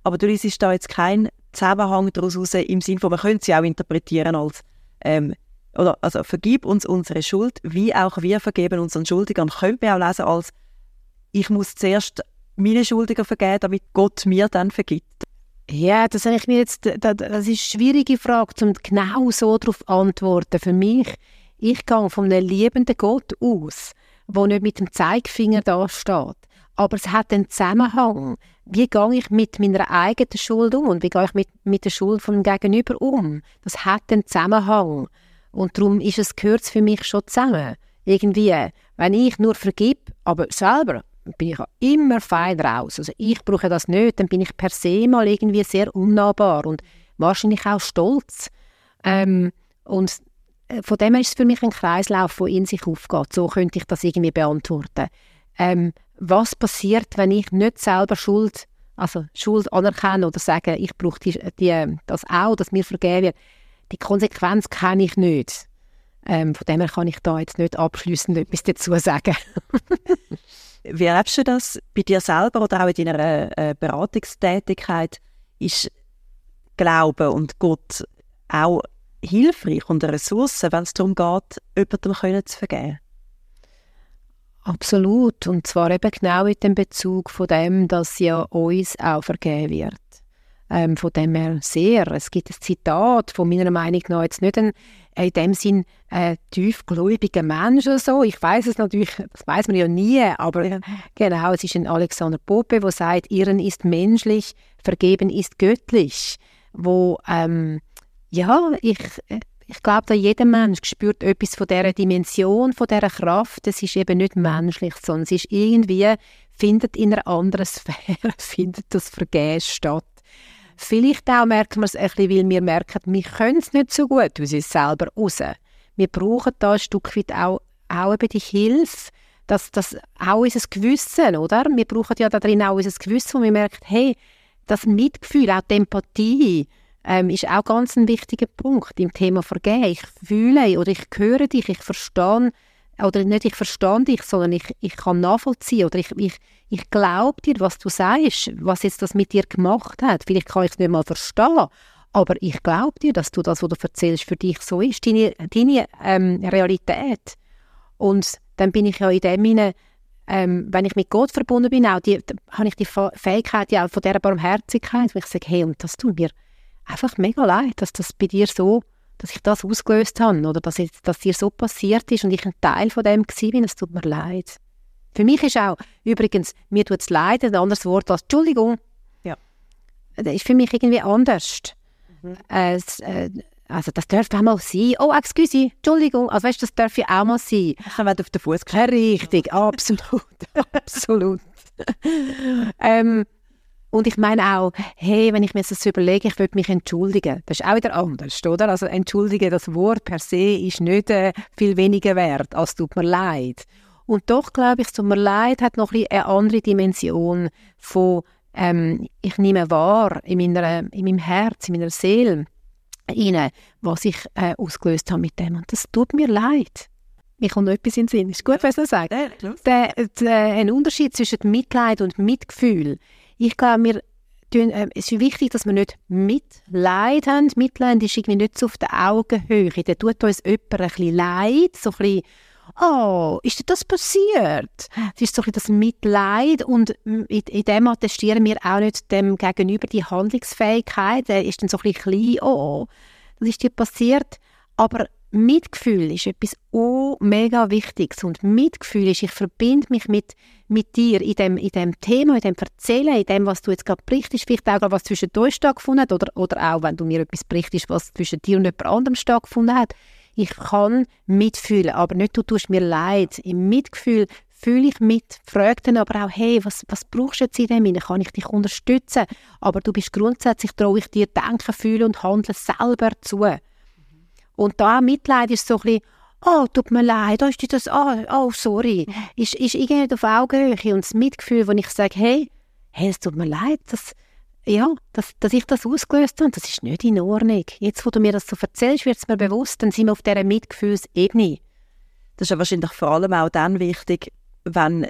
Aber 0.03 0.19
du 0.19 0.27
liest 0.27 0.63
da 0.63 0.73
jetzt 0.73 0.89
keinen 0.89 1.29
Zusammenhang 1.53 2.13
daraus 2.13 2.37
raus, 2.37 2.55
im 2.55 2.81
Sinne 2.81 3.01
von, 3.01 3.11
man 3.11 3.19
könnte 3.19 3.45
sie 3.45 3.55
auch 3.55 3.63
interpretieren 3.63 4.37
als, 4.37 4.61
ähm, 5.05 5.35
oder, 5.77 5.99
also 6.01 6.23
vergib 6.23 6.65
uns 6.65 6.87
unsere 6.87 7.23
Schuld, 7.23 7.59
wie 7.63 7.95
auch 7.95 8.19
wir 8.23 8.41
vergeben 8.41 8.79
unseren 8.79 9.05
Schuldigern. 9.05 9.49
Könnte 9.49 9.87
man 9.87 10.03
auch 10.03 10.07
lesen 10.07 10.25
als, 10.25 10.51
ich 11.33 11.51
muss 11.51 11.75
zuerst 11.75 12.23
meine 12.57 12.85
Schuldiger 12.85 13.25
vergeben, 13.25 13.61
damit 13.61 13.83
Gott 13.93 14.25
mir 14.27 14.49
dann 14.49 14.71
vergibt. 14.71 15.26
Ja, 15.69 16.07
das, 16.07 16.25
ich 16.27 16.47
mir 16.47 16.59
jetzt, 16.59 16.87
das, 16.87 17.15
ist 17.15 17.23
eine 17.23 17.57
schwierige 17.57 18.19
Frage, 18.19 18.65
um 18.65 18.73
genau 18.85 19.33
so 19.33 19.59
darauf 19.59 19.81
zu 19.81 19.89
antworten. 19.89 20.61
Für 20.61 20.73
mich, 20.73 21.13
ich 21.59 21.85
gehe 21.85 22.09
von 22.09 22.27
einem 22.27 22.47
liebenden 22.47 22.97
Gott 22.97 23.33
aus, 23.41 23.91
der 24.29 24.47
nicht 24.47 24.63
mit 24.63 24.79
dem 24.79 24.93
Zeigefinger 24.93 25.63
da 25.63 25.89
steht. 25.89 26.37
Aber 26.77 26.97
es 26.97 27.09
hat 27.09 27.33
einen 27.33 27.51
Zusammenhang. 27.51 28.37
Wie 28.65 28.87
gehe 28.87 29.15
ich 29.15 29.31
mit 29.31 29.59
meiner 29.59 29.91
eigenen 29.91 30.39
Schuld 30.39 30.73
um 30.75 30.87
und 30.87 31.03
wie 31.03 31.11
gehe 31.11 31.25
ich 31.25 31.35
mit, 31.35 31.49
mit 31.65 31.85
der 31.85 31.91
Schuld 31.91 32.23
von 32.23 32.45
Gegenüber 32.45 33.01
um? 33.03 33.43
Das 33.65 33.85
hat 33.85 34.03
einen 34.13 34.25
Zusammenhang. 34.25 35.09
Und 35.51 35.77
darum 35.77 36.01
ist 36.01 36.21
es, 36.21 36.37
gehört 36.37 36.63
es 36.63 36.71
für 36.71 36.83
mich 36.83 37.05
schon 37.05 37.23
zusammen. 37.27 37.75
Irgendwie, 38.05 38.55
wenn 38.97 39.15
ich 39.15 39.41
nur 39.41 39.57
vergib, 39.57 40.13
aber 40.23 40.47
selber 40.51 41.03
bin 41.39 41.49
ich 41.49 41.59
immer 41.81 42.21
fein 42.21 42.59
raus. 42.61 42.99
Also 42.99 43.13
ich 43.17 43.45
brauche 43.45 43.69
das 43.69 43.89
nicht, 43.89 44.21
dann 44.21 44.29
bin 44.29 44.41
ich 44.41 44.57
per 44.57 44.71
se 44.71 45.09
mal 45.09 45.27
irgendwie 45.27 45.65
sehr 45.65 45.95
unnahbar 45.95 46.67
und 46.67 46.83
wahrscheinlich 47.19 47.67
auch 47.67 47.81
stolz. 47.81 48.51
Ähm, 49.05 49.53
und 49.85 50.13
äh, 50.69 50.83
von 50.83 50.99
dem 50.99 51.15
her 51.15 51.21
ist 51.21 51.29
es 51.29 51.35
für 51.35 51.45
mich 51.45 51.63
ein 51.63 51.71
Kreislauf, 51.71 52.37
der 52.37 52.47
in 52.49 52.67
sich 52.67 52.87
aufgeht. 52.87 53.33
So 53.33 53.47
könnte 53.47 53.79
ich 53.79 53.85
das 53.85 54.05
irgendwie 54.05 54.31
beantworten. 54.31 55.09
Ähm, 55.59 55.93
was 56.19 56.57
passiert, 56.57 57.17
wenn 57.17 57.31
ich 57.31 57.53
nicht 57.53 57.79
selber 57.79 58.17
Schuld, 58.17 58.67
also 58.97 59.27
Schuld 59.35 59.73
anerkenne 59.73 60.27
oder 60.27 60.41
sage, 60.41 60.77
ich 60.77 60.97
brauche 60.97 61.21
die, 61.21 61.39
die, 61.59 61.99
das 62.07 62.25
auch, 62.29 62.57
dass 62.57 62.73
mir 62.73 62.85
vergeben 62.85 63.27
wird? 63.27 63.37
Die 63.93 63.99
Konsequenz 63.99 64.69
kenne 64.69 65.05
ich 65.05 65.17
nicht. 65.17 65.67
Ähm, 66.27 66.55
von 66.55 66.65
dem 66.65 66.81
her 66.81 66.89
kann 66.89 67.07
ich 67.07 67.19
da 67.23 67.39
jetzt 67.39 67.59
nicht 67.59 67.79
abschließend 67.79 68.37
etwas 68.37 68.65
dazu 68.65 68.97
sagen. 68.97 69.37
Wie 70.91 71.05
erlebst 71.05 71.39
du 71.39 71.45
das 71.45 71.79
bei 71.95 72.03
dir 72.03 72.21
selber 72.21 72.63
oder 72.63 72.85
auch 72.85 72.89
in 72.89 73.07
deiner 73.07 73.59
äh, 73.59 73.75
Beratungstätigkeit? 73.79 75.19
Ist 75.59 75.91
Glaube 76.77 77.31
und 77.31 77.59
Gott 77.59 78.05
auch 78.49 78.83
hilfreich 79.25 79.89
und 79.89 80.05
eine 80.05 80.13
Ressource, 80.15 80.63
wenn 80.63 80.83
es 80.83 80.93
darum 80.93 81.15
geht, 81.15 81.61
jemandem 81.77 82.47
zu 82.47 82.59
vergeben? 82.59 82.99
Absolut. 84.63 85.47
Und 85.47 85.67
zwar 85.67 85.91
eben 85.91 86.11
genau 86.11 86.45
mit 86.45 86.63
dem 86.63 86.75
Bezug 86.75 87.31
von 87.31 87.47
dem, 87.47 87.89
dass 87.89 88.19
ja 88.19 88.43
uns 88.43 88.99
auch 88.99 89.23
vergeben 89.23 89.71
wird. 89.71 89.95
Ähm, 90.69 90.97
von 90.97 91.11
dem 91.15 91.35
her 91.35 91.59
sehr. 91.61 92.11
Es 92.11 92.31
gibt 92.31 92.51
ein 92.51 92.57
Zitat 92.61 93.31
von 93.31 93.49
meiner 93.49 93.71
Meinung 93.71 94.03
nach 94.09 94.23
jetzt 94.23 94.43
nicht 94.43 94.59
ein 94.59 94.73
in 95.17 95.31
dem 95.31 95.55
Sinn 95.55 95.85
äh, 96.11 96.37
tiefgläubiger 96.51 97.43
Mensch 97.43 97.87
oder 97.87 97.99
so. 97.99 98.23
Ich 98.23 98.41
weiß 98.41 98.67
es 98.67 98.79
natürlich, 98.79 99.15
das 99.17 99.47
weiß 99.47 99.69
man 99.69 99.77
ja 99.77 99.89
nie, 99.89 100.23
aber 100.23 100.65
ja. 100.65 100.81
genau, 101.15 101.53
es 101.53 101.65
ist 101.65 101.75
ein 101.75 101.87
Alexander 101.87 102.39
Pope, 102.39 102.81
der 102.81 102.93
sagt, 102.93 103.31
Irren 103.31 103.59
ist 103.59 103.85
menschlich, 103.85 104.55
Vergeben 104.85 105.31
ist 105.31 105.59
göttlich. 105.59 106.37
Wo, 106.73 107.19
ähm, 107.27 107.81
ja, 108.29 108.73
ich, 108.83 108.99
ich 109.67 109.83
glaube, 109.83 110.15
jeder 110.15 110.45
Mensch 110.45 110.81
spürt 110.85 111.23
etwas 111.23 111.57
von 111.57 111.67
dieser 111.67 111.93
Dimension, 111.93 112.73
von 112.73 112.87
dieser 112.87 113.11
Kraft. 113.11 113.67
Es 113.67 113.83
ist 113.83 113.97
eben 113.97 114.19
nicht 114.19 114.37
menschlich, 114.37 114.95
sondern 115.03 115.23
es 115.23 115.33
ist 115.33 115.51
irgendwie, 115.51 116.15
findet 116.53 116.97
in 116.97 117.15
einer 117.15 117.27
anderen 117.27 117.67
Sphäre, 117.67 118.33
findet 118.39 118.85
das 118.91 119.09
Vergehen 119.09 119.61
statt. 119.61 120.05
Vielleicht 120.77 121.29
auch 121.31 121.47
merken 121.47 121.81
wir 121.81 121.87
es 121.87 121.97
ein 121.97 122.09
bisschen, 122.09 122.31
weil 122.31 122.49
wir 122.49 122.61
merken, 122.61 123.01
wir 123.07 123.23
können 123.23 123.59
es 123.59 123.73
nicht 123.73 123.93
so 123.93 124.07
gut 124.07 124.41
aus 124.41 124.53
uns 124.53 124.69
selber 124.69 125.09
raus. 125.17 125.43
Wir 125.97 126.09
brauchen 126.09 126.53
da 126.59 126.73
ein 126.73 126.79
Stück 126.79 127.17
weit 127.17 127.33
auch, 127.33 127.61
auch 127.89 128.13
eben 128.13 128.29
die 128.29 128.39
Hilfe, 128.39 129.11
dass 129.47 129.71
das 129.71 129.97
auch 130.19 130.41
unser 130.41 130.61
Gewissen, 130.69 131.37
oder? 131.37 131.65
Wir 131.75 131.85
brauchen 131.85 132.17
ja 132.19 132.29
da 132.29 132.41
drin 132.41 132.63
auch 132.63 132.75
unser 132.75 132.91
Gewissen, 132.91 133.41
wo 133.41 133.45
wir 133.45 133.53
merken, 133.53 133.85
hey, 133.85 134.17
das 134.67 134.85
Mitgefühl, 134.87 135.51
auch 135.51 135.63
die 135.63 135.77
Empathie, 135.77 136.69
ähm, 137.05 137.31
ist 137.31 137.49
auch 137.49 137.65
ganz 137.65 137.97
ein 137.97 138.09
wichtiger 138.09 138.47
Punkt 138.47 138.99
im 138.99 139.13
Thema 139.13 139.43
Vergehen. 139.43 139.85
Ich 139.85 140.03
fühle 140.25 140.79
oder 140.79 140.91
ich 140.91 141.07
höre 141.15 141.47
dich, 141.47 141.69
ich 141.69 141.79
verstehe, 141.79 142.53
oder 143.03 143.25
nicht 143.25 143.45
ich 143.45 143.55
verstehe 143.55 144.05
dich, 144.05 144.23
sondern 144.23 144.53
ich, 144.53 144.75
ich 144.81 144.97
kann 144.97 145.21
nachvollziehen 145.21 145.87
oder 145.87 145.99
ich, 145.99 146.11
ich, 146.17 146.37
ich 146.69 146.91
glaube 146.91 147.41
dir, 147.43 147.55
was 147.59 147.79
du 147.79 147.89
sagst, 147.89 148.51
was 148.61 148.83
jetzt 148.83 149.03
das 149.03 149.15
mit 149.15 149.33
dir 149.33 149.43
gemacht 149.43 150.03
hat. 150.03 150.25
Vielleicht 150.27 150.49
kann 150.49 150.65
ich 150.65 150.73
es 150.73 150.79
nicht 150.79 150.91
mal 150.91 151.03
verstehen, 151.03 151.67
aber 152.13 152.35
ich 152.41 152.63
glaube 152.63 152.99
dir, 153.01 153.13
dass 153.13 153.31
du 153.31 153.43
das, 153.43 153.63
was 153.63 153.69
du 153.69 153.77
erzählst, 153.83 154.25
für 154.25 154.37
dich 154.37 154.61
so 154.63 154.81
ist, 154.81 155.07
deine, 155.07 155.35
deine 155.51 155.87
ähm, 156.03 156.43
Realität. 156.43 157.35
Und 157.99 158.39
dann 158.57 158.73
bin 158.73 158.87
ich 158.87 158.99
ja 158.99 159.11
in 159.11 159.21
dem 159.21 159.45
Sinne, 159.45 159.75
ähm, 160.27 160.67
wenn 160.71 160.85
ich 160.85 160.97
mit 160.97 161.11
Gott 161.11 161.31
verbunden 161.31 161.71
bin, 161.71 161.87
auch 161.87 162.01
die, 162.01 162.21
habe 162.51 162.69
ich 162.69 162.75
die 162.75 162.87
Fähigkeit 162.87 163.71
ja 163.71 163.87
von 163.89 164.03
dieser 164.03 164.19
Barmherzigkeit, 164.19 165.15
wo 165.15 165.19
ich 165.19 165.27
sage, 165.27 165.47
hey, 165.47 165.65
und 165.65 165.83
das 165.83 165.97
tut 165.97 166.19
mir 166.19 166.31
einfach 166.85 167.17
mega 167.19 167.45
leid, 167.45 167.75
dass 167.77 167.93
das 167.93 168.13
bei 168.13 168.27
dir 168.27 168.47
so, 168.47 168.83
dass 169.19 169.31
ich 169.31 169.43
das 169.43 169.65
ausgelöst 169.65 170.21
habe 170.21 170.39
oder 170.41 170.61
dass, 170.61 170.79
ich, 170.79 170.91
dass 171.03 171.19
dir 171.19 171.35
so 171.35 171.51
passiert 171.51 172.11
ist 172.13 172.25
und 172.25 172.31
ich 172.31 172.45
ein 172.47 172.55
Teil 172.61 172.91
von 172.91 173.05
dem 173.05 173.25
bin, 173.25 173.65
es 173.65 173.77
tut 173.77 173.93
mir 173.93 174.03
leid. 174.03 174.57
Für 175.15 175.25
mich 175.25 175.43
ist 175.43 175.57
auch, 175.57 175.77
übrigens, 176.05 176.55
mir 176.69 176.85
tut 176.85 177.01
es 177.01 177.11
leid, 177.11 177.43
ein 177.45 177.55
anderes 177.55 177.87
Wort 177.87 178.11
als 178.11 178.23
Entschuldigung. 178.23 178.79
Ja. 179.25 179.37
Das 180.17 180.35
ist 180.35 180.47
für 180.47 180.55
mich 180.55 180.73
irgendwie 180.73 181.01
anders. 181.01 181.63
Mhm. 182.23 182.37
Äh, 182.51 182.77
äh, 183.01 183.31
also 183.69 183.91
das 183.93 184.07
darf 184.07 184.29
auch 184.33 184.43
mal 184.43 184.59
sein. 184.59 184.95
Oh, 184.99 185.13
excuse, 185.13 185.71
Entschuldigung. 185.75 186.31
Also 186.31 186.47
weißt, 186.47 186.63
das 186.63 186.75
darf 186.75 186.97
ja 186.99 187.07
auch 187.09 187.25
mal 187.25 187.39
sein. 187.39 187.75
Wenn 187.97 188.17
du 188.17 188.23
auf 188.23 188.31
den 188.31 188.41
Fuß 188.41 188.61
Richtig, 188.75 189.53
absolut, 189.53 190.23
absolut. 190.73 191.41
ähm, 192.81 193.25
und 193.91 194.07
ich 194.07 194.17
meine 194.17 194.59
auch, 194.59 194.73
hey, 194.97 195.33
wenn 195.33 195.43
ich 195.43 195.55
mir 195.55 195.63
das 195.63 195.87
überlege, 195.87 196.29
ich 196.29 196.39
würde 196.39 196.57
mich 196.57 196.69
entschuldigen. 196.69 197.43
Das 197.47 197.61
ist 197.61 197.67
auch 197.67 197.77
wieder 197.77 197.95
anders, 197.95 198.45
oder? 198.45 198.69
Also 198.69 198.87
entschuldigen, 198.87 199.51
das 199.51 199.73
Wort 199.75 200.05
per 200.05 200.19
se 200.19 200.57
ist 200.57 200.81
nicht 200.81 201.11
äh, 201.11 201.33
viel 201.57 201.77
weniger 201.77 202.17
wert, 202.17 202.55
als 202.55 202.75
tut 202.75 202.97
mir 202.97 203.05
leid. 203.05 203.65
Und 204.07 204.25
doch 204.31 204.53
glaube 204.53 204.83
ich, 204.83 204.89
es 204.89 204.93
tut 204.93 205.07
mir 205.07 205.17
leid, 205.17 205.63
hat 205.63 205.77
noch 205.77 205.93
ein 205.93 206.07
eine 206.11 206.27
andere 206.27 206.61
Dimension 206.61 207.49
von, 207.79 208.23
ähm, 208.55 209.09
ich 209.23 209.39
nehme 209.39 209.71
wahr 209.71 210.21
in, 210.25 210.39
meiner, 210.39 210.93
in 210.93 211.05
meinem 211.05 211.19
Herz, 211.19 211.69
in 211.69 211.75
meiner 211.75 211.91
Seele, 211.91 212.47
rein, 213.09 213.51
was 213.81 214.05
ich 214.05 214.17
äh, 214.35 214.55
ausgelöst 214.59 215.11
habe 215.11 215.21
mit 215.21 215.39
dem. 215.39 215.57
Und 215.57 215.73
das 215.73 215.85
tut 215.93 216.13
mir 216.13 216.29
leid. 216.29 216.89
Mir 217.39 217.51
kommt 217.51 217.67
noch 217.67 217.75
etwas 217.75 217.97
in 217.97 218.07
den 218.07 218.09
Sinn. 218.09 218.31
Ist 218.31 218.45
gut, 218.45 218.63
was 218.63 218.79
er 218.79 218.87
sagt. 218.87 219.13
Ja, 219.13 219.29
der, 219.67 219.93
der, 220.21 220.37
ein 220.55 220.71
Unterschied 220.71 221.15
zwischen 221.15 221.39
Mitleid 221.45 222.01
und 222.01 222.19
Mitgefühl 222.19 222.99
ich 223.39 223.57
glaube, 223.57 223.85
wir 223.85 224.03
tun, 224.51 224.71
äh, 224.71 224.89
es 224.95 225.11
ist 225.11 225.21
wichtig, 225.21 225.51
dass 225.51 225.67
wir 225.67 225.73
nicht 225.73 225.99
Mitleid 226.09 227.27
haben. 227.27 227.51
Mitleid 227.57 228.03
ist 228.03 228.17
irgendwie 228.17 228.37
nicht 228.37 228.59
so 228.59 228.67
auf 228.67 228.79
der 228.79 229.11
Augenhöhe. 229.11 229.71
Da 229.71 229.95
tut 229.95 230.23
uns 230.25 230.43
jemand 230.45 230.73
ein 230.73 230.89
bisschen 230.89 231.15
leid, 231.15 231.77
so 231.77 231.91
ein 231.91 231.97
bisschen 231.99 232.23
«Oh, 232.81 233.39
ist 233.43 233.61
dir 233.61 233.65
das 233.65 233.85
passiert?» 233.85 234.89
Es 235.15 235.23
ist 235.23 235.37
so 235.37 235.43
ein 235.43 235.53
das 235.53 235.69
Mitleid 235.69 236.65
und 236.65 236.91
in, 237.05 237.25
in 237.27 237.63
dem 237.63 237.87
attestieren 237.87 238.45
wir 238.45 238.57
auch 238.65 238.81
nicht 238.81 239.11
dem 239.13 239.37
Gegenüber 239.37 239.87
die 239.87 240.05
Handlungsfähigkeit. 240.05 241.29
Er 241.29 241.45
ist 241.45 241.63
dann 241.63 241.69
so 241.69 241.79
ein 241.79 241.93
bisschen 241.93 242.03
klein 242.03 242.39
«Oh, 242.43 242.87
das 243.39 243.51
ist 243.51 243.63
dir 243.63 243.71
passiert?» 243.71 244.39
Aber 244.77 245.07
Mitgefühl 245.31 246.13
ist 246.13 246.27
etwas 246.27 246.57
oh, 246.71 247.17
mega 247.21 247.71
Wichtiges. 247.71 248.25
Und 248.25 248.43
Mitgefühl 248.43 249.09
ist, 249.09 249.23
ich 249.23 249.31
verbinde 249.31 249.87
mich 249.91 250.09
mit, 250.09 250.35
mit 250.69 250.97
dir 250.97 251.21
in 251.21 251.35
dem, 251.35 251.57
in 251.57 251.71
dem 251.71 252.01
Thema, 252.01 252.37
in 252.37 252.41
dem 252.41 252.55
Erzählen, 252.55 253.17
in 253.17 253.25
dem, 253.25 253.47
was 253.47 253.63
du 253.63 253.71
jetzt 253.71 253.85
gerade 253.85 254.03
berichtest, 254.07 254.45
vielleicht 254.47 254.69
auch, 254.69 254.91
was 254.91 255.05
zwischen 255.05 255.31
euch 255.37 255.57
stattgefunden 255.57 256.03
hat 256.03 256.13
oder, 256.13 256.33
oder 256.35 256.75
auch, 256.75 256.83
wenn 256.83 256.97
du 256.97 257.05
mir 257.05 257.21
etwas 257.21 257.45
berichtest, 257.45 257.89
was 257.89 258.13
zwischen 258.13 258.41
dir 258.41 258.57
und 258.57 258.65
jemand 258.65 258.87
anderem 258.87 259.15
stattgefunden 259.15 259.75
hat. 259.75 259.95
Ich 260.35 260.51
kann 260.51 261.07
mitfühlen, 261.27 261.95
aber 261.95 262.15
nicht, 262.15 262.37
du 262.37 262.43
tust 262.43 262.69
mir 262.69 262.81
leid. 262.81 263.39
Im 263.39 263.69
Mitgefühl 263.69 264.27
fühle 264.51 264.89
ich 264.89 265.01
mit, 265.01 265.41
frage 265.47 265.83
dann 265.83 265.97
aber 265.97 266.25
auch, 266.25 266.31
hey, 266.31 266.65
was, 266.65 266.85
was 266.89 267.05
brauchst 267.05 267.41
du 267.41 267.45
jetzt 267.45 267.59
in 267.59 267.67
dem 267.67 267.95
Kann 267.95 268.21
ich 268.21 268.31
dich 268.33 268.47
unterstützen? 268.47 269.25
Aber 269.61 269.81
du 269.81 269.93
bist 269.93 270.13
grundsätzlich, 270.13 270.73
traue 270.73 270.99
ich 270.99 271.11
dir 271.11 271.27
denken, 271.27 271.73
fühlen 271.73 272.05
und 272.05 272.23
handeln 272.23 272.55
selber 272.55 273.11
zu. 273.21 273.45
Und 274.57 274.81
da 274.81 275.01
Mitleid 275.01 275.51
ist 275.51 275.67
so 275.67 275.77
ein 275.77 275.81
bisschen, 275.81 276.01
oh, 276.45 276.67
tut 276.73 276.91
mir 276.91 277.03
leid, 277.03 277.43
da 277.43 277.49
ist 277.49 277.73
das, 277.73 277.89
oh, 277.89 278.25
oh 278.31 278.51
sorry, 278.51 279.07
ist, 279.37 279.55
ist 279.55 279.75
irgendwie 279.75 280.13
auf 280.13 280.25
Augenhöhe. 280.25 280.95
Und 280.95 281.05
das 281.05 281.15
Mitgefühl, 281.15 281.67
wo 281.67 281.73
ich 281.73 281.89
sage, 281.89 282.19
hey, 282.19 282.51
hey, 282.91 283.09
es 283.11 283.21
tut 283.21 283.37
mir 283.37 283.47
leid, 283.47 283.81
dass, 283.91 284.13
ja, 284.65 284.95
dass, 285.13 285.33
dass 285.39 285.53
ich 285.53 285.65
das 285.67 285.87
ausgelöst 285.87 286.41
habe, 286.41 286.51
das 286.51 286.65
ist 286.65 286.83
nicht 286.83 287.05
in 287.05 287.21
Ordnung. 287.21 287.65
Jetzt, 287.79 288.05
wo 288.05 288.11
du 288.11 288.21
mir 288.21 288.33
das 288.33 288.47
so 288.47 288.57
erzählst, 288.61 289.07
wird 289.07 289.19
es 289.19 289.29
mir 289.29 289.37
bewusst, 289.37 289.83
dann 289.83 289.91
sind 289.91 290.07
wir 290.07 290.13
auf 290.13 290.23
dieser 290.23 290.45
Mitgefühlsebene. 290.45 291.59
Das 292.37 292.47
ist 292.47 292.51
ja 292.51 292.59
wahrscheinlich 292.59 292.93
vor 292.93 293.09
allem 293.09 293.33
auch 293.33 293.49
dann 293.49 293.79
wichtig, 293.79 294.33
wenn 294.65 295.03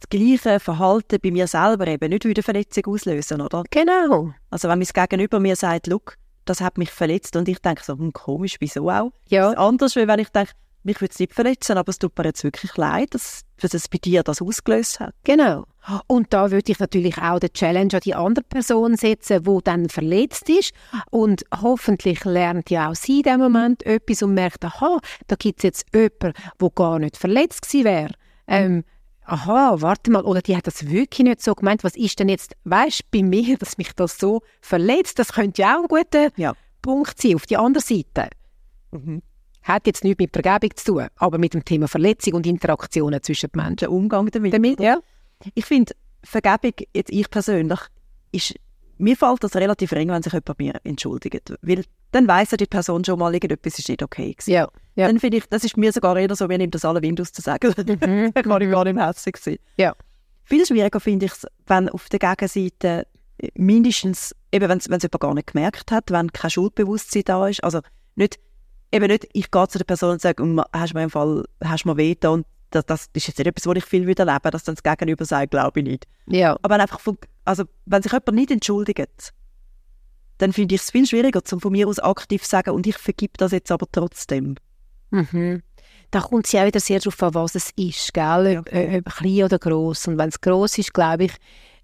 das 0.00 0.08
gleiche 0.10 0.60
Verhalten 0.60 1.18
bei 1.22 1.30
mir 1.30 1.46
selber 1.46 1.86
eben 1.86 2.10
nicht 2.10 2.24
wieder 2.24 2.42
Verletzung 2.42 2.86
auslösen, 2.86 3.40
oder? 3.40 3.64
Genau. 3.70 4.32
Also 4.50 4.68
wenn 4.68 4.78
mein 4.78 4.88
Gegenüber 4.92 5.40
mir 5.40 5.56
sagt, 5.56 5.86
look, 5.86 6.16
das 6.46 6.60
hat 6.60 6.78
mich 6.78 6.90
verletzt. 6.90 7.36
Und 7.36 7.48
ich 7.48 7.58
denke 7.58 7.82
so, 7.84 7.98
hm, 7.98 8.12
komisch, 8.12 8.56
wieso 8.60 8.90
auch? 8.90 9.12
Ja. 9.28 9.50
anders, 9.50 9.96
wenn 9.96 10.18
ich 10.18 10.28
denke, 10.30 10.52
mich 10.86 11.00
würde 11.00 11.12
es 11.12 11.18
nicht 11.18 11.34
verletzen, 11.34 11.76
aber 11.76 11.90
es 11.90 11.98
tut 11.98 12.16
mir 12.16 12.24
jetzt 12.24 12.44
wirklich 12.44 12.76
leid, 12.76 13.12
dass, 13.12 13.42
dass 13.60 13.74
es 13.74 13.88
bei 13.88 13.98
dir 13.98 14.22
das 14.22 14.40
ausgelöst 14.40 15.00
hat. 15.00 15.14
Genau. 15.24 15.66
Und 16.06 16.32
da 16.32 16.50
würde 16.50 16.70
ich 16.70 16.78
natürlich 16.78 17.18
auch 17.18 17.40
den 17.40 17.52
Challenge 17.52 17.92
an 17.92 18.00
die 18.00 18.14
andere 18.14 18.44
Person 18.44 18.96
setzen, 18.96 19.46
wo 19.46 19.60
dann 19.60 19.88
verletzt 19.88 20.48
ist. 20.48 20.72
Und 21.10 21.44
hoffentlich 21.60 22.24
lernt 22.24 22.70
ja 22.70 22.90
auch 22.90 22.94
sie 22.94 23.18
in 23.18 23.24
dem 23.24 23.40
Moment 23.40 23.84
etwas 23.84 24.22
und 24.22 24.34
merkt, 24.34 24.64
aha, 24.64 24.98
da 25.26 25.36
gibt 25.36 25.58
es 25.58 25.64
jetzt 25.64 25.86
jemanden, 25.92 26.32
der 26.60 26.70
gar 26.74 26.98
nicht 27.00 27.16
verletzt 27.16 27.62
gewesen 27.62 27.84
wäre. 27.84 28.14
Ähm, 28.46 28.84
aha, 29.26 29.76
warte 29.80 30.10
mal, 30.10 30.24
oder 30.24 30.40
die 30.40 30.56
hat 30.56 30.66
das 30.66 30.88
wirklich 30.88 31.26
nicht 31.26 31.42
so 31.42 31.54
gemeint, 31.54 31.84
was 31.84 31.96
ist 31.96 32.18
denn 32.18 32.28
jetzt, 32.28 32.56
weißt 32.64 33.00
du, 33.00 33.18
bei 33.18 33.22
mir, 33.26 33.56
dass 33.58 33.78
mich 33.78 33.92
das 33.92 34.18
so 34.18 34.42
verletzt, 34.60 35.18
das 35.18 35.32
könnte 35.32 35.62
ja 35.62 35.76
auch 35.76 35.82
ein 35.82 35.88
guter 35.88 36.30
ja. 36.36 36.54
Punkt 36.82 37.20
sein, 37.20 37.34
auf 37.34 37.46
die 37.46 37.56
andere 37.56 37.82
Seite. 37.82 38.30
Mhm. 38.92 39.22
Hat 39.62 39.86
jetzt 39.86 40.04
nichts 40.04 40.20
mit 40.20 40.32
Vergebung 40.32 40.76
zu 40.76 40.92
tun, 40.92 41.06
aber 41.16 41.38
mit 41.38 41.54
dem 41.54 41.64
Thema 41.64 41.88
Verletzung 41.88 42.34
und 42.34 42.46
Interaktionen 42.46 43.22
zwischen 43.22 43.50
den 43.50 43.62
Menschen. 43.62 43.88
Umgang 43.88 44.30
damit. 44.30 44.54
damit 44.54 44.80
ja. 44.80 44.98
Ich 45.54 45.64
finde, 45.64 45.92
Vergebung, 46.22 46.86
jetzt 46.94 47.10
ich 47.10 47.28
persönlich, 47.28 47.80
ist, 48.30 48.54
mir 48.98 49.16
fällt 49.16 49.42
das 49.42 49.56
relativ 49.56 49.92
ring, 49.92 50.08
wenn 50.08 50.22
sich 50.22 50.32
jemand 50.32 50.44
bei 50.46 50.54
mir 50.58 50.80
entschuldigt. 50.84 51.52
Weil 51.62 51.84
dann 52.16 52.28
weiss 52.28 52.50
ja 52.50 52.56
die 52.56 52.66
Person 52.66 53.04
schon 53.04 53.18
mal, 53.18 53.32
irgendetwas 53.32 53.78
ist 53.78 53.88
nicht 53.88 54.02
okay 54.02 54.32
gewesen. 54.32 54.50
Ja, 54.50 54.68
ja. 54.94 55.06
Dann 55.06 55.20
finde 55.20 55.38
ich, 55.38 55.46
das 55.48 55.64
ist 55.64 55.76
mir 55.76 55.92
sogar 55.92 56.16
eher 56.16 56.34
so, 56.34 56.48
wie 56.48 56.58
nimmt 56.58 56.74
das 56.74 56.84
alle 56.84 57.02
Wind 57.02 57.20
aus 57.20 57.32
zu 57.32 57.42
sagen. 57.42 57.72
Mhm. 57.76 58.32
dann 58.34 58.44
kann 58.44 58.62
ich 58.62 58.70
gar 58.70 58.84
nicht 58.84 58.98
hässlich 58.98 59.36
sein. 59.36 59.58
Ja. 59.76 59.94
Viel 60.44 60.64
schwieriger 60.64 61.00
finde 61.00 61.26
ich 61.26 61.32
es, 61.32 61.46
wenn 61.66 61.88
auf 61.88 62.08
der 62.08 62.18
Gegenseite 62.18 63.06
mindestens, 63.54 64.34
eben 64.52 64.68
wenn 64.68 64.78
es 64.78 64.86
jemand 64.86 65.20
gar 65.20 65.34
nicht 65.34 65.52
gemerkt 65.52 65.92
hat, 65.92 66.10
wenn 66.10 66.32
kein 66.32 66.50
Schuldbewusstsein 66.50 67.22
da 67.24 67.48
ist, 67.48 67.62
also 67.62 67.80
nicht, 68.14 68.38
eben 68.92 69.06
nicht, 69.08 69.28
ich 69.32 69.50
gehe 69.50 69.68
zu 69.68 69.78
der 69.78 69.84
Person 69.84 70.12
und 70.12 70.20
sage, 70.20 70.42
hast 70.72 70.92
du 70.92 70.96
mir 70.96 71.04
im 71.04 71.10
Fall, 71.10 71.44
hast 71.62 71.84
du 71.84 71.88
mir 71.90 71.96
weh 71.96 72.16
und 72.26 72.46
das, 72.70 72.86
das 72.86 73.08
ist 73.12 73.28
jetzt 73.28 73.38
nicht 73.38 73.46
etwas, 73.46 73.66
was 73.66 73.76
ich 73.76 73.84
viel 73.84 74.06
wieder 74.06 74.24
lebe, 74.24 74.50
dass 74.50 74.64
dann 74.64 74.74
das 74.74 74.82
Gegenüber 74.82 75.24
sagt, 75.24 75.50
glaube 75.50 75.80
ich 75.80 75.86
nicht. 75.86 76.06
Ja. 76.26 76.56
Aber 76.62 76.76
einfach, 76.76 77.00
von, 77.00 77.18
also 77.44 77.64
wenn 77.84 78.02
sich 78.02 78.12
jemand 78.12 78.32
nicht 78.32 78.50
entschuldigt, 78.50 79.32
dann 80.38 80.52
finde 80.52 80.74
ich 80.74 80.82
es 80.82 80.90
viel 80.90 81.06
schwieriger, 81.06 81.44
zum 81.44 81.60
von 81.60 81.72
mir 81.72 81.88
aus 81.88 81.98
aktiv 81.98 82.42
zu 82.42 82.50
sagen, 82.50 82.70
und 82.70 82.86
ich 82.86 82.98
vergib 82.98 83.38
das 83.38 83.52
jetzt 83.52 83.72
aber 83.72 83.86
trotzdem. 83.90 84.56
Mhm. 85.10 85.62
Da 86.10 86.20
kommt 86.20 86.46
es 86.46 86.52
ja 86.52 86.62
auch 86.62 86.66
wieder 86.66 86.80
sehr 86.80 87.00
darauf 87.00 87.22
an, 87.22 87.34
was 87.34 87.54
es 87.54 87.70
ist, 87.76 88.14
gell? 88.14 88.52
Ja. 88.52 88.60
Ob, 88.60 88.66
ob 88.72 89.14
klein 89.16 89.44
oder 89.44 89.58
gross. 89.58 90.06
Und 90.06 90.18
wenn 90.18 90.28
es 90.28 90.40
gross 90.40 90.78
ist, 90.78 90.94
glaube 90.94 91.24
ich, 91.24 91.32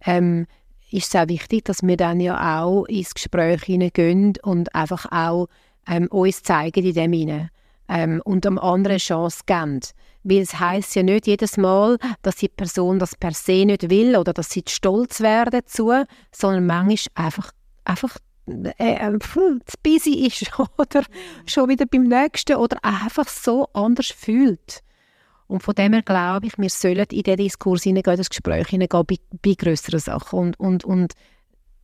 ähm, 0.04 0.46
ist 0.90 1.14
es 1.14 1.20
auch 1.20 1.28
wichtig, 1.28 1.64
dass 1.64 1.82
wir 1.82 1.96
dann 1.96 2.20
ja 2.20 2.62
auch 2.62 2.84
ins 2.84 3.14
Gespräch 3.14 3.64
hineingehen 3.64 4.34
und 4.42 4.74
einfach 4.74 5.06
auch 5.10 5.48
ähm, 5.88 6.06
uns 6.08 6.42
zeigen 6.42 6.84
in 6.84 6.94
dem 6.94 7.12
hinein 7.12 7.50
ähm, 7.88 8.20
und 8.24 8.46
am 8.46 8.58
anderen 8.58 8.98
Chance 8.98 9.40
geben. 9.46 9.80
Weil 10.24 10.38
es 10.42 10.60
heisst 10.60 10.94
ja 10.94 11.02
nicht 11.02 11.26
jedes 11.26 11.56
Mal, 11.56 11.98
dass 12.22 12.36
die 12.36 12.48
Person 12.48 12.98
das 12.98 13.16
per 13.16 13.32
se 13.32 13.64
nicht 13.64 13.90
will 13.90 14.16
oder 14.16 14.32
dass 14.32 14.50
sie 14.50 14.62
stolz 14.68 15.20
wäre 15.20 15.50
dazu, 15.50 15.92
sondern 16.30 16.66
manchmal 16.66 17.26
einfach, 17.26 17.50
einfach 17.84 18.18
äh, 18.46 19.08
äh, 19.08 19.18
busy 19.82 20.26
ist 20.26 20.50
oder 20.78 21.04
schon 21.46 21.68
wieder 21.68 21.86
beim 21.86 22.04
Nächsten 22.04 22.56
oder 22.56 22.78
einfach 22.82 23.28
so 23.28 23.68
anders 23.72 24.08
fühlt. 24.08 24.82
Und 25.46 25.62
von 25.62 25.74
dem 25.74 25.92
her 25.92 26.02
glaube 26.02 26.46
ich, 26.46 26.56
wir 26.56 26.70
sollen 26.70 27.06
in 27.10 27.22
den 27.22 27.36
Diskurs 27.36 27.82
hineingehen, 27.82 28.16
das 28.16 28.30
Gespräch 28.30 28.68
hineingehen 28.68 29.04
bei, 29.06 29.16
bei 29.42 29.54
grösseren 29.54 30.00
Sachen 30.00 30.38
und, 30.38 30.60
und, 30.60 30.84
und 30.84 31.12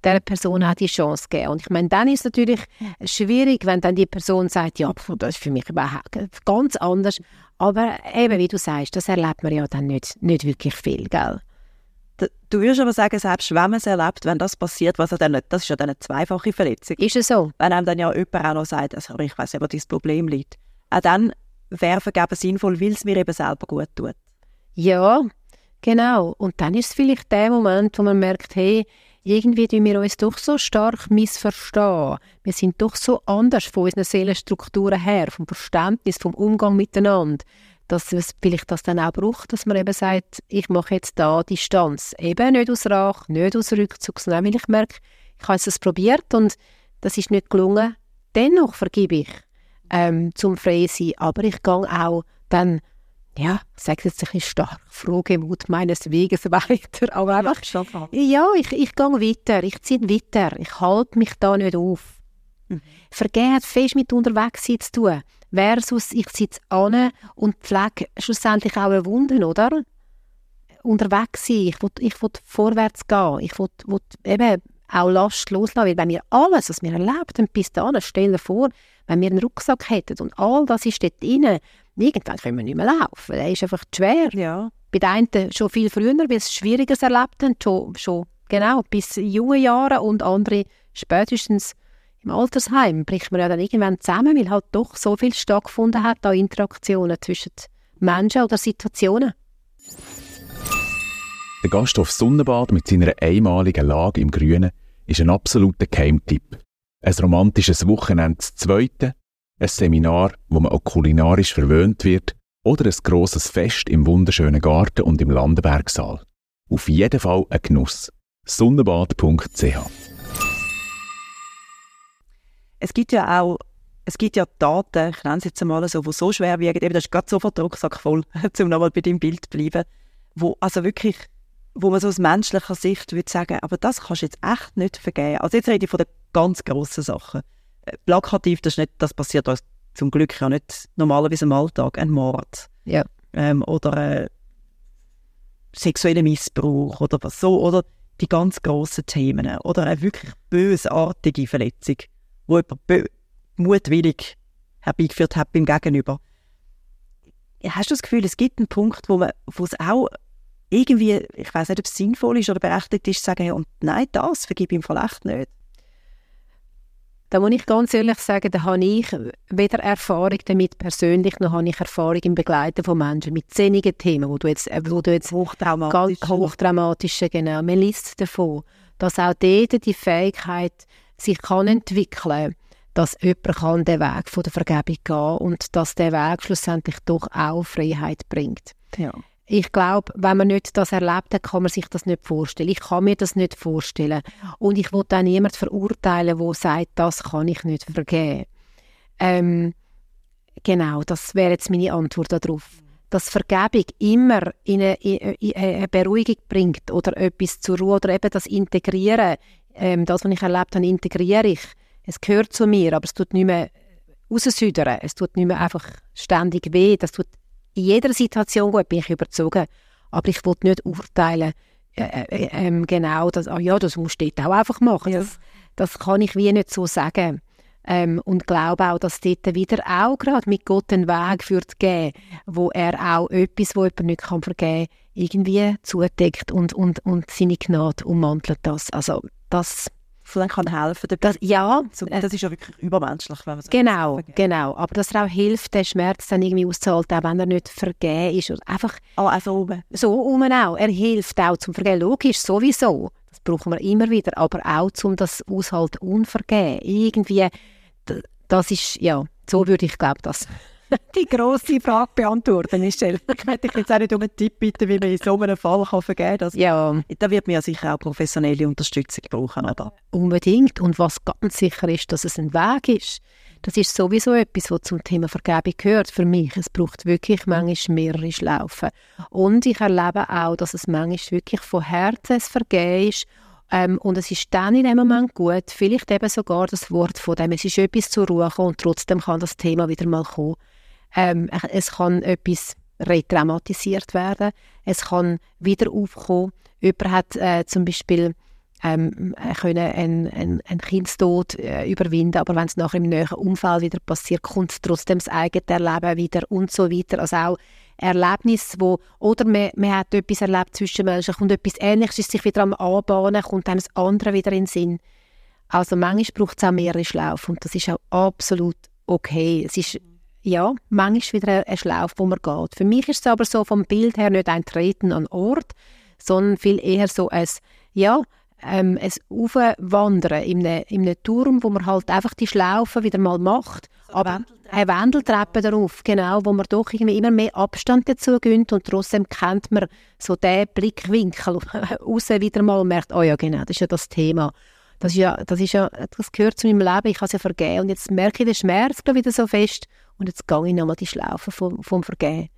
dieser 0.05 0.21
Person 0.21 0.63
auch 0.63 0.75
die 0.75 0.87
Chance 0.87 1.27
geben. 1.29 1.49
Und 1.49 1.61
ich 1.61 1.71
meine, 1.71 1.89
dann 1.89 2.09
ist 2.09 2.21
es 2.21 2.25
natürlich 2.25 2.61
schwierig, 3.05 3.67
wenn 3.67 3.81
dann 3.81 3.95
die 3.95 4.07
Person 4.07 4.49
sagt, 4.49 4.79
ja, 4.79 4.93
das 5.19 5.31
ist 5.31 5.43
für 5.43 5.51
mich 5.51 5.69
überhaupt 5.69 6.19
ganz 6.45 6.77
anders. 6.77 7.21
Aber 7.59 7.99
eben, 8.15 8.39
wie 8.39 8.49
du 8.49 8.59
sagst, 8.59 8.97
das 8.97 9.09
erlebt 9.09 9.43
man 9.43 9.53
ja 9.53 9.67
dann 9.67 9.87
nicht, 9.87 10.17
nicht 10.23 10.45
wirklich 10.45 10.75
viel, 10.75 11.09
gell? 11.09 11.41
Du 12.51 12.61
würdest 12.61 12.81
aber 12.81 12.93
sagen, 12.93 13.19
selbst 13.19 13.51
wenn 13.51 13.71
man 13.71 13.75
es 13.75 13.87
erlebt, 13.87 14.25
wenn 14.25 14.39
das 14.39 14.57
passiert, 14.57 14.99
was 14.99 15.13
er 15.13 15.19
dann 15.19 15.33
nicht, 15.33 15.47
das 15.51 15.63
ist 15.63 15.69
ja 15.69 15.77
dann 15.77 15.91
eine 15.91 15.99
zweifache 15.99 16.53
Verletzung. 16.53 16.97
Ist 16.99 17.17
es 17.17 17.29
so? 17.29 17.53
Wenn 17.59 17.73
einem 17.73 17.87
dann 17.87 17.99
ja 17.99 18.13
jemand 18.13 18.45
auch 18.45 18.55
noch 18.55 18.67
sagt, 18.67 18.95
also 18.95 19.19
ich 19.19 19.37
weiß 19.37 19.53
nicht, 19.53 19.63
wo 19.63 19.67
dein 19.67 19.83
Problem 19.89 20.29
liegt. 20.29 20.57
Auch 20.91 21.01
dann 21.01 21.33
wäre 21.71 22.01
Vergeben 22.01 22.35
sinnvoll, 22.35 22.81
weil 22.81 22.93
es 22.93 23.05
mir 23.05 23.17
eben 23.17 23.33
selber 23.33 23.67
gut 23.67 23.89
tut. 23.95 24.15
Ja, 24.75 25.23
genau. 25.83 26.35
Und 26.39 26.61
dann 26.61 26.75
ist 26.75 26.87
es 26.87 26.95
vielleicht 26.95 27.31
der 27.31 27.51
Moment, 27.51 27.99
wo 27.99 28.03
man 28.03 28.19
merkt, 28.19 28.57
hey, 28.57 28.87
irgendwie 29.23 29.69
tun 29.69 29.85
wir 29.85 30.01
uns 30.01 30.17
doch 30.17 30.39
so 30.39 30.57
stark 30.57 31.11
missverstehen. 31.11 32.17
Wir 32.43 32.53
sind 32.53 32.81
doch 32.81 32.97
so 32.97 33.21
anders 33.27 33.65
von 33.67 33.85
unseren 33.85 34.05
Seelenstrukturen 34.05 35.01
her, 35.01 35.29
vom 35.31 35.47
Verständnis, 35.47 36.17
vom 36.17 36.35
Umgang 36.35 36.77
miteinander, 36.77 37.45
dass 37.89 38.13
es 38.13 38.35
vielleicht 38.41 38.71
das 38.71 38.83
dann 38.83 38.99
auch 38.99 39.13
braucht, 39.13 39.53
dass 39.53 39.67
man 39.67 39.77
eben 39.77 39.93
sagt, 39.93 40.43
ich 40.49 40.69
mache 40.69 40.95
jetzt 40.95 41.19
da 41.19 41.43
Distanz. 41.43 42.15
Eben 42.19 42.53
nicht 42.53 42.71
aus 42.71 42.87
Rache, 42.87 43.33
nicht 43.33 43.57
aus 43.57 43.73
Rückzug, 43.73 44.21
sondern 44.21 44.45
weil 44.45 44.55
ich 44.55 44.69
merke, 44.69 44.97
ich 45.41 45.49
habe 45.49 45.57
es 45.57 45.79
probiert 45.79 46.35
und 46.35 46.55
das 47.01 47.17
ist 47.17 47.31
nicht 47.31 47.51
gelungen. 47.51 47.97
Dennoch 48.35 48.75
vergebe 48.75 49.17
ich 49.17 49.29
ähm, 49.91 50.35
zum 50.35 50.57
frei 50.57 50.87
sein. 50.89 51.13
Aber 51.17 51.45
ich 51.45 51.63
gehe 51.63 51.75
auch 51.75 52.25
dann, 52.49 52.81
ja, 53.37 53.61
ich 53.77 53.83
sage 53.83 54.03
jetzt 54.05 54.23
ein 54.23 54.27
bisschen 54.27 54.41
stark, 54.41 54.81
frohe 54.89 55.39
Mut 55.39 55.69
meines 55.69 56.11
Weges 56.11 56.45
weiter. 56.51 57.15
Aber 57.15 57.37
einfach, 57.37 57.61
ja, 58.11 58.47
ich, 58.57 58.73
ich 58.73 58.95
gehe 58.95 59.07
weiter, 59.07 59.63
ich 59.63 59.81
ziehe 59.83 60.01
weiter, 60.03 60.59
ich 60.59 60.81
halte 60.81 61.19
mich 61.19 61.33
da 61.41 61.57
nicht 61.57 61.77
auf. 61.77 62.18
Mhm. 62.69 62.81
Vergehen 63.11 63.55
hat 63.55 63.65
fest 63.65 63.95
mit 63.95 64.13
unterwegs 64.13 64.67
sein 64.67 64.81
zu 64.81 64.93
tun, 64.93 65.23
versus 65.53 66.13
ich 66.13 66.29
sitze 66.31 66.61
an 66.69 67.11
und 67.35 67.57
pflege 67.61 68.07
schlussendlich 68.19 68.77
auch 68.77 68.91
eine 68.91 69.05
Wunden, 69.05 69.43
oder? 69.45 69.83
Unterwegs 70.83 71.47
sein, 71.47 71.57
ich 71.69 71.83
will, 71.83 71.91
ich 72.01 72.21
will 72.23 72.31
vorwärts 72.45 73.07
gehen, 73.07 73.41
ich 73.41 73.59
will, 73.59 73.69
will 73.87 74.01
eben 74.25 74.63
auch 74.91 75.11
Last 75.11 75.51
loslassen, 75.51 75.87
weil 75.89 75.97
wenn 75.97 76.09
wir 76.09 76.23
alles, 76.31 76.71
was 76.71 76.83
wir 76.83 76.93
erlebt 76.93 77.39
haben, 77.39 77.49
bis 77.53 77.73
dahin, 77.73 78.01
stellen 78.01 78.31
wir 78.31 78.39
vor, 78.39 78.69
wenn 79.07 79.21
wir 79.21 79.31
einen 79.31 79.41
Rucksack 79.41 79.91
hätten 79.91 80.23
und 80.23 80.39
all 80.39 80.65
das 80.67 80.87
ist 80.87 81.03
dort 81.03 81.21
drin, 81.23 81.59
irgendwann 81.97 82.37
können 82.37 82.57
wir 82.59 82.65
nicht 82.65 82.77
mehr 82.77 82.87
laufen, 82.87 83.33
der 83.33 83.51
ist 83.51 83.63
einfach 83.63 83.85
zu 83.91 83.97
schwer 84.03 84.29
Ja. 84.33 84.71
bei 84.93 84.99
den 84.99 85.09
einen 85.09 85.53
schon 85.53 85.69
viel 85.69 85.91
früher, 85.91 86.15
weil 86.17 86.41
sie 86.41 86.53
Schwieriges 86.53 87.03
erlebt 87.03 87.43
haben, 87.43 87.55
schon, 87.63 87.95
schon 87.97 88.27
genau, 88.49 88.83
bis 88.89 89.17
jungen 89.17 89.61
Jahren 89.61 89.99
und 89.99 90.23
andere 90.23 90.65
spätestens 90.95 91.75
im 92.23 92.31
Altersheim 92.31 93.05
bricht 93.05 93.31
man 93.31 93.41
ja 93.41 93.49
dann 93.49 93.61
irgendwann 93.61 94.01
zusammen, 94.01 94.37
weil 94.37 94.51
halt 94.51 94.65
doch 94.73 94.97
so 94.97 95.17
viel 95.17 95.35
stattgefunden 95.35 96.03
hat 96.03 96.25
an 96.27 96.37
Interaktionen 96.37 97.17
zwischen 97.21 97.53
Menschen 98.01 98.43
oder 98.43 98.59
Situationen. 98.59 99.35
Der 101.63 101.71
Gasthof 101.71 102.11
Sonnenbad 102.11 102.73
mit 102.73 102.87
seiner 102.87 103.13
einmaligen 103.21 103.87
Lage 103.87 104.21
im 104.21 104.31
Grünen 104.31 104.71
ist 105.07 105.21
ein 105.21 105.31
absoluter 105.31 105.87
Keimtipp. 105.87 106.59
Ein 107.03 107.15
romantisches 107.15 107.87
Wochenende 107.87 108.39
zu 108.39 108.55
zweiten, 108.55 109.13
ein 109.59 109.69
Seminar, 109.69 110.33
wo 110.49 110.61
man 110.61 110.73
auch 110.73 110.85
kulinarisch 110.85 111.55
verwöhnt 111.55 112.05
wird 112.05 112.37
oder 112.65 112.85
ein 112.85 112.95
grosses 113.03 113.49
Fest 113.49 113.89
im 113.89 114.07
wunderschönen 114.07 114.61
Garten 114.61 115.03
und 115.03 115.21
im 115.21 115.31
Landenbergsaal. 115.31 116.23
Auf 116.71 116.89
jeden 116.89 117.21
Fall 117.21 117.45
ein 117.51 117.61
Genuss. 117.63 118.13
Sonnenbad.ch 118.45 120.18
Es 122.81 122.95
gibt 122.95 123.13
ja 123.13 123.41
auch 123.41 123.59
es 124.09 124.17
gibt 124.17 124.37
ja 124.37 124.47
Daten, 124.59 125.11
ich 125.11 125.23
nenne 125.23 125.37
es 125.37 125.45
jetzt 125.45 125.61
einmal 125.61 125.87
so, 125.87 126.01
die 126.01 126.13
so 126.13 126.33
schwer 126.33 126.59
wiegen, 126.59 126.83
eben, 126.83 126.95
das 126.95 127.05
ist 127.05 127.11
gerade 127.11 127.29
sofort 127.29 127.59
der 127.59 127.65
Rucksack 127.65 128.01
voll, 128.01 128.23
um 128.61 128.69
nochmal 128.69 128.91
bei 128.91 129.03
deinem 129.03 129.19
Bild 129.19 129.45
zu 129.45 129.51
bleiben, 129.51 129.85
wo 130.35 130.57
also 130.61 130.83
wirklich, 130.83 131.17
wo 131.75 131.91
man 131.91 132.01
so 132.01 132.09
aus 132.09 132.19
menschlicher 132.19 132.75
Sicht 132.75 133.13
würde 133.13 133.31
sagen, 133.31 133.59
aber 133.61 133.77
das 133.77 134.01
kannst 134.01 134.23
du 134.23 134.27
jetzt 134.27 134.39
echt 134.43 134.75
nicht 134.79 134.97
vergeben. 134.97 135.37
Also 135.39 135.59
jetzt 135.59 135.69
rede 135.69 135.85
ich 135.85 135.91
von 135.91 135.99
den 135.99 136.07
ganz 136.33 136.65
grossen 136.65 137.05
Sachen. 137.05 137.43
Äh, 137.83 137.99
Plakativ, 138.07 138.63
das, 138.63 138.75
ist 138.75 138.79
nicht, 138.79 138.93
das 138.97 139.13
passiert 139.13 139.47
uns 139.47 139.61
zum 139.93 140.11
Glück 140.11 140.41
ja 140.41 140.49
nicht 140.49 140.89
normalerweise 140.97 141.45
im 141.45 141.53
Alltag, 141.53 141.99
ein 141.99 142.09
Mord 142.09 142.71
Ja. 142.87 143.05
ähm, 143.35 143.63
oder 143.65 144.23
äh, 144.23 144.29
sexueller 145.77 146.23
Missbrauch 146.23 147.03
oder 147.03 147.19
was 147.21 147.41
so, 147.41 147.61
oder 147.61 147.85
die 148.23 148.29
ganz 148.29 148.63
grossen 148.63 149.05
Themen 149.05 149.59
oder 149.65 149.83
eine 149.83 150.01
wirklich 150.01 150.33
bösartige 150.49 151.47
Verletzung, 151.47 151.97
wo 152.49 152.57
jemand 152.59 153.09
mutwillig 153.57 154.37
herbeigeführt 154.81 155.37
hat 155.37 155.53
beim 155.53 155.65
Gegenüber. 155.65 156.21
Hast 157.65 157.91
du 157.91 157.95
das 157.95 158.03
Gefühl, 158.03 158.25
es 158.25 158.37
gibt 158.37 158.59
einen 158.59 158.69
Punkt, 158.69 159.09
wo 159.09 159.19
man, 159.19 159.31
wo 159.47 159.65
es 159.65 159.79
auch 159.79 160.09
irgendwie, 160.71 161.27
ich 161.35 161.53
weiß 161.53 161.69
nicht, 161.69 161.79
ob 161.79 161.87
es 161.87 161.95
sinnvoll 161.95 162.39
ist 162.39 162.51
oder 162.51 162.61
berechtigt 162.61 163.09
ist, 163.09 163.21
zu 163.21 163.25
sagen, 163.25 163.47
ja, 163.47 163.53
und 163.53 163.67
nein, 163.81 164.07
das 164.13 164.47
vergib 164.47 164.73
Fall 164.85 165.03
echt 165.05 165.25
nicht. 165.25 165.49
Da 167.31 167.41
muss 167.41 167.51
ich 167.51 167.67
ganz 167.67 167.93
ehrlich 167.93 168.19
sagen, 168.19 168.51
da 168.51 168.63
habe 168.63 168.83
ich 168.83 169.07
weder 169.51 169.81
Erfahrung 169.81 170.39
damit 170.47 170.79
persönlich, 170.79 171.39
noch 171.41 171.53
habe 171.53 171.69
ich 171.69 171.79
Erfahrung 171.79 172.21
im 172.23 172.35
Begleiten 172.35 172.83
von 172.83 172.97
Menschen 172.97 173.35
mit 173.35 173.53
zehnigen 173.53 173.99
Themen, 173.99 174.31
wo 174.31 174.39
du 174.39 174.49
jetzt, 174.49 174.67
äh, 174.69 174.81
wo 174.87 175.03
du 175.03 175.13
jetzt 175.13 175.33
Hochtraumatisch. 175.33 176.21
ganz 176.21 176.31
hochdramatische, 176.31 177.29
genau. 177.29 177.63
Man 177.63 177.79
liest 177.79 178.19
davon, 178.19 178.63
dass 178.97 179.19
auch 179.19 179.35
dort 179.35 179.85
die 179.85 179.95
Fähigkeit 179.95 180.87
sich 181.19 181.39
kann 181.39 181.69
entwickeln 181.69 182.55
dass 182.99 183.17
jemand 183.21 183.57
kann 183.57 183.85
den 183.85 184.01
Weg 184.01 184.29
von 184.29 184.43
der 184.43 184.53
Vergebung 184.53 184.97
gehen 185.05 185.37
und 185.39 185.77
dass 185.77 185.95
der 185.95 186.11
Weg 186.11 186.43
schlussendlich 186.43 186.97
doch 187.05 187.29
auch 187.31 187.63
Freiheit 187.63 188.29
bringt. 188.29 188.73
Ja. 188.97 189.13
Ich 189.47 189.71
glaube, 189.71 190.13
wenn 190.17 190.37
man 190.37 190.49
nicht 190.49 190.77
das 190.77 190.91
erlebt 190.91 191.33
hat, 191.33 191.45
kann 191.45 191.63
man 191.63 191.71
sich 191.71 191.87
das 191.87 192.07
nicht 192.07 192.27
vorstellen. 192.27 192.69
Ich 192.69 192.81
kann 192.81 193.05
mir 193.05 193.15
das 193.15 193.37
nicht 193.37 193.55
vorstellen. 193.55 194.23
Und 194.59 194.79
ich 194.79 194.93
will 194.93 195.05
auch 195.09 195.23
niemand 195.23 195.55
verurteilen, 195.55 196.39
der 196.39 196.55
sagt, 196.55 196.89
das 196.97 197.23
kann 197.23 197.47
ich 197.47 197.63
nicht 197.63 197.85
vergeben. 197.85 198.47
Ähm, 199.21 199.75
genau, 200.65 201.03
das 201.03 201.37
wäre 201.37 201.53
jetzt 201.53 201.71
meine 201.71 201.93
Antwort 201.93 202.33
darauf. 202.33 202.69
Dass 203.11 203.31
Vergebung 203.31 203.87
immer 204.01 204.51
in 204.65 204.83
eine, 204.83 204.95
in 204.97 205.57
eine 205.57 205.89
Beruhigung 205.89 206.37
bringt 206.49 206.91
oder 206.91 207.17
etwas 207.17 207.61
zur 207.61 207.79
Ruhe 207.79 207.95
oder 207.95 208.09
eben 208.11 208.31
das 208.31 208.45
Integrieren, 208.45 209.37
ähm, 209.79 210.05
das, 210.05 210.25
was 210.25 210.33
ich 210.33 210.43
erlebt 210.43 210.75
habe, 210.75 210.87
integriere 210.87 211.47
ich. 211.47 211.61
Es 212.05 212.21
gehört 212.21 212.53
zu 212.53 212.67
mir, 212.67 212.95
aber 212.95 213.05
es 213.05 213.15
tut 213.15 213.33
nicht 213.33 213.47
mehr 213.47 213.71
raussüdern. 214.31 214.99
Es 215.03 215.15
tut 215.15 215.37
nicht 215.37 215.47
mehr 215.47 215.61
einfach 215.61 215.85
ständig 216.15 216.73
weh. 216.73 216.97
Das 216.97 217.13
tut 217.13 217.27
in 217.75 217.85
jeder 217.85 218.13
Situation 218.13 218.73
gut, 218.73 218.89
bin 218.89 219.01
ich 219.01 219.11
überzogen. 219.11 219.67
Aber 220.11 220.29
ich 220.29 220.45
will 220.45 220.55
nicht 220.63 220.85
urteilen, 220.85 221.53
äh, 221.97 222.25
äh, 222.29 222.49
ähm, 222.53 222.87
genau, 222.87 223.31
dass, 223.31 223.49
ah 223.49 223.59
ja, 223.59 223.79
das 223.79 223.97
musst 223.97 224.21
du 224.21 224.31
dort 224.31 224.47
auch 224.47 224.53
einfach 224.53 224.81
machen. 224.81 225.13
Ja. 225.13 225.19
Das, 225.21 225.39
das 225.77 225.99
kann 225.99 226.21
ich 226.21 226.35
wie 226.37 226.53
nicht 226.53 226.71
so 226.71 226.87
sagen. 226.87 227.41
Ähm, 227.87 228.21
und 228.25 228.47
glaube 228.47 228.85
auch, 228.85 228.99
dass 228.99 229.21
dort 229.21 229.55
wieder 229.55 229.79
auch 229.87 230.19
gerade 230.19 230.49
mit 230.49 230.67
Gott 230.67 230.93
einen 230.93 231.09
Weg 231.09 231.49
wird 231.49 231.79
geben, 231.79 232.13
wo 232.47 232.71
er 232.71 233.17
auch 233.17 233.31
etwas, 233.31 233.75
wo 233.75 233.85
jemand 233.85 234.01
nicht 234.01 234.21
kann 234.23 234.43
vergeben 234.43 234.87
kann, 234.87 234.97
irgendwie 235.15 235.77
zudeckt 235.83 236.53
und, 236.53 236.73
und, 236.75 237.05
und 237.07 237.31
seine 237.31 237.57
Gnade 237.57 238.05
ummantelt 238.05 238.59
das. 238.63 238.91
Also 238.91 239.23
das, 239.51 239.89
Vielleicht 240.23 240.51
kann 240.51 240.67
helfen. 240.67 241.09
das 241.21 241.37
ja, 241.41 241.81
das 242.11 242.33
ist 242.35 242.43
ja 242.43 242.51
wirklich 242.51 242.77
übermenschlich, 242.81 243.39
wenn 243.47 243.55
man 243.55 243.63
so 243.63 243.71
Genau, 243.71 244.15
vergeben. 244.17 244.35
genau. 244.37 244.77
Aber 244.77 244.93
dass 244.95 245.13
er 245.13 245.25
auch 245.25 245.29
hilft, 245.29 245.73
den 245.73 245.87
Schmerz 245.87 246.27
dann 246.29 246.43
irgendwie 246.43 246.67
auszuhalten, 246.67 247.17
auch 247.19 247.25
wenn 247.25 247.41
er 247.41 247.47
nicht 247.47 247.67
vergeben 247.71 248.37
ist. 248.39 248.51
Oder 248.51 248.61
einfach 248.67 248.99
Ah, 249.17 249.29
also 249.29 249.55
oben. 249.57 249.83
so 249.91 250.13
um 250.13 250.43
auch. 250.43 250.77
Er 250.77 250.89
hilft 250.89 251.41
auch 251.41 251.57
zum 251.57 251.73
Vergehen. 251.73 252.01
Logisch, 252.01 252.39
sowieso. 252.41 253.09
Das 253.31 253.41
brauchen 253.41 253.73
wir 253.73 253.81
immer 253.81 254.11
wieder, 254.11 254.37
aber 254.37 254.61
auch 254.67 254.91
um 255.03 255.17
das 255.17 255.43
Aushalt 255.49 255.97
unvergeben. 256.03 256.81
Irgendwie, 256.83 257.49
das 258.49 258.71
ist, 258.71 259.01
ja, 259.01 259.25
so 259.49 259.67
würde 259.67 259.87
ich 259.87 259.97
glaube 259.97 260.21
das 260.21 260.47
die 261.15 261.27
grosse 261.27 261.81
Frage 261.81 262.11
beantworten, 262.15 262.81
Michelle. 262.81 263.19
Ich 263.33 263.47
hätte 263.47 263.69
jetzt 263.79 263.93
auch 263.93 263.99
nicht 263.99 264.13
um 264.13 264.21
einen 264.21 264.35
Tipp 264.35 264.59
bitten, 264.59 264.89
wie 264.89 264.99
man 264.99 265.11
in 265.11 265.19
so 265.19 265.41
einem 265.41 265.57
Fall 265.57 265.85
kann 265.85 266.03
vergeben 266.03 266.39
kann. 266.39 266.51
Ja. 266.55 267.03
Da 267.19 267.31
wird 267.31 267.47
man 267.47 267.55
ja 267.55 267.63
sicher 267.63 267.95
auch 267.95 267.99
professionelle 267.99 268.67
Unterstützung 268.67 269.25
brauchen. 269.31 269.65
Oder? 269.67 269.93
Unbedingt. 270.11 270.81
Und 270.81 270.99
was 270.99 271.25
ganz 271.25 271.59
sicher 271.59 271.89
ist, 271.89 272.11
dass 272.13 272.25
es 272.25 272.39
ein 272.39 272.53
Weg 272.53 272.89
ist. 272.89 273.21
Das 273.63 273.77
ist 273.77 273.95
sowieso 273.95 274.35
etwas, 274.35 274.71
was 274.71 274.83
zum 274.83 275.03
Thema 275.03 275.29
Vergebung 275.29 275.75
gehört 275.77 276.11
für 276.11 276.25
mich. 276.25 276.57
Es 276.57 276.71
braucht 276.71 277.07
wirklich 277.07 277.47
manchmal 277.47 277.95
mehrere 277.95 278.31
Schlaufen. 278.31 278.91
Und 279.31 279.67
ich 279.67 279.81
erlebe 279.81 280.29
auch, 280.31 280.57
dass 280.57 280.75
es 280.75 280.87
manchmal 280.87 281.39
wirklich 281.39 281.61
von 281.61 281.83
Herzen 281.83 282.41
Vergehen 282.41 283.09
ist 283.09 283.27
ähm, 283.71 283.99
und 283.99 284.17
es 284.17 284.31
ist 284.31 284.47
dann 284.51 284.75
in 284.75 284.85
dem 284.85 284.97
Moment 284.97 285.35
gut, 285.35 285.65
vielleicht 285.69 286.11
eben 286.11 286.29
sogar 286.29 286.67
das 286.67 286.91
Wort 286.91 287.19
von 287.19 287.35
dem, 287.35 287.53
es 287.53 287.65
ist 287.65 287.79
etwas 287.79 288.11
zur 288.11 288.27
Ruhe 288.27 288.51
und 288.57 288.79
trotzdem 288.79 289.21
kann 289.21 289.41
das 289.41 289.57
Thema 289.57 289.89
wieder 289.89 290.07
mal 290.07 290.25
kommen. 290.25 290.57
Ähm, 291.15 291.49
es 291.71 291.93
kann 291.93 292.23
etwas 292.23 292.75
redramatisiert 293.01 294.15
werden, 294.15 294.51
es 294.85 295.07
kann 295.07 295.39
wieder 295.61 295.91
aufkommen. 295.91 296.53
Jemand 296.81 297.11
hat 297.11 297.37
äh, 297.37 297.65
zum 297.67 297.85
Beispiel 297.85 298.35
ähm, 298.83 299.35
können 299.61 299.79
einen, 299.79 300.29
einen, 300.29 300.61
einen 300.67 300.81
Kindstod 300.81 301.59
äh, 301.59 301.91
überwinden, 301.91 302.39
aber 302.39 302.55
wenn 302.55 302.67
es 302.67 302.77
nachher 302.77 302.99
im 302.99 303.05
näheren 303.05 303.39
Umfeld 303.39 303.83
wieder 303.83 303.99
passiert, 304.05 304.43
kommt 304.43 304.83
trotzdem 304.83 305.19
das 305.19 305.29
eigene 305.29 305.65
Erleben 305.67 306.17
wieder 306.17 306.43
und 306.49 306.71
so 306.71 306.91
weiter. 306.91 307.19
Also 307.19 307.37
auch 307.37 307.59
Erlebnis, 307.97 308.77
wo, 308.79 309.01
oder 309.19 309.45
man, 309.45 309.71
man 309.75 309.97
hat 309.97 310.15
etwas 310.15 310.43
erlebt 310.43 310.77
zwischen 310.77 311.05
Menschen, 311.05 311.35
kommt 311.35 311.51
etwas 311.51 311.75
Ähnliches, 311.81 312.21
ist 312.21 312.31
sich 312.31 312.45
wieder 312.45 312.63
am 312.63 312.75
Anbahnen, 312.75 313.43
kommt 313.43 313.67
dann 313.67 313.79
das 313.79 313.89
andere 313.95 314.33
wieder 314.33 314.53
in 314.53 314.65
den 314.65 314.67
Sinn. 314.67 314.99
Also 315.69 315.97
manchmal 315.97 316.47
braucht 316.47 316.59
es 316.59 316.65
auch 316.65 316.73
mehrere 316.73 317.05
Schlaufe 317.05 317.53
und 317.53 317.65
das 317.65 317.75
ist 317.75 317.89
auch 317.89 317.99
absolut 318.11 318.77
okay. 319.07 319.65
Es 319.67 319.77
ist 319.77 320.01
ja, 320.49 320.75
manchmal 320.89 321.43
wieder 321.43 321.69
ein 321.69 321.77
Schlauch, 321.77 322.11
wo 322.17 322.27
man 322.27 322.39
geht. 322.43 322.75
Für 322.77 322.85
mich 322.85 323.09
ist 323.09 323.21
es 323.21 323.27
aber 323.27 323.45
so 323.45 323.65
vom 323.65 323.85
Bild 323.85 324.17
her 324.17 324.31
nicht 324.31 324.49
ein 324.49 324.65
Treten 324.65 325.13
an 325.13 325.27
Ort, 325.29 325.73
sondern 326.19 326.57
viel 326.57 326.81
eher 326.83 327.09
so 327.09 327.29
ein, 327.29 327.47
ja, 327.93 328.23
ähm, 328.63 328.99
ein 329.01 329.13
Aufwandern 329.29 330.43
in 330.43 330.67
einem, 330.67 330.85
in 330.89 331.03
einem 331.03 331.17
Turm, 331.23 331.63
wo 331.63 331.71
man 331.71 331.87
halt 331.87 332.11
einfach 332.11 332.35
die 332.35 332.47
Schlaufe 332.47 333.03
wieder 333.03 333.19
mal 333.19 333.39
macht. 333.39 333.89
So 334.09 334.15
aber 334.15 334.41
eine 334.71 334.89
Wendeltreppe 334.89 335.61
darauf, 335.61 336.03
genau, 336.05 336.41
wo 336.45 336.53
man 336.53 336.67
doch 336.69 336.93
irgendwie 336.93 337.17
immer 337.17 337.31
mehr 337.31 337.55
Abstand 337.55 338.09
dazu 338.09 338.39
gönnt 338.41 338.73
und 338.73 338.85
trotzdem 338.85 339.29
kennt 339.29 339.71
man 339.71 339.87
so 340.19 340.37
den 340.37 340.67
Blickwinkel 340.75 341.59
raus 342.01 342.29
wieder 342.29 342.63
mal 342.63 342.81
und 342.81 342.89
merkt, 342.89 343.13
oh 343.13 343.23
ja, 343.23 343.37
genau, 343.37 343.61
das 343.61 343.77
ist 343.77 343.81
ja 343.81 343.87
das 343.87 344.09
Thema. 344.09 344.53
Das, 344.99 345.13
ist 345.13 345.19
ja, 345.19 345.37
das, 345.47 345.61
ist 345.61 345.73
ja, 345.73 345.89
das 346.17 346.33
gehört 346.33 346.59
zu 346.59 346.67
meinem 346.67 346.81
Leben, 346.81 347.09
ich 347.09 347.19
kann 347.19 347.27
es 347.27 347.33
ja 347.33 347.39
vergeben. 347.39 347.83
Und 347.83 347.89
jetzt 347.89 348.11
merke 348.11 348.43
ich 348.43 348.47
den 348.47 348.55
Schmerz 348.55 349.01
wieder 349.07 349.31
so 349.31 349.47
fest 349.47 349.87
und 350.19 350.29
jetzt 350.29 350.47
gehe 350.47 350.67
ich 350.67 350.75
nochmal 350.75 350.97
die 350.97 351.07
Schlaufe 351.07 351.51
vom, 351.51 351.83
vom 351.83 352.03
Vergehen. 352.03 352.49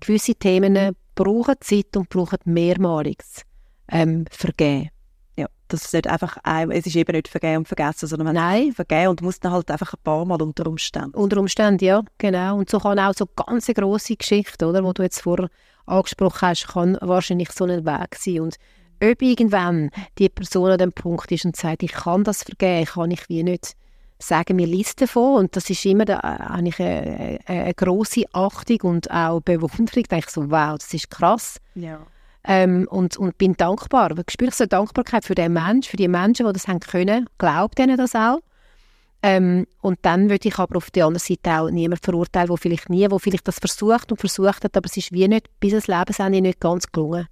Gewisse 0.00 0.34
Themen 0.34 0.94
brauchen 1.14 1.54
Zeit 1.60 1.96
und 1.96 2.08
brauchen 2.08 2.38
mehrmaliges 2.44 3.42
ähm, 3.88 4.26
Vergehen. 4.30 4.90
Ja, 5.36 5.46
das 5.68 5.84
ist 5.84 5.94
nicht 5.94 6.06
einfach, 6.06 6.38
ein, 6.42 6.70
es 6.70 6.86
ist 6.86 6.96
eben 6.96 7.12
nicht 7.12 7.28
vergehen 7.28 7.58
und 7.58 7.68
vergessen, 7.68 8.06
sondern 8.06 8.34
Nein. 8.34 8.72
vergehen 8.72 9.08
und 9.08 9.22
muss 9.22 9.40
dann 9.40 9.52
halt 9.52 9.70
einfach 9.70 9.94
ein 9.94 10.00
paar 10.02 10.24
Mal 10.24 10.40
unter 10.42 10.66
Umständen. 10.66 11.14
Unter 11.14 11.38
Umständen, 11.38 11.84
ja, 11.84 12.02
genau. 12.18 12.58
Und 12.58 12.70
so 12.70 12.78
kann 12.78 12.98
auch 12.98 13.14
so 13.14 13.26
ganz 13.26 13.66
grosse 13.66 14.16
Geschichte, 14.16 14.66
oder, 14.66 14.82
wo 14.82 14.92
du 14.92 15.02
jetzt 15.02 15.22
vorher 15.22 15.48
angesprochen 15.86 16.48
hast, 16.48 16.68
kann 16.68 16.98
wahrscheinlich 17.00 17.50
so 17.52 17.64
ein 17.64 17.86
Weg 17.86 18.16
sein. 18.16 18.40
Und 18.40 18.56
ob 19.02 19.22
irgendwann 19.22 19.90
die 20.18 20.28
Person 20.28 20.70
an 20.70 20.78
dem 20.78 20.92
Punkt 20.92 21.30
ist 21.30 21.44
und 21.44 21.54
sagt, 21.54 21.82
ich 21.82 21.92
kann 21.92 22.24
das 22.24 22.42
vergehen, 22.42 22.86
kann 22.86 23.10
ich 23.10 23.28
wie 23.28 23.42
nicht 23.42 23.76
sagen 24.18 24.56
mir 24.56 24.66
Liste 24.66 25.04
davon 25.04 25.36
und 25.36 25.56
das 25.56 25.68
ist 25.70 25.84
immer 25.84 26.04
da, 26.04 26.18
eigentlich 26.18 26.80
eine, 26.80 27.40
eine, 27.46 27.62
eine 27.62 27.74
große 27.74 28.24
Achtung 28.32 28.80
und 28.82 29.10
auch 29.10 29.40
Bewunderung. 29.40 29.88
Ich 29.94 30.08
denke 30.08 30.30
so, 30.30 30.50
wow, 30.50 30.78
das 30.78 30.92
ist 30.94 31.10
krass. 31.10 31.58
Ja. 31.74 32.00
Ähm, 32.44 32.86
und, 32.90 33.16
und 33.16 33.36
bin 33.38 33.54
dankbar. 33.54 34.12
Ich 34.16 34.32
spüre 34.32 34.52
so 34.52 34.66
Dankbarkeit 34.66 35.24
für 35.24 35.34
den 35.34 35.52
Menschen, 35.52 35.90
für 35.90 35.96
die 35.96 36.08
Menschen, 36.08 36.46
die 36.46 36.52
das 36.52 36.68
haben 36.68 36.80
können. 36.80 37.28
Glaube 37.38 37.74
denen 37.74 37.96
das 37.96 38.14
auch. 38.14 38.40
Ähm, 39.22 39.66
und 39.80 39.98
dann 40.02 40.30
würde 40.30 40.48
ich 40.48 40.58
aber 40.58 40.76
auf 40.76 40.90
der 40.90 41.06
anderen 41.06 41.26
Seite 41.26 41.60
auch 41.60 41.70
niemand 41.70 42.04
verurteilen, 42.04 42.48
der 42.48 42.56
vielleicht 42.56 42.88
nie, 42.90 43.10
wo 43.10 43.18
vielleicht 43.18 43.48
das 43.48 43.58
versucht 43.58 44.12
und 44.12 44.20
versucht 44.20 44.62
hat, 44.62 44.76
aber 44.76 44.86
es 44.86 44.96
ist 44.96 45.10
wie 45.10 45.26
nicht 45.26 45.48
bis 45.58 45.72
ins 45.72 45.88
Lebensende 45.88 46.40
nicht 46.40 46.60
ganz 46.60 46.86
gelungen. 46.92 47.26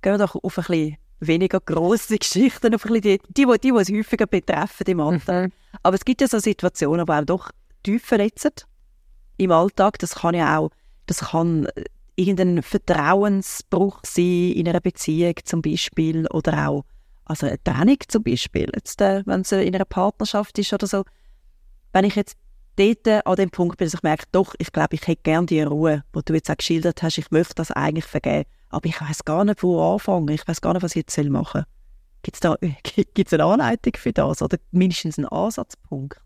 Gehen 0.00 0.14
wir 0.14 0.18
doch 0.18 0.34
auf 0.34 0.58
ein 0.58 0.64
bisschen 0.64 0.96
weniger 1.26 1.60
grosse 1.60 2.18
Geschichten, 2.18 2.72
die, 2.72 3.00
die, 3.00 3.20
die, 3.28 3.58
die 3.62 3.72
uns 3.72 3.90
häufiger 3.90 4.26
betreffen 4.26 4.84
im 4.86 5.00
Alltag. 5.00 5.46
Mhm. 5.46 5.52
Aber 5.82 5.96
es 5.96 6.04
gibt 6.04 6.20
ja 6.20 6.28
so 6.28 6.38
Situationen, 6.38 7.06
die 7.06 7.12
auch 7.12 7.24
doch 7.24 7.50
tief 7.82 8.04
verletzen 8.04 8.52
im 9.36 9.52
Alltag. 9.52 9.98
Das 9.98 10.16
kann 10.16 10.34
ja 10.34 10.58
auch, 10.58 10.70
das 11.06 11.18
kann 11.18 11.66
äh, 11.66 11.84
irgendein 12.16 12.62
Vertrauensbruch 12.62 14.00
sein 14.04 14.52
in 14.52 14.68
einer 14.68 14.80
Beziehung 14.80 15.34
zum 15.44 15.62
Beispiel 15.62 16.26
oder 16.28 16.68
auch 16.68 16.84
also 17.24 17.46
eine 17.46 17.62
Trennung 17.62 17.98
zum 18.08 18.22
Beispiel, 18.22 18.70
jetzt, 18.74 19.00
äh, 19.00 19.22
wenn 19.26 19.42
es 19.42 19.52
in 19.52 19.74
einer 19.74 19.84
Partnerschaft 19.84 20.58
ist 20.58 20.72
oder 20.72 20.86
so. 20.86 21.04
Wenn 21.92 22.04
ich 22.04 22.16
jetzt 22.16 22.36
dort 22.76 23.26
an 23.26 23.36
dem 23.36 23.50
Punkt 23.50 23.78
bin, 23.78 23.86
dass 23.86 23.94
ich 23.94 24.02
merke, 24.02 24.24
doch, 24.32 24.54
ich 24.58 24.72
glaube, 24.72 24.94
ich 24.94 25.06
hätte 25.06 25.22
gerne 25.22 25.46
die 25.46 25.62
Ruhe, 25.62 26.04
die 26.14 26.20
du 26.24 26.34
jetzt 26.34 26.50
auch 26.50 26.56
geschildert 26.56 27.02
hast, 27.02 27.18
ich 27.18 27.30
möchte 27.30 27.54
das 27.54 27.70
eigentlich 27.70 28.06
vergeben, 28.06 28.48
aber 28.72 28.86
ich 28.86 29.00
weiß 29.00 29.24
gar 29.24 29.44
nicht, 29.44 29.62
wo 29.62 29.92
anfangen, 29.92 30.28
ich 30.28 30.46
weiß 30.46 30.60
gar 30.60 30.72
nicht, 30.72 30.82
was 30.82 30.96
ich 30.96 31.04
jetzt 31.06 31.16
machen 31.30 31.50
soll. 31.52 31.64
Gibt 32.22 32.36
es 32.36 32.40
da 32.40 32.56
gibt's 33.14 33.32
eine 33.32 33.44
Anleitung 33.44 33.94
für 33.96 34.12
das 34.12 34.42
oder 34.42 34.58
mindestens 34.70 35.18
einen 35.18 35.28
Ansatzpunkt? 35.28 36.20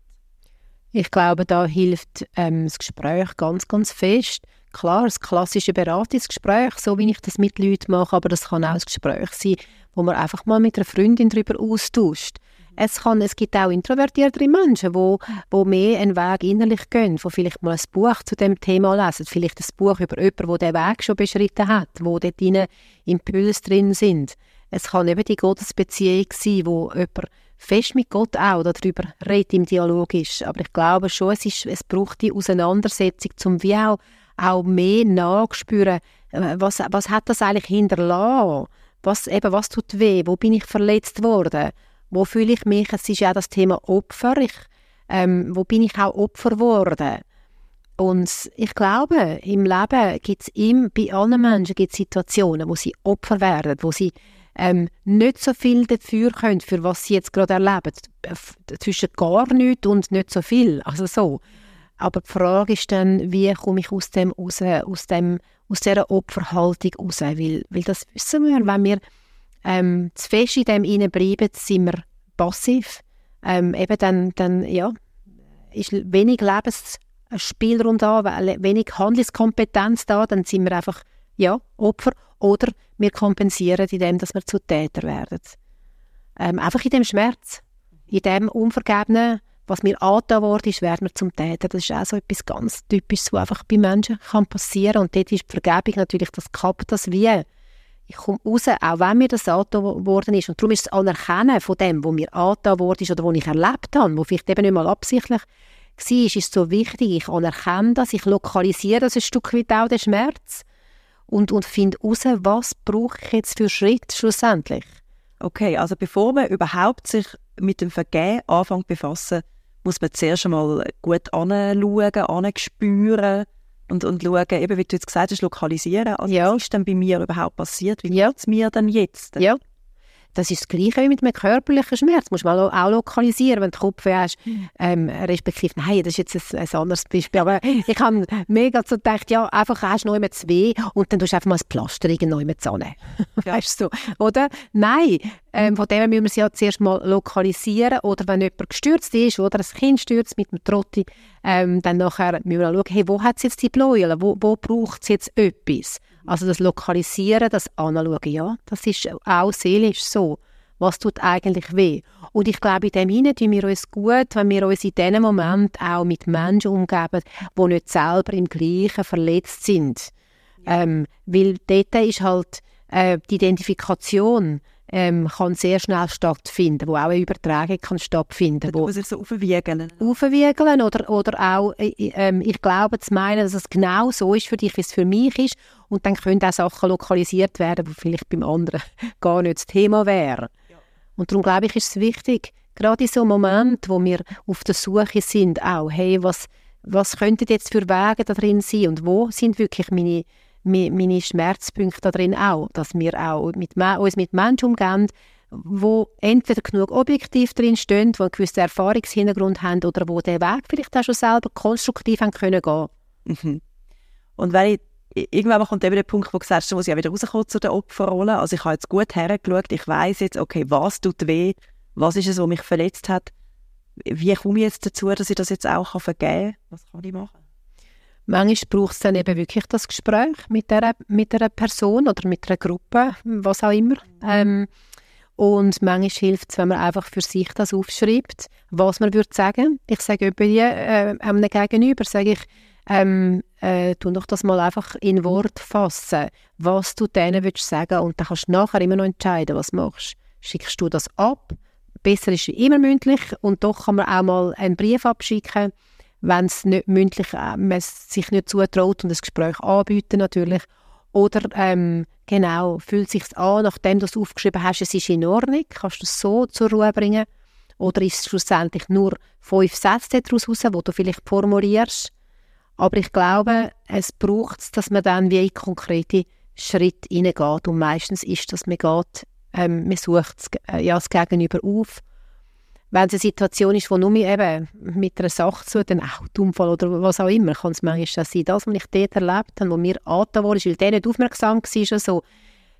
Ich 0.91 1.11
glaube, 1.11 1.45
da 1.45 1.65
hilft 1.65 2.25
ähm, 2.35 2.63
das 2.63 2.77
Gespräch 2.79 3.35
ganz, 3.35 3.67
ganz 3.67 3.91
fest. 3.91 4.43
Klar, 4.71 5.03
das 5.03 5.19
klassische 5.19 5.73
Beratungsgespräch, 5.73 6.75
so 6.77 6.97
wie 6.97 7.09
ich 7.09 7.19
das 7.19 7.37
mit 7.37 7.59
Leuten 7.59 7.91
mache, 7.91 8.15
aber 8.15 8.29
das 8.29 8.49
kann 8.49 8.63
auch 8.63 8.73
ein 8.73 8.81
Gespräch 8.83 9.29
sein, 9.31 9.55
wo 9.93 10.03
man 10.03 10.15
einfach 10.15 10.45
mal 10.45 10.59
mit 10.59 10.77
einer 10.77 10.85
Freundin 10.85 11.29
darüber 11.29 11.59
austauscht. 11.59 12.37
Es, 12.79 13.01
kann, 13.01 13.21
es 13.23 13.35
gibt 13.35 13.55
auch 13.55 13.71
introvertiertere 13.71 14.47
Menschen, 14.47 14.93
wo, 14.93 15.17
wo 15.49 15.65
mehr 15.65 15.99
einen 15.99 16.15
Weg 16.15 16.43
innerlich 16.43 16.89
gehen, 16.91 17.15
die 17.15 17.29
vielleicht 17.31 17.63
mal 17.63 17.71
ein 17.71 17.79
Buch 17.91 18.21
zu 18.23 18.35
dem 18.35 18.59
Thema 18.59 18.93
lesen, 18.93 19.25
vielleicht 19.25 19.59
ein 19.59 19.65
Buch 19.75 19.99
über 19.99 20.21
jemanden, 20.21 20.47
der 20.47 20.57
diesen 20.59 20.75
Weg 20.75 21.03
schon 21.03 21.15
beschritten 21.15 21.67
hat, 21.67 21.89
wo 21.99 22.19
dort 22.19 22.39
Impulse 23.05 23.61
drin 23.63 23.95
sind. 23.95 24.35
Es 24.69 24.91
kann 24.91 25.07
eben 25.07 25.23
die 25.23 25.35
Gottesbeziehung 25.35 26.27
sein, 26.31 26.65
wo 26.67 26.91
jemand 26.93 27.29
fest 27.57 27.95
mit 27.95 28.11
Gott 28.11 28.37
auch 28.37 28.61
darüber 28.61 29.11
redet, 29.27 29.53
im 29.53 29.65
Dialog 29.65 30.13
ist. 30.13 30.43
Aber 30.43 30.61
ich 30.61 30.71
glaube 30.71 31.09
schon, 31.09 31.33
es, 31.33 31.45
ist, 31.45 31.65
es 31.65 31.83
braucht 31.83 32.21
die 32.21 32.31
Auseinandersetzung, 32.31 33.31
um 33.45 33.63
wie 33.63 33.75
auch, 33.75 33.97
auch 34.37 34.61
mehr 34.61 35.03
nachspüren, 35.03 35.99
äh, 36.31 36.55
was, 36.59 36.79
was 36.91 37.09
hat 37.09 37.27
das 37.27 37.41
eigentlich 37.41 37.65
hinterlassen? 37.65 38.67
Was, 39.01 39.25
eben, 39.25 39.51
was 39.51 39.69
tut 39.69 39.97
weh? 39.99 40.21
Wo 40.25 40.35
bin 40.35 40.53
ich 40.53 40.65
verletzt 40.65 41.23
worden? 41.23 41.71
Wo 42.09 42.25
fühle 42.25 42.53
ich 42.53 42.65
mich? 42.65 42.91
Es 42.93 43.07
ist 43.09 43.19
ja 43.19 43.33
das 43.33 43.49
Thema 43.49 43.79
Opfer. 43.87 44.37
Ich, 44.37 44.53
ähm, 45.09 45.55
wo 45.55 45.63
bin 45.63 45.83
ich 45.83 45.97
auch 45.97 46.15
Opfer 46.15 46.51
geworden? 46.51 47.21
Und 47.97 48.51
ich 48.55 48.75
glaube, 48.75 49.39
im 49.41 49.65
Leben 49.65 50.19
gibt 50.21 50.43
es 50.43 50.91
bei 50.93 51.13
allen 51.13 51.41
Menschen 51.41 51.73
gibt's 51.73 51.97
Situationen, 51.97 52.69
wo 52.69 52.75
sie 52.75 52.93
Opfer 53.03 53.41
werden, 53.41 53.75
wo 53.81 53.91
sie 53.91 54.13
ähm, 54.55 54.87
nicht 55.03 55.39
so 55.39 55.53
viel 55.53 55.85
dafür 55.85 56.31
können, 56.31 56.61
für 56.61 56.83
was 56.83 57.05
sie 57.05 57.15
jetzt 57.15 57.33
gerade 57.33 57.53
erleben. 57.53 57.91
Zwischen 58.79 59.09
gar 59.15 59.51
nichts 59.51 59.87
und 59.87 60.11
nicht 60.11 60.31
so 60.31 60.41
viel. 60.41 60.81
Also 60.83 61.07
so. 61.07 61.39
Aber 61.97 62.21
die 62.21 62.31
Frage 62.31 62.73
ist 62.73 62.91
dann, 62.91 63.31
wie 63.31 63.51
komme 63.53 63.79
ich 63.79 63.91
aus 63.91 64.11
dem 64.11 64.31
raus, 64.31 64.61
aus, 64.61 65.07
dem, 65.07 65.39
aus 65.67 65.79
dieser 65.79 66.09
Opferhaltung 66.11 66.91
raus? 66.99 67.21
Weil, 67.21 67.65
weil 67.69 67.83
das 67.83 68.05
wissen 68.13 68.45
wir, 68.45 68.65
wenn 68.65 68.83
wir 68.83 68.99
ähm, 69.63 70.11
zu 70.15 70.29
fest 70.29 70.57
in 70.57 70.63
dem 70.63 71.11
bleiben, 71.11 71.49
sind 71.53 71.85
wir 71.85 72.03
passiv. 72.35 73.01
Ähm, 73.43 73.73
eben 73.73 73.97
dann, 73.97 74.31
dann 74.35 74.63
ja, 74.63 74.91
ist 75.71 75.91
wenig 75.91 76.41
Lebensspielraum 76.41 77.97
da, 77.97 78.23
wenig 78.23 78.97
Handlungskompetenz 78.97 80.05
da, 80.05 80.25
dann 80.25 80.43
sind 80.43 80.63
wir 80.63 80.75
einfach 80.75 81.01
ja, 81.35 81.59
Opfer 81.77 82.11
oder 82.39 82.71
wir 82.97 83.11
kompensieren 83.11 83.87
indem, 83.89 84.17
dass 84.17 84.33
wir 84.33 84.45
zu 84.45 84.59
Täter 84.59 85.03
werden. 85.03 85.39
Ähm, 86.39 86.59
einfach 86.59 86.83
in 86.83 86.91
dem 86.91 87.03
Schmerz, 87.03 87.61
in 88.07 88.19
dem 88.19 88.49
Unvergebenen, 88.49 89.41
was 89.67 89.83
mir 89.83 90.01
angetan 90.01 90.41
worden 90.41 90.69
ist, 90.69 90.81
werden 90.81 91.07
wir 91.07 91.13
zum 91.13 91.35
Täter. 91.35 91.67
Das 91.67 91.83
ist 91.83 91.91
auch 91.91 92.05
so 92.05 92.15
etwas 92.15 92.45
ganz 92.45 92.87
Typisches, 92.87 93.33
was 93.33 93.41
einfach 93.41 93.63
bei 93.63 93.77
Menschen 93.77 94.19
kann 94.19 94.45
passieren 94.45 94.93
kann. 94.93 95.01
Und 95.03 95.15
dort 95.15 95.31
ist 95.31 95.43
die 95.43 95.59
Vergebung 95.59 95.95
natürlich, 95.97 96.31
das 96.31 96.51
kappt 96.51 96.91
das 96.91 97.11
wie. 97.11 97.43
Ich 98.07 98.15
komme 98.15 98.39
raus, 98.45 98.67
auch 98.67 98.99
wenn 98.99 99.17
mir 99.17 99.27
das 99.27 99.47
angetan 99.47 100.05
worden 100.05 100.33
ist. 100.33 100.47
Und 100.49 100.61
darum 100.61 100.71
ist 100.71 100.85
das 100.85 100.93
Anerkennen 100.93 101.59
von 101.59 101.75
dem, 101.75 102.03
was 102.03 102.13
mir 102.13 102.33
angetan 102.33 102.79
worden 102.79 103.03
ist 103.03 103.11
oder 103.11 103.23
was 103.25 103.35
ich 103.35 103.47
erlebt 103.47 103.95
habe, 103.95 104.17
wo 104.17 104.23
vielleicht 104.23 104.49
eben 104.49 104.61
nicht 104.61 104.71
mal 104.71 104.87
absichtlich 104.87 105.41
war, 105.41 106.35
ist 106.35 106.53
so 106.53 106.69
wichtig. 106.69 107.11
Ich 107.11 107.27
anerkenne 107.27 107.93
das, 107.93 108.13
ich 108.13 108.25
lokalisiere 108.25 109.01
das 109.01 109.15
ein 109.15 109.21
Stück 109.21 109.53
weit 109.53 109.71
auch 109.71 109.87
den 109.87 109.99
Schmerz 109.99 110.63
und, 111.25 111.51
und 111.51 111.65
finde 111.65 111.97
heraus, 112.01 112.23
was 112.25 112.75
brauche 112.75 113.17
ich 113.21 113.31
jetzt 113.33 113.57
für 113.57 113.69
Schritt 113.69 114.13
schlussendlich. 114.13 114.85
Okay, 115.39 115.77
also 115.77 115.95
bevor 115.95 116.33
man 116.33 116.47
überhaupt 116.47 117.07
sich 117.07 117.27
mit 117.59 117.81
dem 117.81 117.91
Vergehen 117.91 118.41
anfängt 118.47 118.87
befassen, 118.87 119.41
muss 119.83 120.01
man 120.01 120.11
zuerst 120.13 120.45
einmal 120.45 120.85
gut 121.01 121.33
anschauen, 121.33 122.13
anspüren 122.13 123.45
und, 123.89 124.03
und 124.03 124.23
schauen, 124.23 124.45
eben 124.51 124.77
wie 124.77 124.83
du 124.83 124.95
jetzt 124.95 125.07
gesagt 125.07 125.31
hast, 125.31 125.41
lokalisieren. 125.41 126.15
Also 126.15 126.33
Ja. 126.33 126.53
Was 126.53 126.63
ist 126.63 126.73
denn 126.73 126.85
bei 126.85 126.95
mir 126.95 127.19
überhaupt 127.21 127.55
passiert? 127.55 128.03
Wie 128.03 128.13
Ja. 128.13 128.27
geht's 128.29 128.47
mir 128.47 128.69
denn 128.69 128.87
jetzt? 128.87 129.35
Ja. 129.37 129.55
Das 130.33 130.51
ist 130.51 130.61
das 130.61 130.67
Gleiche 130.67 131.01
wie 131.01 131.07
mit 131.07 131.23
einem 131.23 131.33
körperlichen 131.33 131.97
Schmerz. 131.97 132.29
Musst 132.29 132.43
du 132.43 132.47
mal 132.47 132.59
auch- 132.59 132.71
auch 132.71 132.91
lokalisieren, 132.91 133.61
wenn 133.61 133.71
du 133.71 133.79
Kopfweh 133.79 134.13
hast. 134.13 134.37
Ähm, 134.77 135.09
respektive, 135.09 135.73
nein, 135.77 136.03
das 136.03 136.17
ist 136.19 136.31
jetzt 136.33 136.53
ein, 136.53 136.59
ein 136.59 136.79
anderes 136.79 137.05
Beispiel. 137.11 137.41
Aber 137.41 137.59
ich 137.63 137.99
habe 137.99 138.23
mega 138.47 138.81
so 138.85 138.95
gedacht, 138.97 139.31
ja, 139.31 139.45
einfach 139.47 139.81
hast 139.81 140.03
du 140.05 140.09
noch 140.09 140.15
immer 140.15 140.27
weh 140.45 140.73
und 140.93 141.11
dann 141.11 141.19
tust 141.19 141.33
du 141.33 141.37
einfach 141.37 141.49
mal 141.49 141.55
das 141.55 141.65
Pflaster 141.67 142.07
irgendwo 142.09 142.37
immer 142.39 142.55
zu 142.57 142.67
Weißt 143.45 143.81
du 143.81 143.89
oder? 144.19 144.47
Nein, 144.73 145.17
ähm, 145.53 145.75
von 145.75 145.87
dem 145.87 146.07
müssen 146.09 146.23
wir 146.23 146.27
es 146.27 146.35
ja 146.35 146.51
zuerst 146.51 146.81
mal 146.81 147.01
lokalisieren. 147.03 147.99
Oder 148.03 148.27
wenn 148.27 148.41
jemand 148.41 148.69
gestürzt 148.69 149.15
ist, 149.15 149.39
oder 149.39 149.57
ein 149.59 149.65
Kind 149.65 149.99
stürzt 149.99 150.37
mit 150.37 150.51
einem 150.51 150.63
Trotti, 150.63 151.05
ähm, 151.43 151.81
dann 151.81 151.97
nachher 151.97 152.33
müssen 152.43 152.59
wir 152.59 152.71
schauen, 152.73 152.83
hey, 152.89 153.07
wo 153.07 153.23
hat 153.23 153.37
es 153.37 153.43
jetzt 153.43 153.61
die 153.63 153.69
Bläuel? 153.69 154.13
Wo, 154.19 154.37
wo 154.39 154.55
braucht 154.55 155.01
es 155.03 155.09
jetzt 155.09 155.31
etwas? 155.35 155.97
Also 156.27 156.45
das 156.45 156.59
Lokalisieren, 156.59 157.49
das 157.49 157.69
Anschauen, 157.77 158.19
ja, 158.25 158.57
das 158.65 158.85
ist 158.85 159.09
auch 159.25 159.53
seelisch 159.53 160.03
so. 160.03 160.37
Was 160.77 160.99
tut 160.99 161.23
eigentlich 161.23 161.75
weh? 161.75 162.01
Und 162.33 162.47
ich 162.47 162.59
glaube, 162.59 162.87
in 162.87 162.91
dem 162.91 163.09
hinein 163.09 163.33
tun 163.33 163.51
wir 163.51 163.63
uns 163.63 163.89
gut, 163.89 164.35
wenn 164.35 164.49
wir 164.49 164.67
uns 164.67 164.83
in 164.83 164.91
diesem 164.95 165.23
Moment 165.23 165.81
auch 165.81 166.03
mit 166.03 166.27
Menschen 166.27 166.71
umgeben, 166.71 167.21
die 167.57 167.63
nicht 167.63 167.89
selber 167.89 168.33
im 168.33 168.45
Gleichen 168.45 169.03
verletzt 169.03 169.63
sind. 169.63 170.09
Ähm, 170.65 171.07
weil 171.25 171.55
dort 171.65 171.95
ist 171.95 172.21
halt 172.21 172.59
äh, 172.89 173.17
die 173.29 173.35
Identifikation 173.35 174.59
ähm, 174.91 175.27
kann 175.27 175.55
sehr 175.55 175.79
schnell 175.79 176.07
stattfinden, 176.07 176.87
wo 176.87 176.95
auch 176.95 177.09
eine 177.09 177.19
Übertragung 177.19 177.77
kann 177.79 177.99
stattfinden, 177.99 178.73
wo 178.73 178.85
man 178.85 178.93
sich 178.93 179.05
so 179.05 179.19
aufwiegeln. 179.19 179.91
aufwiegeln 179.99 180.81
oder, 180.81 181.09
oder 181.09 181.39
auch, 181.39 181.73
äh, 181.77 181.93
ähm, 181.97 182.41
ich 182.41 182.61
glaube 182.61 182.99
zu 182.99 183.13
meinen, 183.13 183.43
dass 183.43 183.53
es 183.53 183.69
genau 183.69 184.11
so 184.11 184.33
ist 184.33 184.47
für 184.47 184.57
dich, 184.57 184.75
wie 184.77 184.81
es 184.81 184.93
für 184.93 185.05
mich 185.05 185.37
ist 185.37 185.55
und 185.89 186.05
dann 186.05 186.15
können 186.15 186.41
auch 186.41 186.53
Sachen 186.53 186.89
lokalisiert 186.89 187.59
werden, 187.59 187.85
die 187.85 187.93
vielleicht 187.93 188.29
beim 188.29 188.43
anderen 188.43 188.81
gar 189.21 189.41
nicht 189.41 189.57
das 189.57 189.65
Thema 189.65 190.05
wären. 190.05 190.47
Und 191.15 191.31
darum 191.31 191.41
glaube 191.41 191.65
ich, 191.65 191.75
ist 191.75 191.89
es 191.89 191.95
wichtig, 191.99 192.53
gerade 192.75 193.03
in 193.03 193.09
so 193.09 193.21
einem 193.21 193.29
Moment, 193.29 193.89
wo 193.89 194.01
wir 194.03 194.21
auf 194.45 194.63
der 194.63 194.75
Suche 194.75 195.21
sind, 195.21 195.61
auch, 195.63 195.89
hey, 195.89 196.21
was, 196.21 196.45
was 196.83 197.17
könnten 197.17 197.47
jetzt 197.49 197.71
für 197.71 197.81
Wege 197.81 198.23
da 198.23 198.33
drin 198.33 198.61
sein 198.61 198.87
und 198.87 199.05
wo 199.05 199.29
sind 199.31 199.59
wirklich 199.59 199.89
meine, 199.91 200.23
meine 200.67 201.21
Schmerzpunkte 201.21 202.01
da 202.01 202.11
drin 202.11 202.35
auch, 202.35 202.69
dass 202.73 202.93
wir 202.93 203.13
auch 203.19 203.51
mit, 203.53 203.75
uns 203.77 204.15
mit 204.15 204.33
Menschen 204.33 204.69
umgehen, 204.69 205.07
wo 205.49 206.09
entweder 206.19 206.61
genug 206.61 206.91
objektiv 206.91 207.53
drin 207.53 207.77
stehen, 207.77 208.11
die 208.11 208.21
einen 208.21 208.31
gewissen 208.31 208.59
Erfahrungshintergrund 208.59 209.61
haben 209.61 209.83
oder 209.83 210.07
wo 210.07 210.19
den 210.19 210.41
Weg 210.41 210.65
vielleicht 210.69 210.95
auch 210.97 211.03
schon 211.03 211.15
selber 211.15 211.49
konstruktiv 211.53 212.21
haben 212.21 212.31
können 212.31 212.61
gehen. 212.61 212.87
Mhm. 213.25 213.61
Und 214.35 214.53
wenn 214.53 214.73
ich, 214.73 215.27
irgendwann 215.31 215.65
kommt 215.65 215.83
eben 215.83 215.95
der 215.95 216.03
Punkt, 216.03 216.33
wo 216.33 216.37
du 216.37 216.45
sagst, 216.45 216.71
du 216.71 216.75
musst 216.75 216.87
ja 216.87 216.97
wieder 216.97 217.09
rauskommen 217.09 217.47
zu 217.47 217.59
der 217.59 217.73
Opferrolle. 217.73 218.37
Also 218.37 218.55
ich 218.55 218.63
habe 218.65 218.73
jetzt 218.73 218.89
gut 218.89 219.15
hergeschaut, 219.15 219.71
ich 219.71 219.87
weiß 219.87 220.19
jetzt, 220.19 220.37
okay, 220.37 220.65
was 220.67 221.01
tut 221.01 221.27
weh, 221.27 221.53
was 221.95 222.15
ist 222.15 222.27
es, 222.27 222.37
was 222.37 222.47
mich 222.47 222.61
verletzt 222.61 223.09
hat. 223.09 223.31
Wie 224.05 224.33
komme 224.35 224.59
ich 224.59 224.63
jetzt 224.63 224.85
dazu, 224.85 225.09
dass 225.09 225.29
ich 225.29 225.35
das 225.35 225.49
jetzt 225.49 225.65
auch 225.65 225.99
vergeben 225.99 226.51
kann? 226.51 226.55
Was 226.69 226.85
kann 226.91 227.03
ich 227.03 227.13
machen? 227.13 227.46
Manchmal 228.27 228.67
braucht 228.69 228.91
es 228.91 228.99
dann 228.99 229.15
eben 229.15 229.37
wirklich 229.37 229.65
das 229.67 229.87
Gespräch 229.87 230.35
mit 230.49 230.69
der, 230.69 230.95
mit 231.07 231.33
einer 231.33 231.49
Person 231.49 232.09
oder 232.09 232.27
mit 232.27 232.47
einer 232.47 232.57
Gruppe, 232.57 233.15
was 233.23 233.63
auch 233.63 233.71
immer. 233.71 233.95
Ähm, 234.21 234.67
und 235.37 235.81
manchmal 235.81 236.09
hilft 236.09 236.51
es, 236.51 236.57
wenn 236.57 236.67
man 236.67 236.79
einfach 236.79 237.05
für 237.05 237.21
sich 237.21 237.47
das 237.53 237.73
aufschreibt, 237.73 238.47
was 238.69 238.99
man 238.99 239.13
würde 239.13 239.29
sagen. 239.31 239.79
Ich 239.87 240.01
sage 240.01 240.31
die, 240.31 240.57
äh, 240.59 241.15
einem 241.19 241.41
Gegenüber, 241.41 242.03
sage 242.03 242.33
ich, 242.33 242.39
ähm, 242.89 243.43
äh, 243.61 243.95
tu 243.95 244.11
doch 244.11 244.25
das 244.25 244.43
mal 244.43 244.59
einfach 244.59 244.95
in 244.99 245.23
Wort 245.23 245.59
fassen, 245.59 246.27
was 246.57 246.95
du 246.95 247.07
denen 247.07 247.43
willst 247.43 247.67
sagen 247.67 247.99
und 247.99 248.19
dann 248.19 248.27
kannst 248.27 248.47
du 248.47 248.51
nachher 248.51 248.81
immer 248.81 248.95
noch 248.95 249.05
entscheiden, 249.05 249.55
was 249.55 249.67
du 249.67 249.77
machst. 249.77 250.15
Schickst 250.41 250.79
du 250.81 250.89
das 250.89 251.07
ab? 251.17 251.53
Besser 252.03 252.31
ist 252.31 252.49
immer 252.49 252.79
mündlich 252.79 253.21
und 253.41 253.63
doch 253.63 253.85
kann 253.85 253.95
man 253.95 254.07
auch 254.07 254.23
mal 254.23 254.53
einen 254.55 254.75
Brief 254.75 255.05
abschicken, 255.05 255.71
wenn 256.21 256.45
es 256.45 256.65
nicht 256.65 256.87
mündlich 256.87 257.33
äh, 257.33 257.57
man 257.57 257.79
sich 257.81 258.31
nicht 258.31 258.49
zutraut 258.49 259.03
und 259.03 259.09
das 259.09 259.21
Gespräch 259.21 259.59
anbieten 259.59 260.19
natürlich. 260.19 260.63
Oder 261.11 261.41
ähm, 261.55 262.05
genau, 262.25 262.79
fühlt 262.79 263.09
sich 263.09 263.35
an, 263.37 263.63
nachdem 263.63 263.99
du 263.99 264.05
es 264.05 264.17
aufgeschrieben 264.17 264.63
hast, 264.63 264.81
es 264.81 264.93
ist 264.93 265.09
in 265.09 265.25
Ordnung, 265.25 265.63
kannst 265.69 266.01
du 266.01 266.03
es 266.03 266.19
so 266.19 266.45
zur 266.45 266.69
Ruhe 266.69 266.91
bringen. 266.93 267.25
Oder 267.77 268.01
ist 268.01 268.19
es 268.19 268.25
schlussendlich 268.25 268.89
nur 268.89 269.13
fünf 269.39 269.75
Sätze 269.75 270.21
daraus 270.21 270.49
raus, 270.49 270.59
die 270.59 270.83
du 270.83 270.91
vielleicht 270.91 271.27
formulierst. 271.27 272.11
Aber 272.75 272.97
ich 272.97 273.11
glaube, 273.11 273.71
es 273.87 274.11
braucht 274.11 274.59
es, 274.59 274.71
dass 274.71 274.89
man 274.89 275.03
dann 275.03 275.31
wie 275.31 275.45
in 275.45 275.53
konkrete 275.53 276.25
Schritte 276.55 277.07
hineingeht. 277.09 277.67
Und 277.67 277.79
meistens 277.79 278.23
ist 278.23 278.51
das, 278.51 278.67
man 278.67 278.77
geht, 278.77 279.27
ähm, 279.53 279.87
man 279.87 279.97
sucht 279.97 280.47
äh, 280.71 280.83
ja, 280.83 280.95
das 280.95 281.09
Gegenüber 281.09 281.59
auf. 281.63 282.01
Wenn 282.89 283.07
es 283.07 283.13
eine 283.13 283.19
Situation 283.19 283.75
ist, 283.75 283.91
wo 283.91 283.97
nur 283.97 284.15
eben 284.15 284.69
mit 284.79 285.19
einer 285.19 285.29
Sache 285.29 285.65
zu 285.65 285.83
tun, 285.83 285.99
ein 285.99 286.09
Autounfall 286.09 286.69
oder 286.69 287.01
was 287.01 287.19
auch 287.19 287.27
immer, 287.27 287.53
kann 287.53 287.71
es 287.71 287.81
manchmal 287.81 288.25
sein, 288.25 288.45
das, 288.45 288.65
was 288.65 288.73
ich 288.73 288.85
dort 288.89 289.15
erlebt 289.15 289.59
habe, 289.59 289.69
wo 289.69 289.77
mir 289.77 289.97
angetan 290.05 290.43
wurde, 290.43 290.63
weil 290.63 290.75
der 290.75 290.91
nicht 290.91 291.07
aufmerksam 291.07 291.57
war, 291.61 291.99
so, 291.99 292.23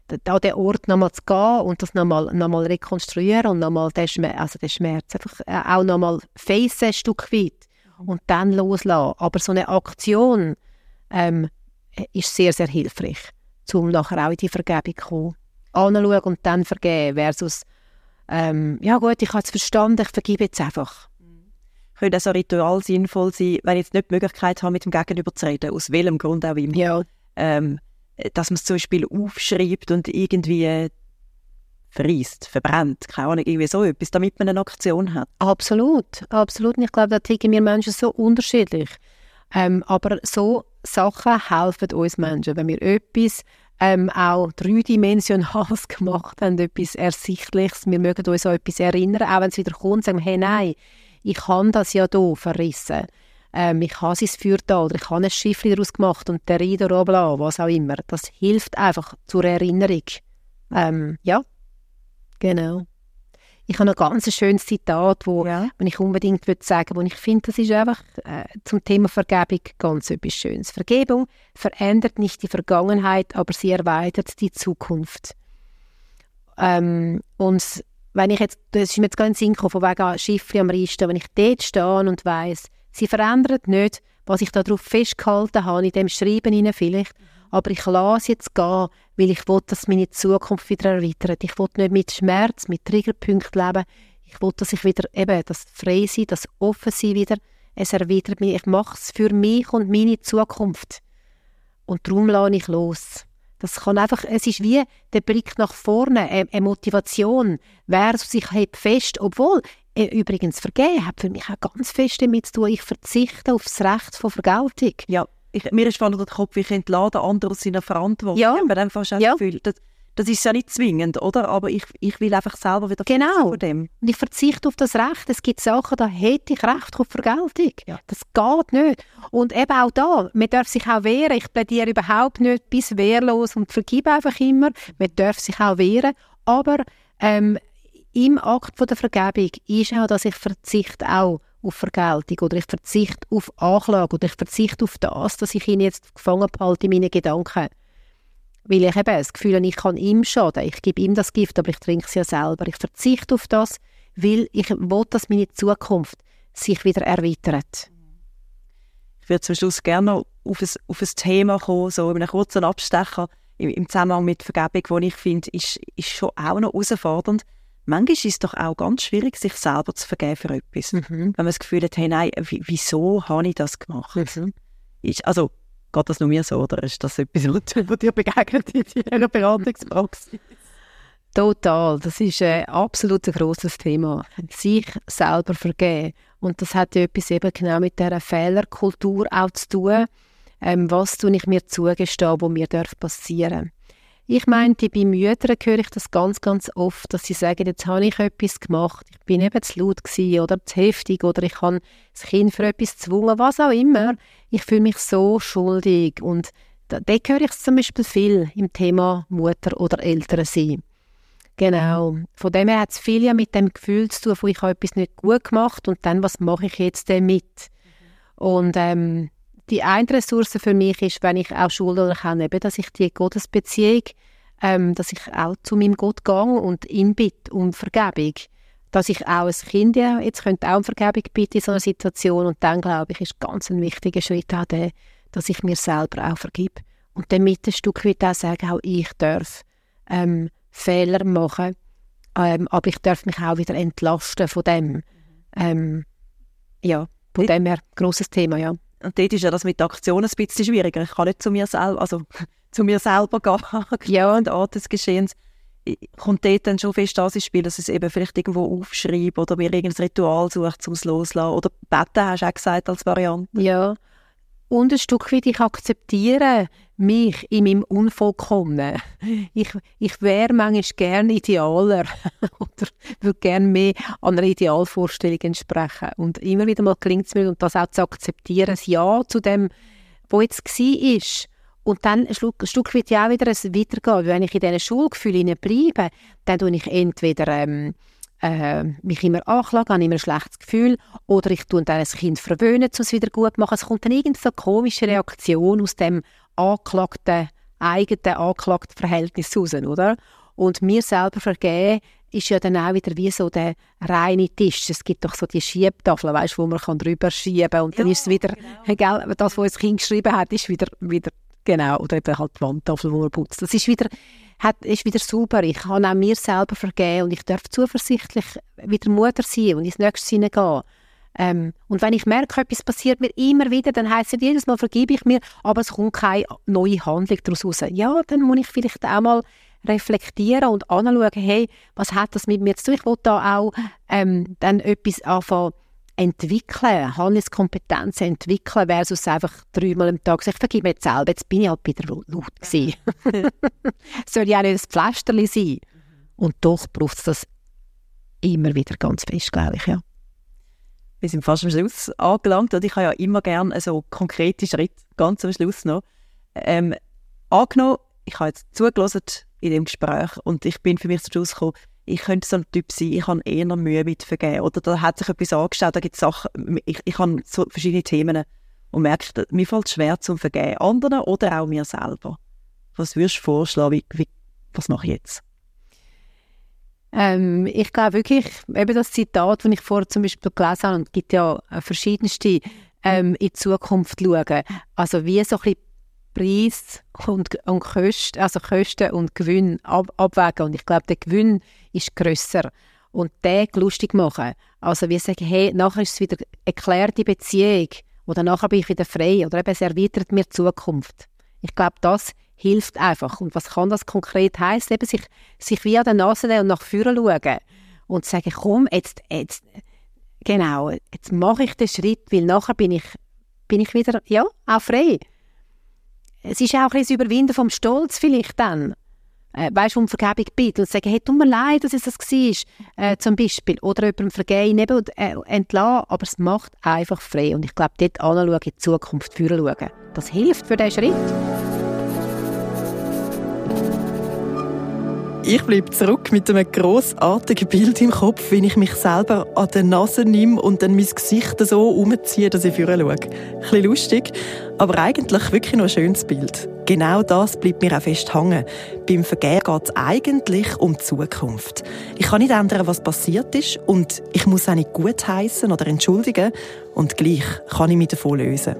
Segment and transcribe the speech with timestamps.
[0.10, 4.40] an den Ort nochmal zu gehen und das nochmal noch rekonstruieren und nochmal den, Schmerz,
[4.40, 7.68] also den Schmerz einfach äh, auch nochmal facen, ein Stück weit
[8.06, 9.16] und dann loslassen.
[9.18, 10.56] Aber so eine Aktion
[11.10, 11.50] ähm,
[12.14, 13.20] ist sehr, sehr hilfreich,
[13.74, 15.36] um nachher auch in die Vergebung zu kommen.
[15.74, 17.64] Anschauen und dann vergeben versus
[18.30, 21.10] ähm, ja gut, ich habe es verstanden, ich vergebe jetzt einfach.
[21.98, 25.34] Könnte so Ritual sinnvoll sein, wenn ich jetzt nicht die Möglichkeit habe, mit dem Gegenüber
[25.34, 26.76] zu reden, aus welchem Grund auch immer.
[26.76, 27.02] Ja,
[27.36, 27.80] ähm,
[28.34, 30.90] dass man es zum Beispiel aufschreibt und irgendwie
[31.90, 35.30] verreist, verbrennt, keine Ahnung, irgendwie so etwas, damit man eine Aktion hat.
[35.40, 36.78] absolut, absolut.
[36.78, 38.90] Und ich glaube, da ticken wir Menschen so unterschiedlich.
[39.54, 43.44] Ähm, aber so Sachen helfen uns Menschen, wenn wir etwas
[43.80, 49.50] ähm, auch dreidimensionales gemacht haben, etwas Ersichtliches, wir mögen uns an etwas erinnern, auch wenn
[49.50, 50.76] es wieder kommt, sagen wir, hey, nein,
[51.24, 53.08] ich habe das ja hier verrissen.
[53.54, 56.62] Ähm, ich habe sein Feuer da oder ich habe ein Schiff daraus gemacht und der
[56.62, 57.96] oben an, was auch immer.
[58.08, 60.04] Das hilft einfach zur Erinnerung.
[60.74, 61.42] Ähm, ja,
[62.40, 62.86] genau.
[63.70, 65.70] Ich habe noch ein ganz schönes Zitat, wo Ja.
[65.78, 69.60] wenn ich unbedingt würde sagen, wo ich finde, das ist einfach äh, zum Thema Vergebung
[69.78, 70.72] ganz etwas Schönes.
[70.72, 75.36] Vergebung verändert nicht die Vergangenheit, aber sie erweitert die Zukunft.
[76.58, 79.82] Ähm, und wenn ich jetzt, das ist mir jetzt ganz in den Sinn gekommen, von
[79.82, 84.52] wegen Schiffli am Risten, wenn ich dort stehe und weiss, sie verändert nicht, was ich
[84.52, 87.14] darauf festgehalten habe, in dem Schreiben hinein vielleicht,
[87.52, 91.44] aber ich lasse jetzt gehen, weil ich will, dass meine Zukunft wieder erweitert.
[91.44, 93.86] Ich will nicht mit Schmerz, mit Triggerpunkten leben.
[94.26, 97.38] Ich will, dass ich wieder eben das frei sein, das offen sein wieder.
[97.76, 98.56] Es erweitert mich.
[98.56, 101.00] Ich mache es für mich und meine Zukunft.
[101.86, 103.26] Und darum lasse ich los.
[103.60, 104.84] Das kann einfach, es ist wie
[105.14, 107.58] der Blick nach vorne, eine, eine Motivation
[107.90, 109.62] versus ich halte fest, obwohl,
[109.96, 113.64] äh, übrigens, Vergehen hat für mich auch ganz fest damit zu tun, ich verzichte auf
[113.64, 114.94] das Recht von Vergeltung.
[115.08, 115.28] Ja,
[115.58, 118.38] ich, mir ist vor allem der Kopf, ich entlade andere aus seiner Verantwortung.
[118.40, 118.56] Ja.
[118.58, 119.32] Habe dann fast auch Ja.
[119.32, 119.76] das Gefühl, dass
[120.16, 121.48] Das ist ja nicht zwingend, oder?
[121.48, 123.50] Aber ich, ich will einfach selber wieder genau.
[123.50, 123.90] von dem.
[124.02, 125.30] Und ich verzichte auf das Recht.
[125.30, 127.74] Es gibt Sachen, da hätte ich Recht auf Vergeltung.
[127.86, 128.00] Ja.
[128.08, 129.06] Das geht nicht.
[129.30, 131.38] Und eben auch da, man darf sich auch wehren.
[131.38, 134.72] Ich plädiere überhaupt nicht bis wehrlos und vergib einfach immer.
[134.98, 136.14] Man darf sich auch wehren.
[136.46, 136.78] Aber
[137.20, 137.60] ähm,
[138.14, 142.66] im Akt von der Vergebung ist auch, dass ich verzichte auch auf Vergeltung oder ich
[142.66, 146.94] verzichte auf Anklage oder ich verzichte auf das, dass ich ihn jetzt gefangen behalte in
[146.94, 147.68] meinen Gedanken.
[148.64, 150.64] Weil ich eben das Gefühl habe, ich kann ihm schaden.
[150.64, 152.68] Ich gebe ihm das Gift, aber ich trinke es ja selber.
[152.68, 153.78] Ich verzichte auf das,
[154.16, 156.18] weil ich will, dass meine Zukunft
[156.54, 157.90] sich wieder erweitert.
[159.22, 162.28] Ich würde zum Schluss gerne noch auf ein, auf ein Thema kommen, so in einem
[162.28, 163.28] kurzen Abstecher
[163.58, 167.44] im, im Zusammenhang mit Vergebung, wo ich finde, ist, ist schon auch noch herausfordernd.
[167.88, 170.94] Manchmal ist es doch auch ganz schwierig, sich selber zu vergeben für etwas.
[170.94, 171.08] Mhm.
[171.10, 174.16] Wenn man das Gefühl hat, hey, nein, wieso habe ich das gemacht?
[174.36, 174.54] Mhm.
[175.02, 175.52] Ist, also,
[175.94, 180.40] Geht das nur mir so oder ist das etwas, was dir begegnet in deiner Beratungspraxis?
[181.34, 184.26] Total, das ist ein absolut ein grosses Thema.
[184.50, 186.14] Sich selber vergeben.
[186.40, 190.06] Und das hat ja etwas eben genau mit dieser Fehlerkultur auch zu tun.
[190.62, 192.68] Ähm, was tue ich mir zugestehen, was mir
[193.00, 193.77] passieren darf.
[194.30, 198.06] Ich meinte, bei Müttern höre ich das ganz, ganz oft, dass sie sagen, jetzt habe
[198.06, 201.80] ich etwas gemacht, ich bin eben zu laut gewesen oder zu heftig oder ich habe
[202.12, 204.16] das Kind für etwas gezwungen, was auch immer.
[204.50, 206.50] Ich fühle mich so schuldig und
[206.90, 210.84] da, da höre ich es zum Beispiel viel im Thema Mutter oder Eltern sein.
[211.56, 212.18] Genau.
[212.36, 214.72] Von dem her hat es viel ja mit dem Gefühl zu tun, wo ich habe
[214.72, 217.70] etwas nicht gut gemacht und dann, was mache ich jetzt damit?
[218.36, 219.30] Und ähm,
[219.70, 224.04] die eine Ressource für mich ist, wenn ich auch Schuld erkenne, dass ich die Gottesbeziehung,
[224.62, 228.34] ähm, dass ich auch zu meinem Gott gehe und ihn bitte um Vergebung.
[228.92, 231.80] Dass ich auch als Kind ja, jetzt könnte auch um Vergebung bitten in so einer
[231.80, 234.92] Situation und dann, glaube ich, ist ganz ein wichtiger Schritt auch der,
[235.32, 236.80] dass ich mir selber auch vergib.
[237.14, 239.62] Und damit ein Stück weit auch sagen, auch ich darf
[240.10, 241.76] ähm, Fehler machen,
[242.38, 245.04] ähm, aber ich darf mich auch wieder entlasten von dem.
[245.56, 246.06] Ähm,
[246.84, 248.74] ja, von dem her, grosses Thema, ja.
[249.04, 251.02] Und dort ist ja das mit der Aktion ein bisschen schwieriger.
[251.04, 252.22] Ich kann nicht zu mir selber, also
[252.72, 254.40] zu mir selber gehen, ja.
[254.42, 255.34] der Art des Geschehens.
[256.18, 259.56] Kommt dort dann schon fest das ins Spiel, dass es eben vielleicht irgendwo aufschreibe oder
[259.56, 261.56] mir irgendein Ritual sucht, um es loszulassen?
[261.56, 263.62] Oder beten, hast du auch gesagt, als Variante?
[263.62, 263.96] Ja,
[264.70, 269.02] und ein Stück weit, ich akzeptiere mich in meinem Unvollkommenen.
[269.54, 272.06] Ich, ich wäre manchmal gerne idealer
[272.60, 272.88] oder
[273.22, 276.10] würde gerne mehr einer Idealvorstellung entsprechen.
[276.18, 279.40] Und immer wieder mal gelingt es mir, und das auch zu akzeptieren, ein Ja zu
[279.40, 279.70] dem,
[280.30, 281.48] was jetzt war.
[281.84, 284.26] Und dann ein Stück, ein Stück weit ja auch wieder ein Weitergehen.
[284.26, 286.10] Wenn ich in diesen Schulgefühlen bleibe,
[286.46, 287.48] dann tue ich entweder...
[287.48, 287.94] Ähm,
[288.42, 292.40] äh, mich immer anklagen, habe immer ein schlechtes Gefühl oder ich tue dann ein Kind
[292.40, 293.76] verwöhnen, um es wieder gut zu machen.
[293.76, 296.22] Es kommt dann irgendeine so komische Reaktion aus dem
[296.56, 300.18] angeklagten, eigenen angeklagten Verhältnis raus, oder?
[300.56, 304.90] Und mir selber vergeben ist ja dann auch wieder wie so der reine Tisch.
[304.90, 308.12] Es gibt doch so die Schiebtafeln, weißt, wo man kann drüber schieben und dann ja,
[308.12, 308.54] ist es wieder,
[308.86, 309.20] genau.
[309.36, 311.32] Das, was das Kind geschrieben hat, ist wieder, wieder
[311.68, 313.62] genau, oder eben halt die Wandtafel, wo man putzt.
[313.62, 314.08] Das ist wieder
[314.60, 315.62] hat, ist wieder super.
[315.64, 318.46] Ich kann auch mir selber vergeben und ich darf zuversichtlich
[318.78, 320.82] wieder Mutter sein und ins nächste hineingehen.
[321.38, 324.78] Ähm, und wenn ich merke, etwas passiert mir immer wieder, dann heisst es jedes Mal
[324.78, 327.84] vergebe ich mir, aber es kommt keine neue Handlung daraus raus.
[327.92, 329.44] Ja, dann muss ich vielleicht auch mal
[329.86, 332.94] reflektieren und anschauen, hey, was hat das mit mir zu tun?
[332.96, 333.72] Ich will da auch
[334.10, 335.74] ähm, dann etwas anfangen
[336.18, 341.48] entwickeln, Handelskompetenzen entwickeln, versus einfach dreimal am Tag sagen, ich vergib mir jetzt selber, jetzt
[341.48, 342.96] bin ich halt wieder laut gewesen.
[344.30, 345.80] Soll ja auch nicht ein Pflasterli sein.
[346.36, 347.48] Und doch braucht es das
[348.42, 350.00] immer wieder ganz fest, glaube ich, ja.
[351.20, 355.04] Wir sind fast am Schluss angelangt und ich habe ja immer gerne so konkrete Schritte,
[355.16, 356.04] ganz am Schluss noch.
[356.54, 356.94] Ähm,
[357.50, 359.22] angenommen, ich habe jetzt zugelassen
[359.60, 361.74] in dem Gespräch und ich bin für mich zum Schluss gekommen,
[362.08, 364.62] ich könnte so ein Typ sein, ich habe eher Mühe mit Vergeben.
[364.62, 368.04] Oder da hat sich etwas angestellt, da gibt es Sachen, ich, ich habe so verschiedene
[368.04, 368.44] Themen
[368.92, 370.78] und merke, mir fällt es schwer zum Vergeben.
[370.78, 372.38] Anderen oder auch mir selber.
[372.96, 374.28] Was würdest du vorschlagen, wie, wie,
[374.74, 375.44] was mache ich jetzt?
[377.12, 381.08] Ähm, ich glaube wirklich, eben das Zitat, das ich vorher zum Beispiel gelesen habe, und
[381.08, 382.60] es gibt ja verschiedenste,
[383.04, 384.64] ähm, in die Zukunft schauen.
[384.96, 385.87] Also wie so ein bisschen
[386.38, 390.68] Preis und, und Kosten, also Kosten und Gewinn ab, abwägen.
[390.68, 391.62] Und ich glaube, der Gewinn
[391.94, 392.72] ist grösser.
[393.12, 394.54] Und den lustig machen.
[394.80, 397.88] Also wir sagen, hey, nachher ist es wieder erklärte Beziehung
[398.28, 401.26] oder nachher bin ich wieder frei oder eben es erweitert mir die Zukunft.
[401.62, 403.42] Ich glaube, das hilft einfach.
[403.42, 404.94] Und was kann das konkret heißen?
[404.94, 405.24] Eben sich,
[405.58, 407.58] sich wie an der Nase nehmen und nach vorne schauen
[408.06, 409.64] und sagen, komm, jetzt, jetzt,
[410.46, 413.06] genau, jetzt mache ich den Schritt, weil nachher bin ich,
[413.68, 415.18] bin ich wieder, ja, auch frei.
[416.50, 418.94] Es ist auch ein das Überwinden vom Stolz vielleicht dann.
[419.54, 422.56] äh, weißt, um Vergebung bitten und sagen, hey, tut mir leid, dass es das war,
[422.96, 423.78] äh, zum Beispiel.
[423.82, 427.56] Oder jemandem vergeben, eben äh, entlassen, aber es macht einfach frei.
[427.56, 431.14] Und ich glaube, dort anschauen, in die Zukunft führen schauen, das hilft für diesen Schritt.
[435.50, 439.84] Ich bleibe zurück mit einem grossartigen Bild im Kopf, wie ich mich selber an der
[439.84, 443.12] Nase nehme und dann mein Gesicht so umziehe, dass ich vorne schaue.
[443.14, 444.34] Ein bisschen lustig,
[444.78, 446.70] aber eigentlich wirklich noch ein schönes Bild.
[446.86, 448.64] Genau das bleibt mir auch fest hängen.
[449.08, 451.84] Beim Vergehen geht es eigentlich um die Zukunft.
[452.18, 456.52] Ich kann nicht ändern, was passiert ist und ich muss auch nicht gutheißen oder entschuldigen
[456.96, 458.76] und gleich kann ich mich davon lösen.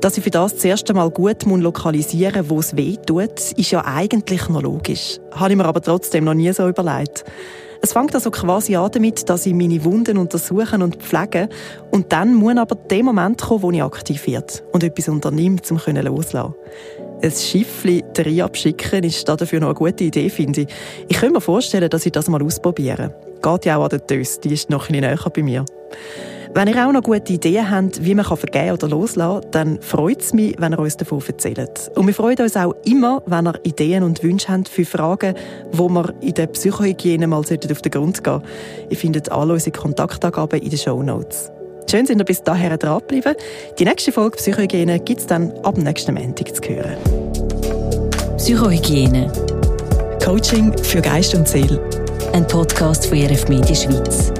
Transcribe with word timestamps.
Dass 0.00 0.18
ich 0.18 0.24
für 0.24 0.30
das 0.30 0.54
das 0.54 0.64
erste 0.64 0.94
Mal 0.94 1.10
gut 1.10 1.44
lokalisieren 1.44 2.42
muss, 2.42 2.50
wo 2.50 2.60
es 2.60 2.76
weh 2.76 2.96
tut, 2.96 3.52
ist 3.56 3.70
ja 3.70 3.84
eigentlich 3.84 4.48
noch 4.48 4.62
logisch. 4.62 5.18
Habe 5.32 5.50
ich 5.52 5.56
mir 5.56 5.64
aber 5.64 5.80
trotzdem 5.80 6.24
noch 6.24 6.34
nie 6.34 6.52
so 6.52 6.68
überlegt. 6.68 7.24
Es 7.82 7.92
fängt 7.92 8.14
also 8.14 8.30
quasi 8.30 8.76
an 8.76 8.90
damit, 8.92 9.28
dass 9.28 9.46
ich 9.46 9.54
meine 9.54 9.84
Wunden 9.84 10.18
untersuche 10.18 10.76
und 10.76 10.96
pflege 10.96 11.48
und 11.90 12.12
dann 12.12 12.34
muss 12.34 12.56
aber 12.56 12.74
der 12.74 13.02
Moment 13.02 13.42
kommen, 13.42 13.62
wo 13.62 13.70
ich 13.70 13.82
aktiv 13.82 14.26
werde 14.26 14.54
und 14.72 14.82
etwas 14.82 15.08
unternehme, 15.08 15.58
um 15.70 15.76
loszulassen. 15.76 16.54
Ein 17.22 17.30
Schiffli 17.30 18.04
drei 18.12 18.44
abschicken 18.44 19.02
ist 19.04 19.26
dafür 19.26 19.60
noch 19.60 19.68
eine 19.68 19.74
gute 19.74 20.04
Idee, 20.04 20.28
finde 20.28 20.62
ich. 20.62 20.68
Ich 21.08 21.18
könnte 21.18 21.34
mir 21.34 21.40
vorstellen, 21.40 21.88
dass 21.88 22.04
ich 22.04 22.12
das 22.12 22.28
mal 22.28 22.42
ausprobiere. 22.42 23.14
Geht 23.42 23.64
ja 23.64 23.78
auch 23.78 23.84
an 23.84 23.90
der 23.90 24.06
Tös, 24.06 24.38
die 24.40 24.52
ist 24.52 24.68
noch 24.68 24.88
ein 24.88 25.00
bisschen 25.00 25.16
näher 25.16 25.30
bei 25.32 25.42
mir. 25.42 25.64
Wenn 26.56 26.68
ihr 26.68 26.88
auch 26.88 26.90
noch 26.90 27.02
gute 27.02 27.34
Ideen 27.34 27.70
habt, 27.70 28.02
wie 28.02 28.14
man 28.14 28.24
vergeben 28.24 28.70
oder 28.70 28.88
loslassen 28.88 29.42
kann, 29.42 29.50
dann 29.50 29.82
freut 29.82 30.22
es 30.22 30.32
mich, 30.32 30.54
wenn 30.58 30.72
ihr 30.72 30.78
uns 30.78 30.96
davon 30.96 31.22
erzählt. 31.28 31.90
Und 31.94 32.06
wir 32.06 32.14
freuen 32.14 32.38
uns 32.38 32.56
auch 32.56 32.74
immer, 32.86 33.22
wenn 33.26 33.46
ihr 33.46 33.60
Ideen 33.64 34.02
und 34.02 34.22
Wünsche 34.22 34.48
habt 34.48 34.70
für 34.70 34.86
Fragen, 34.86 35.34
wo 35.72 35.90
wir 35.90 36.14
in 36.22 36.32
der 36.32 36.46
Psychohygiene 36.46 37.26
mal 37.26 37.36
auf 37.40 37.48
den 37.48 37.90
Grund 37.90 38.24
gehen 38.24 38.42
Ihr 38.88 38.96
findet 38.96 39.30
alle 39.30 39.52
unsere 39.52 39.78
Kontaktangaben 39.78 40.62
in 40.62 40.70
den 40.70 40.78
Show 40.78 41.02
Notes. 41.02 41.52
Schön, 41.90 42.06
sind 42.06 42.22
ihr 42.22 42.24
bis 42.24 42.42
dahin 42.42 42.78
dranbleiben. 42.78 43.34
Die 43.78 43.84
nächste 43.84 44.10
Folge 44.10 44.38
Psychohygiene 44.38 44.98
gibt 45.00 45.20
es 45.20 45.26
dann 45.26 45.52
ab 45.62 45.76
nächsten 45.76 46.14
Montag 46.14 46.56
zu 46.56 46.62
hören. 46.70 46.96
Psychohygiene. 48.38 49.30
Coaching 50.24 50.72
für 50.78 51.02
Geist 51.02 51.34
und 51.34 51.46
Seele. 51.46 51.78
Ein 52.32 52.46
Podcast 52.46 53.08
von 53.08 53.18
RF 53.18 53.46
Media 53.50 53.74
Schweiz. 53.74 54.32